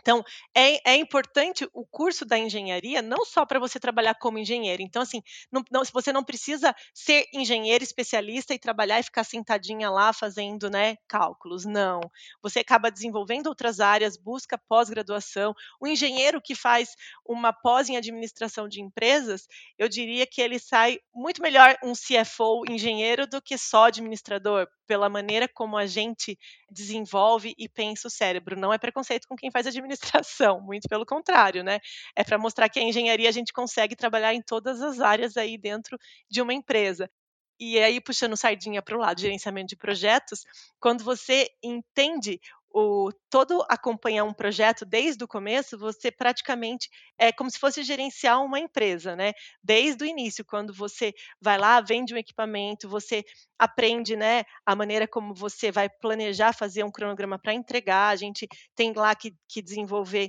Então, 0.00 0.24
é, 0.54 0.92
é, 0.92 0.96
importante 0.96 1.68
o 1.72 1.84
curso 1.86 2.24
da 2.24 2.38
engenharia 2.38 3.02
não 3.02 3.24
só 3.24 3.44
para 3.44 3.58
você 3.58 3.78
trabalhar 3.78 4.14
como 4.14 4.38
engenheiro. 4.38 4.82
Então, 4.82 5.02
assim, 5.02 5.22
não, 5.50 5.62
não, 5.70 5.82
você 5.92 6.12
não 6.12 6.24
precisa 6.24 6.74
ser 6.94 7.26
engenheiro 7.32 7.84
especialista 7.84 8.54
e 8.54 8.58
trabalhar 8.58 9.00
e 9.00 9.02
ficar 9.02 9.24
sentadinha 9.24 9.90
lá 9.90 10.12
fazendo 10.12 10.70
né, 10.70 10.96
cálculos. 11.06 11.64
Não. 11.64 12.00
Você 12.42 12.60
acaba 12.60 12.90
desenvolvendo 12.90 13.48
outras 13.48 13.80
áreas, 13.80 14.16
busca 14.16 14.58
pós-graduação. 14.68 15.54
O 15.80 15.86
engenheiro 15.86 16.40
que 16.40 16.54
faz 16.54 16.94
uma 17.26 17.52
pós 17.52 17.88
em 17.88 17.96
administração 17.96 18.68
de 18.68 18.80
empresas, 18.80 19.46
eu 19.78 19.88
diria 19.88 20.26
que 20.26 20.40
ele 20.40 20.58
sai 20.58 20.98
muito 21.14 21.42
melhor 21.42 21.76
um 21.82 21.92
CFO 21.92 22.64
engenheiro 22.68 23.26
do 23.26 23.42
que 23.42 23.58
só 23.58 23.86
administrador, 23.86 24.68
pela 24.88 25.08
maneira 25.08 25.46
como 25.46 25.76
a 25.76 25.86
gente 25.86 26.36
desenvolve 26.70 27.54
e 27.58 27.68
pensa 27.68 28.08
o 28.08 28.10
cérebro. 28.10 28.58
Não 28.58 28.72
é 28.72 28.78
preconceito 28.78 29.28
com 29.28 29.36
quem 29.36 29.50
faz 29.50 29.66
administração, 29.68 30.60
muito 30.60 30.88
pelo 30.88 31.06
contrário, 31.06 31.62
né? 31.62 31.78
É 32.16 32.24
para 32.24 32.38
mostrar 32.38 32.68
que 32.68 32.80
a 32.80 32.82
engenharia 32.82 33.28
a 33.28 33.32
gente 33.32 33.52
consegue 33.52 33.94
trabalhar 33.94 34.34
em 34.34 34.42
todas 34.42 34.82
as 34.82 35.00
áreas 35.00 35.36
aí 35.36 35.58
dentro 35.58 35.98
de 36.30 36.42
uma 36.42 36.54
empresa. 36.54 37.08
E 37.60 37.78
aí, 37.80 38.00
puxando 38.00 38.36
sardinha 38.36 38.80
para 38.80 38.96
o 38.96 39.00
lado, 39.00 39.20
gerenciamento 39.20 39.68
de 39.68 39.76
projetos, 39.76 40.44
quando 40.80 41.02
você 41.02 41.48
entende 41.62 42.40
o 42.78 43.12
todo 43.28 43.64
acompanhar 43.68 44.24
um 44.24 44.32
projeto 44.32 44.84
desde 44.84 45.24
o 45.24 45.28
começo, 45.28 45.78
você 45.78 46.10
praticamente 46.10 46.88
é 47.18 47.32
como 47.32 47.50
se 47.50 47.58
fosse 47.58 47.82
gerenciar 47.82 48.42
uma 48.42 48.58
empresa, 48.60 49.16
né? 49.16 49.32
Desde 49.62 50.04
o 50.04 50.06
início, 50.06 50.44
quando 50.44 50.72
você 50.72 51.12
vai 51.40 51.58
lá, 51.58 51.80
vende 51.80 52.14
um 52.14 52.16
equipamento, 52.16 52.88
você 52.88 53.24
aprende, 53.58 54.16
né, 54.16 54.44
a 54.64 54.76
maneira 54.76 55.08
como 55.08 55.34
você 55.34 55.72
vai 55.72 55.88
planejar 55.88 56.52
fazer 56.52 56.84
um 56.84 56.90
cronograma 56.90 57.38
para 57.38 57.54
entregar. 57.54 58.10
A 58.10 58.16
gente 58.16 58.46
tem 58.74 58.92
lá 58.92 59.14
que, 59.14 59.34
que 59.48 59.60
desenvolver 59.60 60.28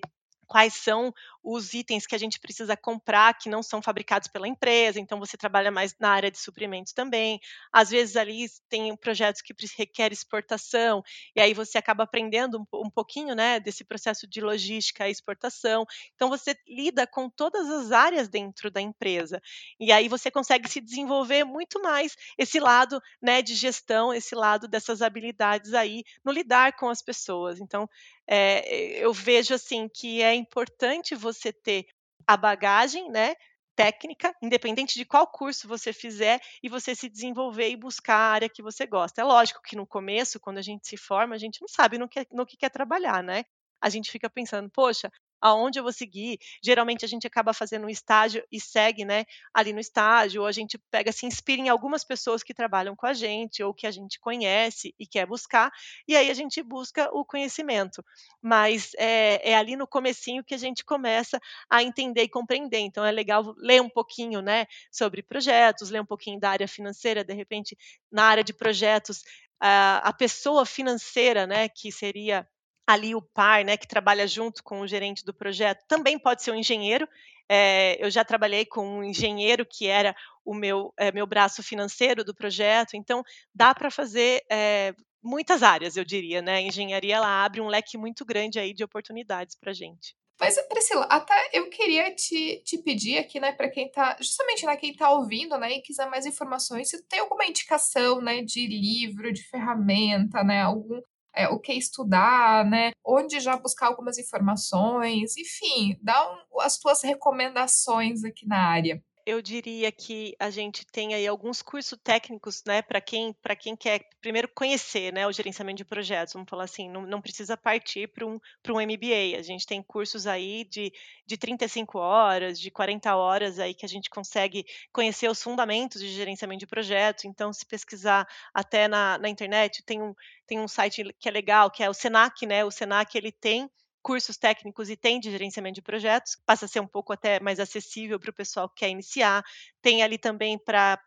quais 0.50 0.74
são 0.74 1.14
os 1.43 1.74
itens 1.74 2.08
que 2.08 2.16
a 2.16 2.18
gente 2.18 2.39
precisa 2.39 2.76
comprar 2.76 3.38
que 3.38 3.50
não 3.50 3.62
são 3.62 3.82
fabricados 3.82 4.28
pela 4.28 4.47
empresa, 4.47 5.00
então 5.00 5.20
você 5.20 5.38
trabalha 5.38 5.72
mais 5.72 5.95
na 6.00 6.10
área 6.10 6.32
de 6.32 6.39
suprimentos 6.39 6.91
também. 6.91 7.39
Às 7.72 7.91
vezes 7.91 8.18
ali 8.18 8.47
tem 8.68 8.95
projetos 8.97 9.41
que 9.41 9.54
requerem 9.78 10.14
exportação, 10.14 11.04
e 11.36 11.39
aí 11.39 11.54
você 11.54 11.78
acaba 11.78 12.04
aprendendo 12.04 12.60
um, 12.60 12.86
um 12.86 12.89
pouquinho 12.89 13.36
né, 13.36 13.60
desse 13.60 13.84
processo 13.84 14.28
de 14.28 14.41
logística 14.41 15.08
e 15.08 15.12
exportação. 15.12 15.86
Então 16.16 16.30
você 16.30 16.58
lida 16.68 17.06
com 17.06 17.30
todas 17.30 17.70
as 17.70 17.91
áreas 17.91 18.28
dentro 18.28 18.72
da 18.72 18.82
empresa. 18.82 19.41
E 19.80 19.91
aí 19.91 20.10
você 20.10 20.32
consegue 20.32 20.68
se 20.68 20.82
desenvolver 20.82 21.43
muito 21.43 21.82
mais 21.82 22.18
esse 22.38 22.60
lado 22.60 23.00
né, 23.22 23.41
de 23.43 23.54
gestão, 23.54 24.12
esse 24.12 24.34
lado 24.34 24.68
dessas 24.68 25.02
habilidades 25.02 25.74
aí 25.74 26.04
no 26.26 26.32
lidar 26.32 26.76
com 26.76 26.89
as 26.89 27.04
pessoas. 27.04 27.60
Então, 27.60 27.88
é, 28.30 29.04
eu 29.04 29.12
vejo 29.12 29.54
assim 29.54 29.90
que 29.90 30.22
é 30.22 30.36
importante 30.36 31.16
você 31.16 31.52
ter 31.52 31.88
a 32.28 32.38
bagagem, 32.38 33.10
né, 33.10 33.36
técnica, 33.76 34.36
independente 34.42 34.96
de 34.96 35.06
qual 35.06 35.26
curso 35.26 35.68
você 35.68 35.94
fizer, 35.94 36.40
e 36.62 36.68
você 36.68 36.94
se 36.94 37.10
desenvolver 37.10 37.70
e 37.70 37.78
buscar 37.78 38.16
a 38.16 38.32
área 38.34 38.50
que 38.50 38.62
você 38.62 38.86
gosta. 38.86 39.22
É 39.22 39.24
lógico 39.24 39.62
que 39.64 39.76
no 39.76 39.88
começo, 39.88 40.40
quando 40.40 40.58
a 40.58 40.62
gente 40.62 40.88
se 40.88 40.98
forma, 40.98 41.34
a 41.34 41.38
gente 41.38 41.62
não 41.62 41.68
sabe 41.68 41.98
no 41.98 42.08
que, 42.08 42.28
no 42.32 42.46
que 42.46 42.58
quer 42.58 42.70
trabalhar, 42.70 43.24
né? 43.24 43.46
A 43.82 43.90
gente 43.90 44.12
fica 44.12 44.30
pensando, 44.30 44.70
poxa, 44.70 45.10
aonde 45.42 45.80
eu 45.80 45.84
vou 45.84 45.94
seguir. 45.94 46.40
Geralmente 46.64 47.06
a 47.06 47.08
gente 47.08 47.26
acaba 47.28 47.54
fazendo 47.54 47.86
um 47.86 47.90
estágio 47.90 48.44
e 48.52 48.60
segue, 48.60 49.06
né, 49.06 49.26
ali 49.54 49.74
no 49.74 49.80
estágio, 49.80 50.42
ou 50.42 50.48
a 50.48 50.52
gente 50.52 50.78
pega, 50.92 51.12
se 51.12 51.26
inspira 51.26 51.62
em 51.62 51.70
algumas 51.70 52.04
pessoas 52.04 52.44
que 52.44 52.54
trabalham 52.54 52.96
com 52.96 53.06
a 53.06 53.14
gente, 53.14 53.64
ou 53.64 53.74
que 53.74 53.88
a 53.88 53.92
gente 53.92 54.20
conhece 54.20 54.94
e 55.00 55.06
quer 55.08 55.26
buscar, 55.26 55.72
e 56.08 56.16
aí 56.16 56.30
a 56.30 56.34
gente 56.34 56.62
busca 56.64 57.10
o 57.14 57.24
conhecimento. 57.26 58.04
Mas 58.42 58.92
é, 58.98 59.52
é 59.52 59.56
ali 59.56 59.76
no 59.76 59.88
comecinho 59.88 60.44
que 60.44 60.54
a 60.54 60.58
gente 60.58 60.84
começa 60.84 61.40
a 61.70 61.84
entender 61.84 62.24
e 62.24 62.30
compreender. 62.30 62.80
Então 62.80 63.06
é 63.06 63.12
legal 63.12 63.54
ler 63.58 63.82
um 63.82 63.90
pouquinho, 63.90 64.42
né, 64.42 64.66
sobre 64.92 65.22
projetos, 65.24 65.90
ler 65.90 66.02
um 66.02 66.06
pouquinho 66.06 66.40
da 66.40 66.50
área 66.50 66.68
financeira, 66.68 67.24
de 67.24 67.34
repente, 67.34 67.78
na 68.12 68.24
área 68.26 68.44
de 68.44 68.54
projetos, 68.54 69.24
a 69.62 70.14
pessoa 70.14 70.66
financeira, 70.66 71.46
né, 71.46 71.68
que 71.70 71.92
seria 71.92 72.48
ali 72.90 73.14
o 73.14 73.22
par, 73.22 73.64
né, 73.64 73.78
que 73.78 73.88
trabalha 73.88 74.28
junto 74.28 74.64
com 74.64 74.82
o 74.82 74.88
gerente 74.88 75.24
do 75.24 75.32
projeto, 75.32 75.86
também 75.88 76.18
pode 76.18 76.42
ser 76.42 76.52
um 76.52 76.56
engenheiro. 76.56 77.08
É, 77.48 78.04
eu 78.04 78.10
já 78.10 78.26
trabalhei 78.26 78.66
com 78.66 78.84
um 78.84 79.04
engenheiro 79.04 79.64
que 79.64 79.86
era 79.86 80.16
o 80.44 80.56
meu, 80.56 80.92
é, 80.98 81.12
meu 81.12 81.28
braço 81.28 81.62
financeiro 81.62 82.24
do 82.24 82.34
projeto, 82.34 82.96
então 82.96 83.24
dá 83.54 83.76
para 83.76 83.92
fazer 83.92 84.44
é, 84.52 84.96
muitas 85.22 85.62
áreas, 85.62 85.98
eu 85.98 86.04
diria, 86.04 86.42
né? 86.42 86.56
A 86.56 86.62
engenharia 86.62 87.18
ela 87.18 87.46
abre 87.46 87.62
um 87.62 87.68
leque 87.68 87.96
muito 87.96 88.26
grande 88.26 88.60
aí 88.60 88.74
de 88.74 88.84
oportunidades 88.84 89.56
para 89.56 89.72
gente. 89.72 90.16
Mas, 90.40 90.56
Priscila, 90.68 91.04
até 91.04 91.34
eu 91.54 91.70
queria 91.70 92.16
te, 92.16 92.64
te 92.64 92.78
pedir 92.78 93.18
aqui, 93.18 93.40
né, 93.42 93.52
para 93.52 93.70
quem 93.70 93.92
tá, 93.92 94.16
justamente, 94.22 94.66
né, 94.66 94.78
quem 94.78 94.96
tá 94.96 95.12
ouvindo, 95.12 95.58
né, 95.58 95.74
e 95.74 95.82
quiser 95.82 96.10
mais 96.10 96.26
informações, 96.26 96.90
se 96.90 97.04
tem 97.08 97.20
alguma 97.20 97.46
indicação, 97.46 98.22
né, 98.22 98.42
de 98.42 98.66
livro, 98.66 99.34
de 99.34 99.44
ferramenta, 99.44 100.42
né, 100.42 100.62
algum, 100.62 101.02
é, 101.36 101.48
o 101.48 101.60
que 101.60 101.74
estudar, 101.74 102.66
né, 102.66 102.92
onde 103.06 103.40
já 103.40 103.58
buscar 103.58 103.88
algumas 103.88 104.18
informações, 104.18 105.38
enfim, 105.38 105.98
dá 106.02 106.32
um, 106.32 106.62
as 106.62 106.78
tuas 106.78 107.02
recomendações 107.04 108.24
aqui 108.24 108.48
na 108.48 108.58
área 108.58 109.02
eu 109.30 109.42
diria 109.42 109.92
que 109.92 110.36
a 110.40 110.50
gente 110.50 110.86
tem 110.86 111.14
aí 111.14 111.28
alguns 111.28 111.62
cursos 111.62 111.98
técnicos, 112.04 112.64
né, 112.66 112.82
para 112.82 113.00
quem, 113.00 113.36
quem 113.60 113.76
quer 113.76 114.02
primeiro 114.20 114.48
conhecer, 114.48 115.14
né, 115.14 115.28
o 115.28 115.32
gerenciamento 115.32 115.78
de 115.78 115.86
projetos, 115.86 116.34
vamos 116.34 116.50
falar 116.50 116.64
assim, 116.64 116.90
não, 116.90 117.04
não 117.04 117.22
precisa 117.22 117.56
partir 117.56 118.08
para 118.08 118.26
um, 118.26 118.40
um 118.68 118.82
MBA, 118.82 119.38
a. 119.38 119.42
Gente 119.44 119.68
tem 119.68 119.84
cursos 119.84 120.26
aí 120.26 120.66
de, 120.66 120.92
de 121.26 121.38
35 121.38 122.00
horas, 122.00 122.60
de 122.60 122.72
40 122.72 123.16
horas 123.16 123.60
aí 123.60 123.74
que 123.74 123.86
a 123.86 123.90
gente 123.90 124.10
consegue 124.10 124.66
conhecer 124.92 125.30
os 125.30 125.42
fundamentos 125.42 126.02
de 126.02 126.10
gerenciamento 126.10 126.62
de 126.62 126.68
projetos, 126.68 127.26
então 127.26 127.54
se 127.54 127.66
pesquisar 127.66 128.28
até 128.54 128.88
na, 128.88 129.18
na 129.20 129.30
internet, 129.30 129.84
tem 129.84 130.02
um, 130.02 130.14
tem 130.48 130.60
um 130.60 130.68
site 130.68 131.04
que 131.20 131.30
é 131.30 131.32
legal, 131.32 131.70
que 131.70 131.84
é 131.84 131.90
o 131.90 131.94
Senac, 131.94 132.46
né, 132.48 132.66
o 132.66 132.72
Senac 132.72 133.16
ele 133.16 133.32
tem 133.32 133.70
cursos 134.02 134.38
técnicos 134.38 134.89
e 134.89 134.95
tem 134.95 135.20
de 135.20 135.32
gerenciamento 135.32 135.76
de 135.76 135.82
projetos, 135.82 136.38
passa 136.45 136.66
a 136.66 136.68
ser 136.68 136.80
um 136.80 136.88
pouco 136.88 137.14
até 137.14 137.39
mais 137.39 137.60
acessível 137.60 138.20
para 138.20 138.32
o 138.32 138.34
pessoal 138.34 138.70
que 138.70 138.82
quer 138.82 138.89
iniciar. 138.89 139.43
Tem 139.82 140.04
ali 140.04 140.18
também 140.18 140.58
para 140.58 141.00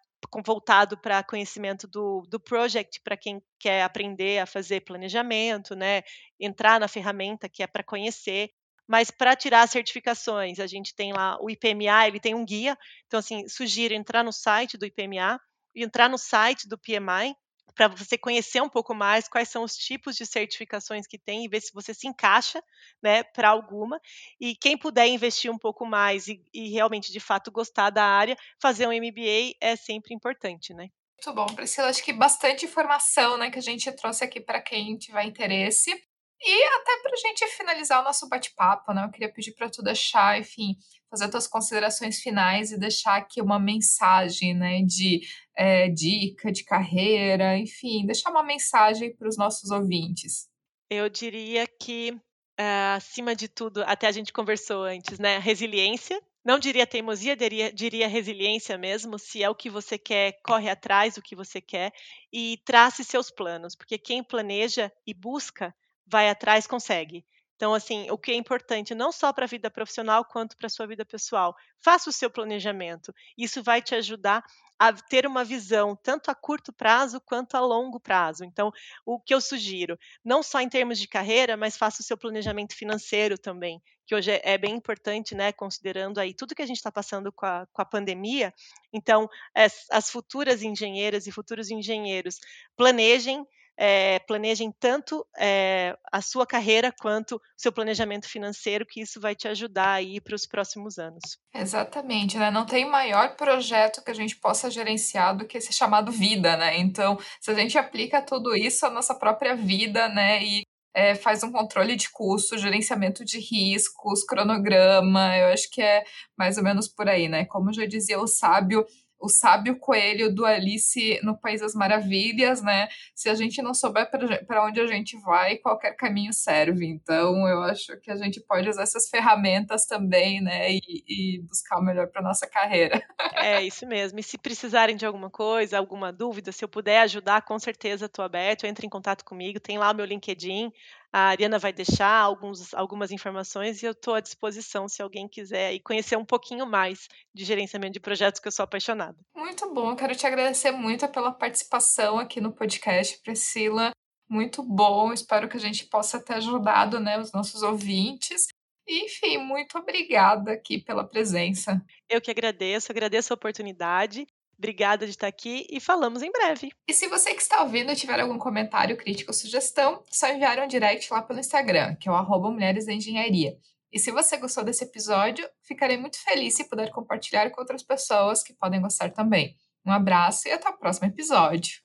voltado 0.47 0.97
para 0.97 1.22
conhecimento 1.22 1.88
do, 1.88 2.22
do 2.28 2.38
project, 2.38 3.01
para 3.03 3.16
quem 3.16 3.43
quer 3.59 3.82
aprender 3.82 4.38
a 4.38 4.47
fazer 4.47 4.80
planejamento, 4.82 5.74
né? 5.74 6.03
Entrar 6.38 6.78
na 6.78 6.86
ferramenta 6.86 7.49
que 7.49 7.62
é 7.62 7.66
para 7.66 7.82
conhecer. 7.82 8.51
Mas 8.86 9.11
para 9.11 9.34
tirar 9.34 9.66
certificações, 9.68 10.59
a 10.61 10.66
gente 10.66 10.95
tem 10.95 11.12
lá 11.12 11.38
o 11.40 11.51
IPMA, 11.51 12.07
ele 12.07 12.20
tem 12.20 12.34
um 12.34 12.45
guia. 12.45 12.76
Então, 13.07 13.18
assim, 13.18 13.49
sugiro 13.49 13.95
entrar 13.95 14.22
no 14.22 14.32
site 14.32 14.76
do 14.76 14.86
IPMA, 14.86 15.40
entrar 15.74 16.09
no 16.09 16.18
site 16.18 16.68
do 16.68 16.78
PMI, 16.78 17.34
para 17.75 17.89
você 17.89 18.19
conhecer 18.19 18.61
um 18.61 18.69
pouco 18.69 18.95
mais 18.95 19.29
quais 19.29 19.49
são 19.49 19.63
os 19.63 19.77
tipos 19.77 20.17
de 20.17 20.27
certificações 20.27 21.07
que 21.07 21.19
tem 21.19 21.45
e 21.45 21.49
ver 21.49 21.61
se 21.61 21.73
você 21.73 21.95
se 21.95 22.07
encaixa 22.07 22.63
né, 23.03 23.23
para 23.23 23.49
alguma. 23.49 24.01
E 24.41 24.55
quem 24.55 24.77
puder 24.77 25.07
investir 25.07 25.51
um 25.51 25.59
pouco 25.59 25.87
mais 25.87 26.29
e, 26.29 26.43
e, 26.53 26.71
realmente, 26.71 27.13
de 27.13 27.21
fato, 27.21 27.51
gostar 27.51 27.91
da 27.91 28.05
área, 28.05 28.37
fazer 28.61 28.87
um 28.87 28.93
MBA 28.93 29.57
é 29.61 29.77
sempre 29.77 30.15
importante, 30.15 30.75
né? 30.75 30.89
Muito 31.25 31.37
bom, 31.37 31.47
Priscila. 31.55 31.89
Acho 31.89 32.03
que 32.03 32.13
bastante 32.13 32.65
informação 32.65 33.39
né, 33.39 33.51
que 33.51 33.59
a 33.59 33.63
gente 33.63 33.91
trouxe 33.93 34.25
aqui 34.25 34.41
para 34.41 34.61
quem 34.61 34.97
tiver 34.97 35.25
interesse. 35.25 35.93
E 36.45 36.64
até 36.64 37.03
para 37.03 37.12
a 37.12 37.16
gente 37.16 37.47
finalizar 37.57 38.01
o 38.01 38.05
nosso 38.05 38.28
bate-papo, 38.28 38.93
né? 38.93 39.05
Eu 39.05 39.11
queria 39.11 39.32
pedir 39.32 39.53
para 39.53 39.70
tu 39.70 39.80
deixar, 39.80 40.40
enfim, 40.40 40.76
fazer 41.09 41.28
tuas 41.28 41.47
considerações 41.47 42.20
finais 42.20 42.72
e 42.72 42.78
deixar 42.78 43.16
aqui 43.16 43.40
uma 43.40 43.61
mensagem, 43.61 44.53
né, 44.53 44.82
de 44.82 45.20
é, 45.57 45.88
dica 45.88 46.51
de 46.51 46.64
carreira, 46.64 47.57
enfim, 47.59 48.05
deixar 48.07 48.30
uma 48.30 48.43
mensagem 48.43 49.14
para 49.14 49.28
os 49.28 49.36
nossos 49.36 49.70
ouvintes. 49.70 50.49
Eu 50.90 51.09
diria 51.09 51.66
que, 51.66 52.11
uh, 52.11 52.97
acima 52.97 53.36
de 53.36 53.47
tudo, 53.47 53.84
até 53.84 54.09
a 54.09 54.12
gente 54.12 54.32
conversou 54.32 54.82
antes, 54.82 55.18
né, 55.18 55.38
resiliência. 55.38 56.20
Não 56.45 56.59
diria 56.59 56.86
teimosia, 56.86 57.36
diria, 57.36 57.72
diria 57.72 58.09
resiliência 58.09 58.76
mesmo. 58.76 59.16
Se 59.16 59.45
é 59.45 59.49
o 59.49 59.55
que 59.55 59.70
você 59.70 59.97
quer, 59.97 60.40
corre 60.43 60.68
atrás 60.68 61.14
do 61.14 61.22
que 61.22 61.36
você 61.36 61.61
quer 61.61 61.93
e 62.32 62.59
trace 62.64 63.05
seus 63.05 63.30
planos, 63.30 63.76
porque 63.76 63.97
quem 63.97 64.24
planeja 64.24 64.90
e 65.07 65.14
busca 65.14 65.72
vai 66.13 66.29
atrás, 66.29 66.67
consegue. 66.67 67.25
Então, 67.57 67.73
assim, 67.75 68.11
o 68.11 68.19
que 68.19 68.33
é 68.33 68.35
importante 68.35 68.95
não 68.95 69.11
só 69.13 69.33
para 69.33 69.45
a 69.45 69.49
vida 69.49 69.71
profissional 69.71 70.25
quanto 70.25 70.57
para 70.57 70.67
a 70.67 70.71
sua 70.71 70.87
vida 70.87 71.05
pessoal. 71.05 71.57
Faça 71.81 72.11
o 72.11 72.13
seu 72.13 72.29
planejamento. 72.29 73.15
Isso 73.39 73.63
vai 73.63 73.81
te 73.81 73.95
ajudar 73.95 74.45
a 74.79 74.93
ter 74.93 75.27
uma 75.27 75.45
visão 75.45 75.95
tanto 75.95 76.29
a 76.29 76.35
curto 76.35 76.73
prazo 76.73 77.21
quanto 77.21 77.57
a 77.57 77.61
longo 77.61 78.01
prazo. 78.01 78.45
Então, 78.45 78.73
o 79.07 79.21
que 79.21 79.33
eu 79.33 79.41
sugiro, 79.41 79.97
não 80.25 80.43
só 80.43 80.61
em 80.61 80.69
termos 80.69 80.99
de 80.99 81.07
carreira, 81.07 81.57
mas 81.57 81.77
faça 81.77 82.03
o 82.03 82.05
seu 82.05 82.19
planejamento 82.19 82.75
financeiro 82.75 83.39
também, 83.39 83.81
que 84.05 84.15
hoje 84.15 84.33
é, 84.33 84.41
é 84.43 84.59
bem 84.59 84.75
importante, 84.75 85.35
né, 85.37 85.53
considerando 85.53 86.19
aí 86.19 86.35
tudo 86.35 86.57
que 86.57 86.63
a 86.63 86.67
gente 86.67 86.79
está 86.79 86.91
passando 86.91 87.31
com 87.31 87.47
a, 87.47 87.65
com 87.73 87.81
a 87.81 87.85
pandemia. 87.85 88.53
Então, 88.93 89.29
as, 89.55 89.87
as 89.89 90.11
futuras 90.11 90.65
engenheiras 90.65 91.29
e 91.29 91.31
futuros 91.31 91.71
engenheiros 91.71 92.41
planejem 92.77 93.47
é, 93.77 94.18
planejem 94.20 94.73
tanto 94.79 95.27
é, 95.39 95.97
a 96.12 96.20
sua 96.20 96.47
carreira 96.47 96.93
quanto 97.01 97.37
o 97.37 97.41
seu 97.57 97.73
planejamento 97.73 98.29
financeiro, 98.29 98.87
que 98.87 99.01
isso 99.01 99.20
vai 99.20 99.35
te 99.35 99.49
ajudar 99.49 99.95
aí 99.95 100.20
para 100.20 100.35
os 100.35 100.47
próximos 100.47 100.99
anos. 100.99 101.39
Exatamente, 101.55 102.39
né? 102.39 102.51
Não 102.51 102.66
tem 102.66 102.89
maior 102.89 103.37
projeto 103.37 104.03
que 104.05 104.11
a 104.11 104.14
gente 104.14 104.37
possa 104.37 104.70
gerenciar 104.70 105.37
do 105.37 105.47
que 105.47 105.59
esse 105.59 105.73
chamado 105.73 106.12
vida, 106.12 106.57
né? 106.57 106.79
Então, 106.79 107.18
se 107.41 107.51
a 107.51 107.55
gente 107.55 107.79
aplica 107.79 108.23
tudo 108.23 108.55
isso 108.55 108.87
à 108.87 108.91
nossa 108.91 109.14
própria 109.14 109.55
vida, 109.55 110.09
né? 110.09 110.43
E 110.43 110.62
é, 110.95 111.14
faz 111.14 111.43
um 111.43 111.51
controle 111.51 111.97
de 111.97 112.11
custo, 112.11 112.59
gerenciamento 112.59 113.25
de 113.25 113.39
riscos, 113.39 114.25
cronograma, 114.25 115.37
eu 115.39 115.47
acho 115.53 115.70
que 115.70 115.81
é 115.81 116.05
mais 116.37 116.59
ou 116.59 116.64
menos 116.64 116.87
por 116.87 117.09
aí, 117.09 117.29
né? 117.29 117.45
Como 117.47 117.73
já 117.73 117.87
dizia 117.87 118.20
o 118.20 118.27
sábio, 118.27 118.85
o 119.23 119.29
sábio 119.29 119.79
coelho 119.79 120.35
do 120.35 120.45
Alice 120.45 121.20
no 121.23 121.39
País 121.39 121.61
das 121.61 121.75
Maravilhas, 121.75 122.61
né? 122.61 122.89
Se 123.14 123.29
a 123.29 123.35
gente 123.35 123.62
não 123.62 123.73
souber 123.73 124.11
para 124.11 124.64
onde 124.64 124.81
a 124.81 124.87
gente 124.87 125.16
vai, 125.20 125.57
qualquer 125.59 125.95
caminho 125.95 126.33
serve. 126.33 126.85
Então, 126.85 127.47
eu 127.47 127.62
acho 127.62 127.97
que 128.01 128.11
a 128.11 128.16
gente 128.16 128.41
pode 128.41 128.68
usar 128.68 128.83
essas 128.83 129.09
ferramentas 129.09 129.87
também, 129.87 130.41
né? 130.41 130.73
E, 130.73 130.81
e 131.09 131.43
buscar 131.43 131.79
o 131.79 131.83
melhor 131.83 132.09
para 132.09 132.20
nossa 132.20 132.47
carreira. 132.47 133.01
É 133.35 133.61
isso 133.62 133.87
mesmo. 133.87 134.20
E 134.20 134.23
se 134.23 134.39
precisarem 134.39 134.95
de 134.95 135.05
alguma 135.05 135.29
coisa, 135.29 135.77
alguma 135.77 136.12
dúvida, 136.12 136.53
se 136.53 136.64
eu 136.64 136.68
puder 136.68 137.01
ajudar, 137.01 137.43
com 137.43 137.59
certeza 137.59 138.07
estou 138.07 138.25
aberto. 138.25 138.66
Entre 138.66 138.87
em 138.87 138.91
contato 138.91 139.25
comigo. 139.25 139.59
Tem 139.59 139.79
lá 139.79 139.91
o 139.91 139.95
meu 139.95 140.05
LinkedIn. 140.05 140.73
A 141.13 141.29
Ariana 141.29 141.59
vai 141.59 141.75
deixar 141.75 142.11
alguns, 142.11 142.73
algumas 142.73 143.11
informações 143.11 143.83
e 143.83 143.87
eu 143.87 143.93
estou 143.93 144.15
à 144.15 144.21
disposição 144.21 144.89
se 144.89 145.03
alguém 145.03 145.29
quiser 145.29 145.75
e 145.75 145.81
conhecer 145.81 146.17
um 146.17 146.25
pouquinho 146.25 146.65
mais 146.65 147.07
de 147.35 147.45
gerenciamento 147.45 147.93
de 147.93 148.01
projetos, 148.01 148.41
que 148.41 148.49
eu 148.49 148.53
sou 148.53 148.63
apaixonada. 148.63 149.19
Muito 149.37 149.73
bom, 149.75 149.95
quero 149.95 150.17
te 150.17 150.27
agradecer 150.27 150.71
muito 150.71 151.07
pela 151.09 151.31
participação 151.31 152.19
aqui 152.19 152.41
no 152.41 152.51
podcast, 152.51 153.21
Priscila. 153.23 153.91
Muito 154.27 154.63
bom, 154.63 155.13
espero 155.13 155.51
que 155.51 155.57
a 155.59 155.61
gente 155.61 155.85
possa 155.85 156.19
ter 156.19 156.35
ajudado 156.35 156.99
né, 156.99 157.19
os 157.19 157.31
nossos 157.31 157.63
ouvintes. 157.63 158.47
Enfim, 158.89 159.37
muito 159.37 159.77
obrigada 159.77 160.53
aqui 160.53 160.79
pela 160.79 161.07
presença. 161.07 161.85
Eu 162.09 162.23
que 162.23 162.31
agradeço, 162.31 162.91
agradeço 162.91 163.33
a 163.33 163.37
oportunidade 163.37 164.27
Obrigada 164.63 165.07
de 165.07 165.11
estar 165.11 165.27
aqui 165.27 165.67
e 165.69 165.81
falamos 165.81 166.23
em 166.23 166.31
breve. 166.31 166.71
E 166.87 166.93
se 166.93 167.09
você 167.09 167.35
que 167.35 167.43
está 167.43 167.65
ouvindo 167.65 167.97
tiver 167.97 168.21
algum 168.21 168.39
comentário, 168.39 168.97
crítica 168.97 169.33
ou 169.33 169.35
sugestão, 169.35 170.05
só 170.09 170.29
enviar 170.29 170.61
um 170.61 170.69
direct 170.69 171.13
lá 171.13 171.21
pelo 171.21 171.41
Instagram, 171.41 171.97
que 171.97 172.09
é 172.09 172.13
o 172.13 172.15
arroba 172.15 172.49
Mulheres 172.49 172.87
da 172.87 172.93
Engenharia. 172.93 173.59
E 173.93 173.99
se 173.99 174.13
você 174.13 174.37
gostou 174.37 174.63
desse 174.63 174.85
episódio, 174.85 175.45
ficarei 175.63 175.97
muito 175.97 176.17
feliz 176.23 176.55
se 176.55 176.69
puder 176.69 176.93
compartilhar 176.93 177.51
com 177.51 177.61
outras 177.61 177.83
pessoas 177.83 178.45
que 178.45 178.55
podem 178.55 178.81
gostar 178.81 179.11
também. 179.11 179.57
Um 179.85 179.91
abraço 179.91 180.47
e 180.47 180.53
até 180.53 180.69
o 180.69 180.79
próximo 180.79 181.09
episódio. 181.09 181.83